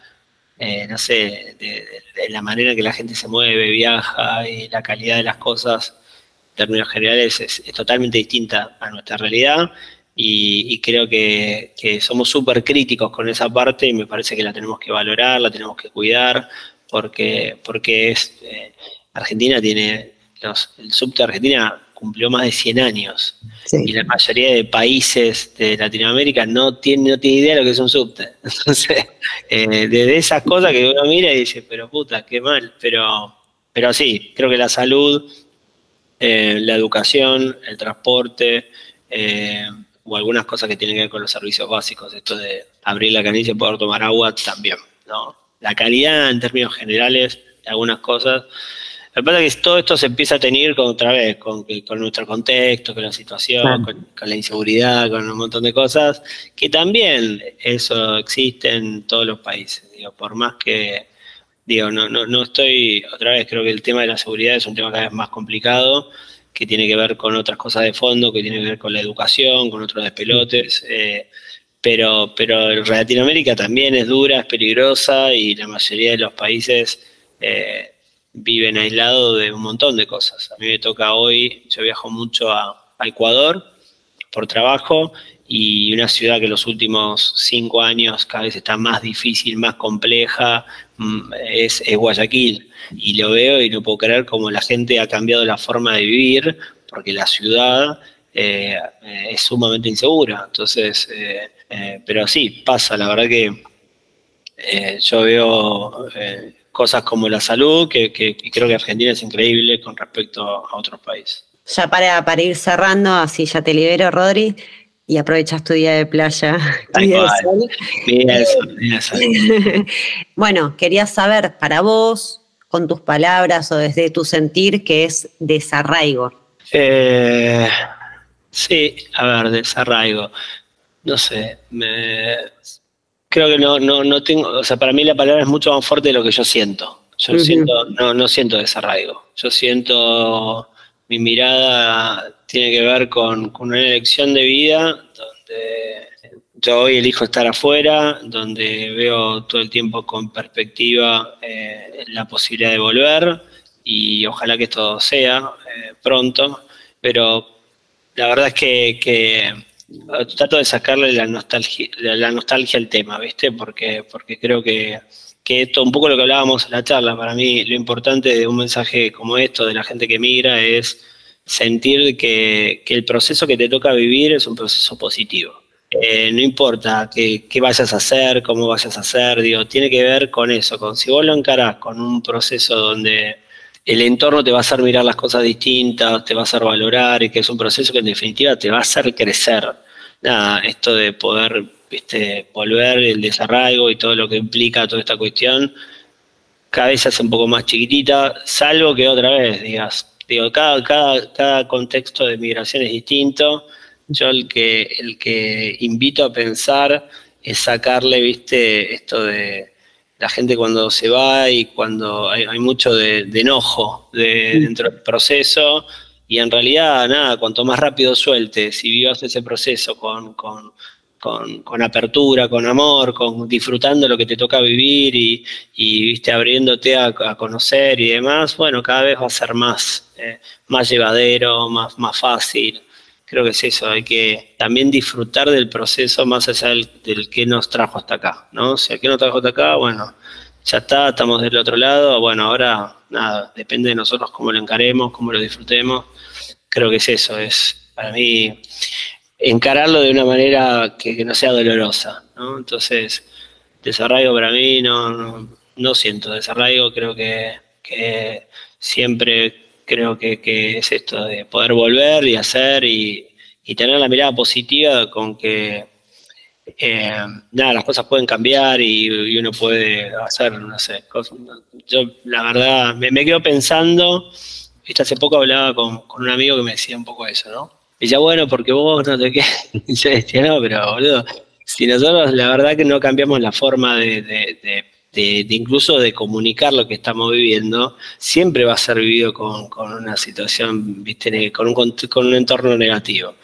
eh, 0.59 0.87
no 0.89 0.97
sé, 0.97 1.55
de, 1.57 2.29
la 2.31 2.41
manera 2.41 2.75
que 2.75 2.83
la 2.83 2.91
gente 2.91 3.15
se 3.15 3.29
mueve, 3.29 3.69
viaja 3.69 4.45
y 4.49 4.67
la 4.67 4.83
calidad 4.83 5.15
de 5.15 5.23
las 5.23 5.37
cosas, 5.37 5.95
términos 6.55 6.89
generales, 6.89 7.39
es, 7.39 7.63
totalmente 7.73 8.17
distinta 8.17 8.77
a 8.79 8.89
nuestra 8.89 9.17
realidad. 9.17 9.71
Y, 10.15 10.79
creo 10.81 11.07
que, 11.07 11.73
somos 12.01 12.29
súper 12.29 12.63
críticos 12.63 13.11
con 13.11 13.27
esa 13.29 13.49
parte 13.49 13.87
y 13.87 13.93
me 13.93 14.05
parece 14.05 14.35
que 14.35 14.43
la 14.43 14.53
tenemos 14.53 14.79
que 14.79 14.91
valorar, 14.91 15.41
la 15.41 15.49
tenemos 15.49 15.75
que 15.77 15.89
cuidar, 15.89 16.47
porque, 16.89 17.57
porque 17.63 18.11
es, 18.11 18.37
eh, 18.43 18.73
Argentina 19.13 19.59
tiene, 19.61 20.13
el 20.77 20.91
subte 20.91 21.17
de 21.17 21.23
Argentina 21.23 21.81
cumplió 22.01 22.31
más 22.31 22.45
de 22.45 22.51
100 22.51 22.79
años 22.79 23.37
y 23.71 23.93
la 23.93 24.03
mayoría 24.03 24.55
de 24.55 24.65
países 24.65 25.53
de 25.55 25.77
Latinoamérica 25.77 26.47
no 26.47 26.77
tiene, 26.77 27.11
no 27.11 27.19
tiene 27.19 27.37
idea 27.37 27.53
de 27.53 27.61
lo 27.61 27.65
que 27.65 27.71
es 27.71 27.79
un 27.79 27.89
subte. 27.89 28.29
Entonces, 28.43 29.05
eh, 29.47 29.87
desde 29.87 30.17
esas 30.17 30.41
cosas 30.41 30.71
que 30.71 30.89
uno 30.89 31.03
mira 31.03 31.31
y 31.31 31.41
dice, 31.41 31.61
pero 31.61 31.91
puta, 31.91 32.25
qué 32.25 32.41
mal, 32.41 32.73
pero, 32.81 33.35
pero 33.71 33.93
sí, 33.93 34.33
creo 34.35 34.49
que 34.49 34.57
la 34.57 34.67
salud, 34.67 35.31
eh, 36.21 36.59
la 36.61 36.75
educación, 36.75 37.57
el 37.67 37.77
transporte, 37.77 38.71
o 40.03 40.15
algunas 40.15 40.45
cosas 40.45 40.69
que 40.69 40.77
tienen 40.77 40.95
que 40.95 41.01
ver 41.01 41.09
con 41.09 41.21
los 41.21 41.31
servicios 41.31 41.67
básicos, 41.67 42.13
esto 42.13 42.37
de 42.37 42.63
abrir 42.83 43.11
la 43.11 43.21
canilla 43.21 43.51
y 43.51 43.55
poder 43.55 43.77
tomar 43.77 44.01
agua 44.01 44.33
también, 44.33 44.77
¿no? 45.05 45.35
la 45.61 45.75
calidad 45.75 46.29
en 46.29 46.39
términos 46.39 46.73
generales 46.75 47.39
de 47.63 47.69
algunas 47.69 47.99
cosas. 47.99 48.43
Lo 49.13 49.21
que 49.21 49.25
pasa 49.25 49.41
es 49.41 49.55
que 49.55 49.61
todo 49.61 49.77
esto 49.77 49.97
se 49.97 50.05
empieza 50.05 50.35
a 50.35 50.39
tener 50.39 50.73
con, 50.73 50.87
otra 50.87 51.11
vez, 51.11 51.37
con, 51.37 51.65
con 51.85 51.99
nuestro 51.99 52.25
contexto, 52.25 52.93
con 52.93 53.03
la 53.03 53.11
situación, 53.11 53.83
con, 53.83 54.07
la 54.21 54.35
inseguridad, 54.35 55.09
con 55.09 55.29
un 55.29 55.37
montón 55.37 55.63
de 55.63 55.73
cosas, 55.73 56.21
que 56.55 56.69
también 56.69 57.43
eso 57.59 58.17
existe 58.17 58.73
en 58.73 59.05
todos 59.07 59.25
los 59.25 59.39
países. 59.39 59.91
Digo, 59.95 60.13
por 60.13 60.35
más 60.35 60.55
que, 60.55 61.07
digo, 61.65 61.91
no, 61.91 62.09
no, 62.09 62.25
no 62.25 62.43
estoy, 62.43 63.03
otra 63.13 63.31
vez 63.31 63.47
creo 63.47 63.63
que 63.63 63.71
el 63.71 63.81
tema 63.81 64.01
de 64.01 64.07
la 64.07 64.17
seguridad 64.17 64.55
es 64.55 64.65
un 64.65 64.75
tema 64.75 64.91
cada 64.91 65.05
vez 65.05 65.13
más 65.13 65.29
complicado, 65.29 66.09
que 66.53 66.67
tiene 66.67 66.87
que 66.87 66.95
ver 66.95 67.17
con 67.17 67.35
otras 67.35 67.57
cosas 67.57 67.83
de 67.83 67.93
fondo, 67.93 68.33
que 68.33 68.41
tiene 68.41 68.59
que 68.59 68.69
ver 68.69 68.77
con 68.77 68.93
la 68.93 68.99
educación, 68.99 69.69
con 69.69 69.81
otros 69.81 70.03
despelotes. 70.03 70.85
Eh, 70.89 71.29
pero, 71.81 72.33
pero 72.35 72.83
Latinoamérica 72.83 73.55
también 73.55 73.95
es 73.95 74.07
dura, 74.07 74.41
es 74.41 74.45
peligrosa 74.45 75.33
y 75.33 75.55
la 75.55 75.67
mayoría 75.67 76.11
de 76.11 76.17
los 76.17 76.33
países 76.33 76.99
eh, 77.39 77.91
viven 78.33 78.77
aislados 78.77 79.39
de 79.39 79.51
un 79.51 79.61
montón 79.61 79.97
de 79.97 80.05
cosas. 80.05 80.51
A 80.51 80.57
mí 80.59 80.67
me 80.67 80.79
toca 80.79 81.13
hoy, 81.13 81.65
yo 81.69 81.81
viajo 81.81 82.09
mucho 82.09 82.51
a, 82.51 82.77
Ecuador 83.03 83.65
por 84.31 84.45
trabajo 84.45 85.11
y 85.47 85.91
una 85.91 86.07
ciudad 86.07 86.39
que 86.39 86.47
los 86.47 86.67
últimos 86.67 87.33
cinco 87.35 87.81
años 87.81 88.27
cada 88.27 88.43
vez 88.43 88.55
está 88.55 88.77
más 88.77 89.01
difícil, 89.01 89.57
más 89.57 89.73
compleja, 89.73 90.63
mm, 90.97 91.33
es, 91.43 91.83
Guayaquil. 91.95 92.69
Y 92.95 93.13
lo 93.15 93.31
veo 93.31 93.61
y 93.61 93.69
no 93.69 93.81
puedo 93.81 93.97
creer 93.97 94.25
cómo 94.25 94.51
la 94.51 94.61
gente 94.61 94.99
ha 94.99 95.07
cambiado 95.07 95.45
la 95.45 95.57
forma 95.57 95.95
de 95.95 96.05
vivir, 96.05 96.57
porque 96.89 97.13
la 97.13 97.25
ciudad 97.25 97.99
eh, 98.33 98.77
es 99.29 99.41
sumamente 99.41 99.89
insegura. 99.89 100.43
Entonces, 100.47 101.07
eh, 101.13 101.51
eh, 101.69 102.01
pero 102.05 102.27
sí, 102.27 102.63
pasa, 102.65 102.97
la 102.97 103.07
verdad 103.07 103.27
que 103.27 103.63
yo 104.99 105.21
veo 105.23 106.07
cosas 106.71 107.03
como 107.03 107.27
la 107.27 107.41
salud, 107.41 107.89
que, 107.89 108.11
creo 108.51 108.67
que 108.67 108.75
Argentina 108.75 109.11
es 109.11 109.23
increíble 109.23 109.81
con 109.81 109.97
respecto 109.97 110.43
a 110.43 110.77
otros 110.77 110.99
países. 111.01 111.45
Ya 111.75 111.87
para, 111.87 112.23
para 112.25 112.41
ir 112.41 112.55
cerrando, 112.55 113.13
así 113.13 113.45
ya 113.45 113.61
te 113.61 113.73
libero, 113.73 114.11
Rodri, 114.11 114.55
y 115.07 115.17
aprovechas 115.17 115.63
tu 115.63 115.73
día 115.73 115.93
de 115.93 116.05
playa. 116.05 116.57
bueno, 120.35 120.77
quería 120.77 121.05
saber 121.05 121.57
para 121.57 121.81
vos, 121.81 122.41
con 122.67 122.87
tus 122.87 123.01
palabras 123.01 123.71
o 123.71 123.77
desde 123.77 124.09
tu 124.09 124.23
sentir, 124.23 124.83
qué 124.83 125.05
es 125.05 125.29
desarraigo. 125.39 126.31
sí, 128.51 128.95
a 129.15 129.25
ver, 129.25 129.51
desarraigo 129.51 130.31
no 131.03 131.17
sé, 131.17 131.59
me, 131.71 132.37
creo 133.29 133.47
que 133.47 133.57
no, 133.57 133.79
no, 133.79 134.03
no 134.03 134.23
tengo, 134.23 134.49
o 134.49 134.63
sea, 134.63 134.77
para 134.77 134.93
mí 134.93 135.03
la 135.03 135.15
palabra 135.15 135.41
es 135.41 135.47
mucho 135.47 135.73
más 135.73 135.85
fuerte 135.85 136.09
de 136.09 136.13
lo 136.13 136.23
que 136.23 136.31
yo 136.31 136.43
siento. 136.43 136.99
Yo 137.17 137.37
siento, 137.37 137.85
no, 137.85 138.15
no 138.15 138.27
siento 138.27 138.57
desarraigo. 138.57 139.27
Yo 139.35 139.51
siento, 139.51 140.69
mi 141.07 141.19
mirada 141.19 142.33
tiene 142.51 142.71
que 142.71 142.81
ver 142.81 143.07
con, 143.07 143.53
una 143.59 143.79
elección 143.79 144.33
de 144.33 144.43
vida 144.43 145.05
donde 145.15 146.09
yo 146.55 146.81
hoy 146.81 146.97
elijo 146.97 147.23
estar 147.23 147.47
afuera, 147.47 148.19
donde 148.23 148.91
veo 148.91 149.45
todo 149.45 149.61
el 149.61 149.69
tiempo 149.69 150.05
con 150.05 150.33
perspectiva 150.33 151.37
eh, 151.41 152.03
la 152.07 152.27
posibilidad 152.27 152.71
de 152.71 152.77
volver 152.77 153.41
y 153.85 154.25
ojalá 154.25 154.57
que 154.57 154.65
esto 154.65 154.99
sea 154.99 155.37
eh, 155.37 155.93
pronto, 156.03 156.65
pero 156.99 157.47
la 158.15 158.27
verdad 158.27 158.47
es 158.47 158.53
que, 158.53 159.53
trato 160.35 160.57
de 160.57 160.65
sacarle 160.65 161.13
la 161.13 161.25
nostalgia, 161.25 161.87
la 161.99 162.31
nostalgia 162.31 162.77
al 162.77 162.89
tema, 162.89 163.17
¿viste? 163.17 163.53
Porque, 163.53 164.03
porque 164.03 164.37
creo 164.37 164.61
que, 164.61 164.99
que 165.41 165.61
esto, 165.63 165.83
un 165.83 165.91
poco 165.91 166.09
lo 166.09 166.17
que 166.17 166.23
hablábamos 166.23 166.65
en 166.65 166.71
la 166.71 166.83
charla, 166.83 167.15
para 167.15 167.33
mí 167.33 167.63
lo 167.63 167.75
importante 167.75 168.37
de 168.37 168.45
un 168.45 168.57
mensaje 168.57 169.09
como 169.13 169.37
esto, 169.37 169.65
de 169.65 169.73
la 169.73 169.85
gente 169.85 170.05
que 170.05 170.19
migra, 170.19 170.61
es 170.61 171.05
sentir 171.51 172.15
que, 172.15 172.81
que 172.85 172.93
el 172.93 173.03
proceso 173.03 173.45
que 173.45 173.57
te 173.57 173.67
toca 173.67 173.91
vivir 173.91 174.31
es 174.31 174.47
un 174.47 174.55
proceso 174.55 174.97
positivo. 174.97 175.53
Eh, 175.89 176.31
no 176.31 176.39
importa 176.39 177.09
qué, 177.13 177.45
qué, 177.49 177.59
vayas 177.59 177.91
a 177.91 177.97
hacer, 177.97 178.41
cómo 178.41 178.67
vayas 178.67 178.95
a 178.95 179.01
hacer, 179.01 179.41
digo, 179.41 179.67
tiene 179.67 179.89
que 179.89 180.01
ver 180.01 180.31
con 180.31 180.49
eso, 180.49 180.79
con 180.79 180.95
si 180.95 181.11
vos 181.11 181.25
lo 181.25 181.33
encarás 181.33 181.75
con 181.75 181.99
un 181.99 182.21
proceso 182.23 182.77
donde 182.77 183.35
el 183.85 184.01
entorno 184.01 184.41
te 184.41 184.51
va 184.51 184.59
a 184.59 184.61
hacer 184.61 184.81
mirar 184.81 185.03
las 185.03 185.17
cosas 185.17 185.43
distintas, 185.43 186.23
te 186.23 186.33
va 186.33 186.41
a 186.41 186.43
hacer 186.43 186.63
valorar 186.63 187.21
y 187.23 187.29
que 187.29 187.39
es 187.39 187.49
un 187.49 187.57
proceso 187.57 187.91
que 187.91 187.99
en 187.99 188.05
definitiva 188.05 188.55
te 188.55 188.71
va 188.71 188.77
a 188.77 188.81
hacer 188.81 189.13
crecer. 189.13 189.69
Nada, 190.21 190.59
esto 190.59 190.95
de 190.95 191.11
poder 191.11 191.65
viste, 191.89 192.47
volver 192.53 192.99
el 192.99 193.19
desarraigo 193.19 193.89
y 193.89 193.97
todo 193.97 194.15
lo 194.15 194.29
que 194.29 194.37
implica 194.37 194.87
toda 194.87 195.01
esta 195.01 195.17
cuestión, 195.17 195.73
cada 196.69 196.87
vez 196.87 197.01
se 197.01 197.09
hace 197.09 197.21
un 197.23 197.29
poco 197.29 197.47
más 197.47 197.65
chiquitita, 197.65 198.35
salvo 198.45 198.95
que 198.95 199.09
otra 199.09 199.31
vez, 199.31 199.61
digas, 199.61 200.11
digo, 200.35 200.51
cada, 200.51 200.83
cada, 200.83 201.33
cada 201.33 201.67
contexto 201.67 202.25
de 202.25 202.37
migración 202.37 202.83
es 202.83 202.91
distinto. 202.91 203.67
Yo 204.07 204.29
el 204.29 204.47
que, 204.47 204.83
el 204.99 205.17
que 205.17 205.77
invito 205.79 206.23
a 206.25 206.33
pensar 206.33 207.09
es 207.41 207.59
sacarle, 207.59 208.21
viste, 208.21 208.93
esto 208.93 209.23
de 209.23 209.73
la 210.19 210.29
gente 210.29 210.55
cuando 210.55 210.91
se 210.91 211.09
va 211.09 211.49
y 211.49 211.65
cuando 211.65 212.29
hay, 212.29 212.59
mucho 212.59 212.93
de, 212.93 213.27
enojo 213.33 214.09
de, 214.13 214.59
dentro 214.59 214.89
del 214.89 215.01
proceso 215.01 215.85
y 216.27 216.37
en 216.37 216.51
realidad 216.51 217.09
nada, 217.09 217.37
cuanto 217.37 217.65
más 217.65 217.79
rápido 217.79 218.15
sueltes 218.15 218.77
si 218.77 218.91
vivas 218.91 219.23
ese 219.23 219.41
proceso 219.41 219.97
con, 219.97 220.35
con, 220.35 220.73
con, 221.21 221.81
apertura, 221.83 222.49
con 222.49 222.65
amor, 222.65 223.13
con 223.13 223.47
disfrutando 223.47 224.07
lo 224.07 224.17
que 224.17 224.25
te 224.25 224.35
toca 224.35 224.59
vivir 224.59 225.15
y, 225.15 225.45
y 225.75 226.05
viste 226.05 226.31
abriéndote 226.31 226.97
a, 226.97 227.13
conocer 227.35 227.99
y 227.99 228.09
demás, 228.09 228.57
bueno, 228.57 228.81
cada 228.81 229.03
vez 229.03 229.21
va 229.21 229.27
a 229.27 229.29
ser 229.29 229.53
más, 229.53 230.11
eh, 230.17 230.39
más 230.67 230.89
llevadero, 230.89 231.69
más, 231.69 231.97
más 231.99 232.19
fácil. 232.19 232.81
Creo 233.23 233.43
que 233.43 233.51
es 233.51 233.63
eso, 233.63 233.87
hay 233.89 234.03
que 234.03 234.55
también 234.57 234.89
disfrutar 234.89 235.49
del 235.49 235.69
proceso 235.69 236.25
más 236.25 236.49
allá 236.49 236.69
del, 236.69 237.29
que 237.29 237.45
nos 237.45 237.69
trajo 237.69 237.99
hasta 237.99 238.15
acá, 238.15 238.49
¿no? 238.51 238.75
Si 238.75 238.93
el 238.93 238.99
que 238.99 239.07
nos 239.07 239.19
trajo 239.19 239.37
hasta 239.37 239.49
acá, 239.49 239.75
bueno, 239.75 240.15
ya 240.65 240.79
está, 240.79 241.09
estamos 241.09 241.41
del 241.41 241.55
otro 241.55 241.77
lado, 241.77 242.19
bueno, 242.19 242.45
ahora 242.45 242.97
nada, 243.11 243.53
depende 243.55 243.89
de 243.89 243.95
nosotros 243.95 244.31
cómo 244.31 244.51
lo 244.51 244.59
encaremos, 244.59 245.11
cómo 245.11 245.31
lo 245.31 245.39
disfrutemos, 245.39 246.05
creo 246.67 246.89
que 246.89 246.95
es 246.95 247.09
eso, 247.09 247.37
es 247.37 247.91
para 247.93 248.11
mí 248.11 248.59
encararlo 249.41 250.01
de 250.01 250.11
una 250.11 250.25
manera 250.25 250.95
que, 250.97 251.25
no 251.25 251.33
sea 251.33 251.51
dolorosa, 251.51 252.23
¿no? 252.35 252.57
Entonces, 252.57 253.23
desarraigo 253.83 254.33
para 254.33 254.51
mí 254.51 254.81
no, 254.81 255.49
no, 255.75 255.95
siento 255.95 256.31
desarraigo, 256.31 256.93
creo 256.93 257.15
que, 257.15 257.55
que 257.81 258.47
siempre 258.79 259.61
creo 259.85 260.17
que, 260.17 260.77
es 260.77 260.91
esto 260.91 261.25
de 261.25 261.45
poder 261.45 261.73
volver 261.73 262.23
y 262.25 262.35
hacer 262.35 262.83
y, 262.83 263.27
tener 263.75 263.99
la 263.99 264.09
mirada 264.09 264.33
positiva 264.33 265.09
con 265.09 265.37
que 265.37 265.85
eh, 266.77 267.25
nada, 267.53 267.73
las 267.73 267.85
cosas 267.85 268.05
pueden 268.05 268.25
cambiar 268.25 268.81
y, 268.81 269.37
uno 269.37 269.51
puede 269.51 270.13
hacer, 270.15 270.51
no 270.53 270.77
sé, 270.77 271.05
cosas. 271.07 271.37
Yo, 271.87 272.01
la 272.25 272.43
verdad, 272.43 272.95
me, 272.95 273.25
quedo 273.25 273.41
pensando, 273.41 274.29
hace 274.99 275.15
poco 275.15 275.37
hablaba 275.37 275.73
con, 275.73 276.03
un 276.17 276.29
amigo 276.29 276.57
que 276.57 276.63
me 276.63 276.71
decía 276.71 276.97
un 276.97 277.05
poco 277.05 277.25
eso, 277.27 277.49
¿no? 277.49 277.80
Y 278.01 278.05
decía, 278.05 278.19
bueno, 278.19 278.45
porque 278.49 278.73
vos 278.73 279.07
no 279.07 279.17
te 279.17 279.31
qué. 279.31 279.43
Y 279.87 279.95
yo 279.95 280.09
decía, 280.09 280.41
no, 280.41 280.59
pero 280.59 280.93
boludo, 280.95 281.25
si 281.63 281.87
nosotros 281.87 282.33
la 282.33 282.49
verdad 282.49 282.75
que 282.75 282.83
no 282.83 282.99
cambiamos 282.99 283.39
la 283.39 283.53
forma 283.53 283.97
de 283.97 284.91
de, 285.11 285.45
incluso 285.49 285.99
de 285.99 286.13
comunicar 286.13 286.73
lo 286.73 286.87
que 286.87 286.93
estamos 286.95 287.31
viviendo, 287.31 287.97
siempre 288.17 288.63
va 288.63 288.73
a 288.73 288.77
ser 288.77 288.99
vivido 288.99 289.33
con, 289.33 289.67
una 289.77 290.15
situación, 290.15 291.03
¿viste? 291.03 291.51
Con, 291.51 291.67
un, 291.67 291.73
con 291.73 292.27
un 292.27 292.35
entorno 292.35 292.77
negativo. 292.77 293.35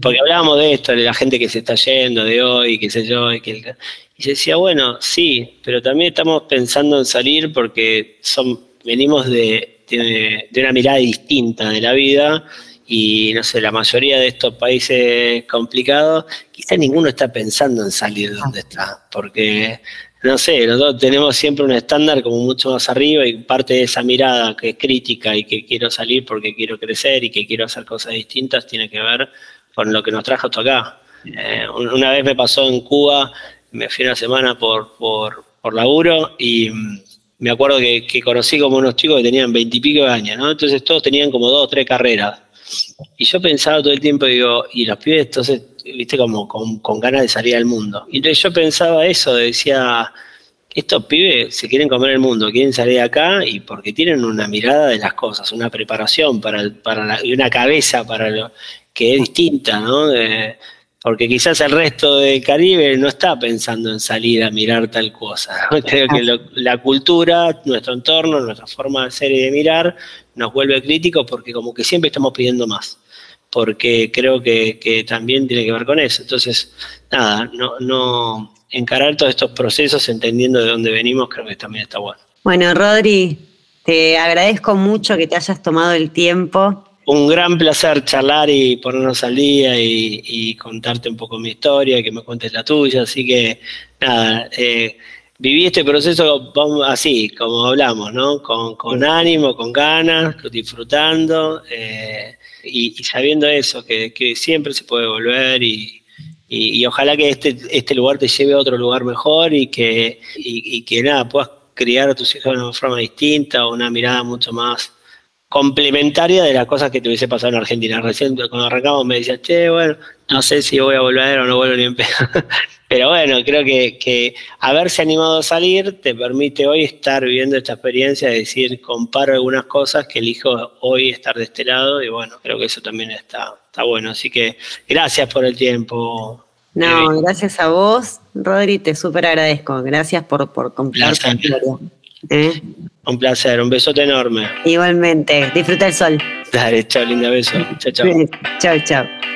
Porque 0.00 0.20
hablábamos 0.20 0.58
de 0.58 0.74
esto, 0.74 0.92
de 0.92 1.02
la 1.02 1.14
gente 1.14 1.38
que 1.38 1.48
se 1.48 1.60
está 1.60 1.74
yendo, 1.74 2.24
de 2.24 2.42
hoy, 2.42 2.78
qué 2.78 2.90
sé 2.90 3.06
yo, 3.06 3.32
y, 3.32 3.40
que 3.40 3.74
y 4.16 4.22
se 4.22 4.30
decía, 4.30 4.56
bueno, 4.56 4.98
sí, 5.00 5.58
pero 5.64 5.82
también 5.82 6.08
estamos 6.08 6.44
pensando 6.48 6.98
en 6.98 7.04
salir 7.04 7.52
porque 7.52 8.18
son, 8.22 8.60
venimos 8.84 9.28
de, 9.28 9.80
de, 9.90 10.48
de 10.50 10.60
una 10.60 10.72
mirada 10.72 10.98
distinta 10.98 11.68
de 11.70 11.80
la 11.80 11.92
vida 11.92 12.44
y 12.86 13.32
no 13.34 13.42
sé, 13.42 13.60
la 13.60 13.72
mayoría 13.72 14.18
de 14.18 14.28
estos 14.28 14.54
países 14.54 15.44
complicados, 15.44 16.24
quizá 16.52 16.76
ninguno 16.76 17.08
está 17.08 17.32
pensando 17.32 17.82
en 17.82 17.90
salir 17.90 18.30
de 18.30 18.36
donde 18.36 18.60
está, 18.60 19.06
porque 19.10 19.80
no 20.22 20.38
sé, 20.38 20.66
nosotros 20.66 20.98
tenemos 20.98 21.36
siempre 21.36 21.64
un 21.64 21.72
estándar 21.72 22.22
como 22.22 22.38
mucho 22.38 22.70
más 22.70 22.88
arriba 22.88 23.26
y 23.26 23.38
parte 23.38 23.74
de 23.74 23.82
esa 23.82 24.02
mirada 24.02 24.56
que 24.56 24.70
es 24.70 24.76
crítica 24.76 25.36
y 25.36 25.44
que 25.44 25.64
quiero 25.64 25.90
salir 25.90 26.24
porque 26.24 26.54
quiero 26.54 26.78
crecer 26.78 27.22
y 27.22 27.30
que 27.30 27.46
quiero 27.46 27.66
hacer 27.66 27.84
cosas 27.84 28.12
distintas 28.12 28.66
tiene 28.66 28.88
que 28.90 29.00
ver 29.00 29.28
con 29.74 29.92
lo 29.92 30.02
que 30.02 30.10
nos 30.10 30.24
trajo 30.24 30.48
hasta 30.48 30.60
acá. 30.62 31.00
Eh, 31.24 31.66
una 31.68 32.12
vez 32.12 32.24
me 32.24 32.34
pasó 32.34 32.68
en 32.68 32.80
Cuba, 32.80 33.32
me 33.72 33.88
fui 33.88 34.04
una 34.04 34.16
semana 34.16 34.58
por, 34.58 34.96
por, 34.96 35.44
por 35.60 35.74
laburo 35.74 36.34
y 36.38 36.70
mm, 36.70 37.00
me 37.38 37.50
acuerdo 37.50 37.78
que, 37.78 38.22
conocí 38.24 38.58
como 38.58 38.78
unos 38.78 38.96
chicos 38.96 39.18
que 39.18 39.24
tenían 39.24 39.52
veintipico 39.52 40.04
de 40.04 40.10
años, 40.10 40.38
¿no? 40.38 40.50
Entonces 40.50 40.82
todos 40.82 41.02
tenían 41.02 41.30
como 41.30 41.50
dos 41.50 41.64
o 41.64 41.68
tres 41.68 41.84
carreras. 41.86 42.40
Y 43.16 43.24
yo 43.24 43.40
pensaba 43.40 43.82
todo 43.82 43.92
el 43.92 44.00
tiempo, 44.00 44.26
digo, 44.26 44.64
y 44.72 44.84
los 44.84 44.98
pibes 44.98 45.26
entonces 45.26 45.62
viste, 45.84 46.16
como 46.16 46.48
con, 46.48 47.00
ganas 47.00 47.22
de 47.22 47.28
salir 47.28 47.56
al 47.56 47.64
mundo. 47.64 48.06
Y 48.10 48.18
entonces 48.18 48.42
yo 48.42 48.52
pensaba 48.52 49.06
eso, 49.06 49.34
decía, 49.34 50.12
estos 50.74 51.04
pibes 51.06 51.56
se 51.56 51.68
quieren 51.68 51.88
comer 51.88 52.10
el 52.12 52.18
mundo, 52.18 52.50
quieren 52.50 52.72
salir 52.72 52.94
de 52.94 53.02
acá 53.02 53.44
y 53.44 53.60
porque 53.60 53.92
tienen 53.92 54.24
una 54.24 54.48
mirada 54.48 54.88
de 54.88 54.98
las 54.98 55.14
cosas, 55.14 55.50
una 55.52 55.70
preparación 55.70 56.40
para, 56.40 56.62
para 56.82 57.24
y 57.24 57.32
una 57.32 57.48
cabeza 57.50 58.04
para 58.06 58.30
lo 58.30 58.52
que 58.92 59.14
es 59.14 59.20
distinta, 59.20 59.80
¿no? 59.80 60.10
porque 61.02 61.28
quizás 61.28 61.60
el 61.60 61.70
resto 61.70 62.18
del 62.18 62.42
Caribe 62.42 62.96
no 62.96 63.06
está 63.06 63.38
pensando 63.38 63.92
en 63.92 64.00
salir 64.00 64.42
a 64.42 64.50
mirar 64.50 64.90
tal 64.90 65.12
cosa. 65.12 65.68
Creo 65.86 66.08
que 66.08 66.38
la 66.54 66.78
cultura, 66.78 67.60
nuestro 67.64 67.94
entorno, 67.94 68.40
nuestra 68.40 68.66
forma 68.66 69.04
de 69.04 69.10
ser 69.12 69.30
y 69.30 69.42
de 69.42 69.50
mirar 69.52 69.96
nos 70.36 70.52
vuelve 70.52 70.80
críticos 70.82 71.26
porque 71.28 71.52
como 71.52 71.74
que 71.74 71.82
siempre 71.82 72.08
estamos 72.08 72.32
pidiendo 72.32 72.66
más 72.66 72.98
porque 73.50 74.10
creo 74.12 74.42
que, 74.42 75.04
también 75.08 75.48
tiene 75.48 75.64
que 75.64 75.72
ver 75.72 75.86
con 75.86 75.98
eso. 75.98 76.22
Entonces, 76.22 76.74
nada, 77.10 77.50
no, 77.54 77.78
no 77.80 78.54
encarar 78.70 79.16
todos 79.16 79.30
estos 79.30 79.52
procesos 79.52 80.08
entendiendo 80.08 80.60
de 80.60 80.70
dónde 80.70 80.90
venimos, 80.90 81.28
creo 81.28 81.46
que 81.46 81.56
también 81.56 81.84
está 81.84 81.98
bueno. 81.98 82.20
Bueno, 82.42 82.74
Rodri, 82.74 83.38
te 83.84 84.18
agradezco 84.18 84.74
mucho 84.74 85.16
que 85.16 85.26
te 85.26 85.36
hayas 85.36 85.62
tomado 85.62 85.92
el 85.92 86.10
tiempo. 86.10 86.84
Un 87.06 87.28
gran 87.28 87.56
placer 87.56 88.04
charlar 88.04 88.50
y 88.50 88.76
ponernos 88.76 89.22
al 89.22 89.36
día 89.36 89.74
y, 89.78 90.54
contarte 90.56 91.08
un 91.08 91.16
poco 91.16 91.38
mi 91.38 91.50
historia, 91.50 92.02
que 92.02 92.10
me 92.10 92.22
cuentes 92.22 92.52
la 92.52 92.64
tuya. 92.64 93.02
Así 93.02 93.24
que, 93.24 93.60
nada, 94.00 94.50
eh, 94.56 94.98
viví 95.38 95.66
este 95.66 95.84
proceso 95.84 96.52
así, 96.84 97.28
como 97.30 97.66
hablamos, 97.66 98.12
¿no? 98.12 98.42
Con, 98.42 99.04
ánimo, 99.04 99.56
con 99.56 99.72
ganas, 99.72 100.36
disfrutando. 100.50 101.62
Eh, 101.70 102.36
y, 102.64 103.02
sabiendo 103.04 103.46
eso, 103.46 103.84
que, 103.84 104.34
siempre 104.36 104.72
se 104.72 104.84
puede 104.84 105.06
volver 105.06 105.62
y, 105.62 106.02
ojalá 106.86 107.16
que 107.16 107.28
este, 107.30 107.56
este 107.70 107.94
lugar 107.94 108.18
te 108.18 108.28
lleve 108.28 108.54
a 108.54 108.58
otro 108.58 108.78
lugar 108.78 109.04
mejor 109.04 109.52
y 109.52 109.66
que, 109.68 110.20
y, 110.36 110.82
que 110.82 111.02
nada, 111.02 111.28
puedas 111.28 111.50
criar 111.74 112.10
a 112.10 112.14
tus 112.14 112.34
hijos 112.34 112.56
de 112.56 112.62
una 112.62 112.72
forma 112.72 112.98
distinta 112.98 113.66
o 113.66 113.74
una 113.74 113.90
mirada 113.90 114.22
mucho 114.22 114.52
más 114.52 114.92
complementaria 115.48 116.42
de 116.42 116.54
las 116.54 116.66
cosas 116.66 116.90
que 116.90 117.00
te 117.00 117.08
hubiese 117.08 117.28
pasado 117.28 117.52
en 117.52 117.58
Argentina. 117.60 118.00
Recién 118.00 118.36
cuando 118.36 118.66
arrancamos 118.66 119.04
me 119.04 119.16
decías, 119.16 119.42
che, 119.42 119.68
bueno, 119.70 119.96
no 120.30 120.42
sé 120.42 120.62
si 120.62 120.78
voy 120.80 120.96
a 120.96 121.00
volver 121.00 121.38
o 121.40 121.46
no 121.46 121.56
vuelvo 121.56 121.76
ni 121.76 121.84
en. 121.84 121.96
Pero 122.88 123.08
bueno, 123.08 123.38
creo 123.44 123.64
que, 123.64 123.98
que, 123.98 124.34
haberse 124.60 125.02
animado 125.02 125.38
a 125.38 125.42
salir 125.42 126.00
te 126.00 126.14
permite 126.14 126.66
hoy 126.66 126.84
estar 126.84 127.24
viviendo 127.24 127.56
esta 127.56 127.72
experiencia, 127.72 128.28
de 128.28 128.38
decir, 128.38 128.80
comparo 128.80 129.34
algunas 129.34 129.64
cosas 129.64 130.06
que 130.06 130.20
elijo 130.20 130.72
hoy 130.80 131.10
estar 131.10 131.34
de 131.34 131.44
este 131.44 131.64
lado 131.64 132.02
y 132.02 132.08
bueno, 132.08 132.36
creo 132.42 132.58
que 132.58 132.66
eso 132.66 132.80
también 132.80 133.10
está, 133.10 133.54
está 133.66 133.82
bueno. 133.82 134.10
Así 134.10 134.30
que 134.30 134.56
gracias 134.88 135.32
por 135.32 135.44
el 135.44 135.56
tiempo. 135.56 136.44
No, 136.74 137.20
gracias 137.22 137.58
a 137.58 137.68
vos, 137.68 138.20
Rodri, 138.34 138.78
te 138.78 138.94
súper 138.94 139.26
agradezco. 139.26 139.82
Gracias 139.82 140.24
por, 140.24 140.52
por 140.52 140.74
compartir 140.74 141.32
¿eh? 142.28 142.62
Un 143.04 143.18
placer, 143.18 143.60
un 143.60 143.70
besote 143.70 144.02
enorme. 144.02 144.48
Igualmente, 144.64 145.50
disfruta 145.54 145.86
el 145.86 145.94
sol. 145.94 146.18
Dale, 146.52 146.86
chao, 146.86 147.04
linda 147.04 147.30
beso. 147.30 147.56
Chao, 147.78 147.92
chao. 147.92 148.06
chao, 148.58 148.78
chao. 148.84 149.35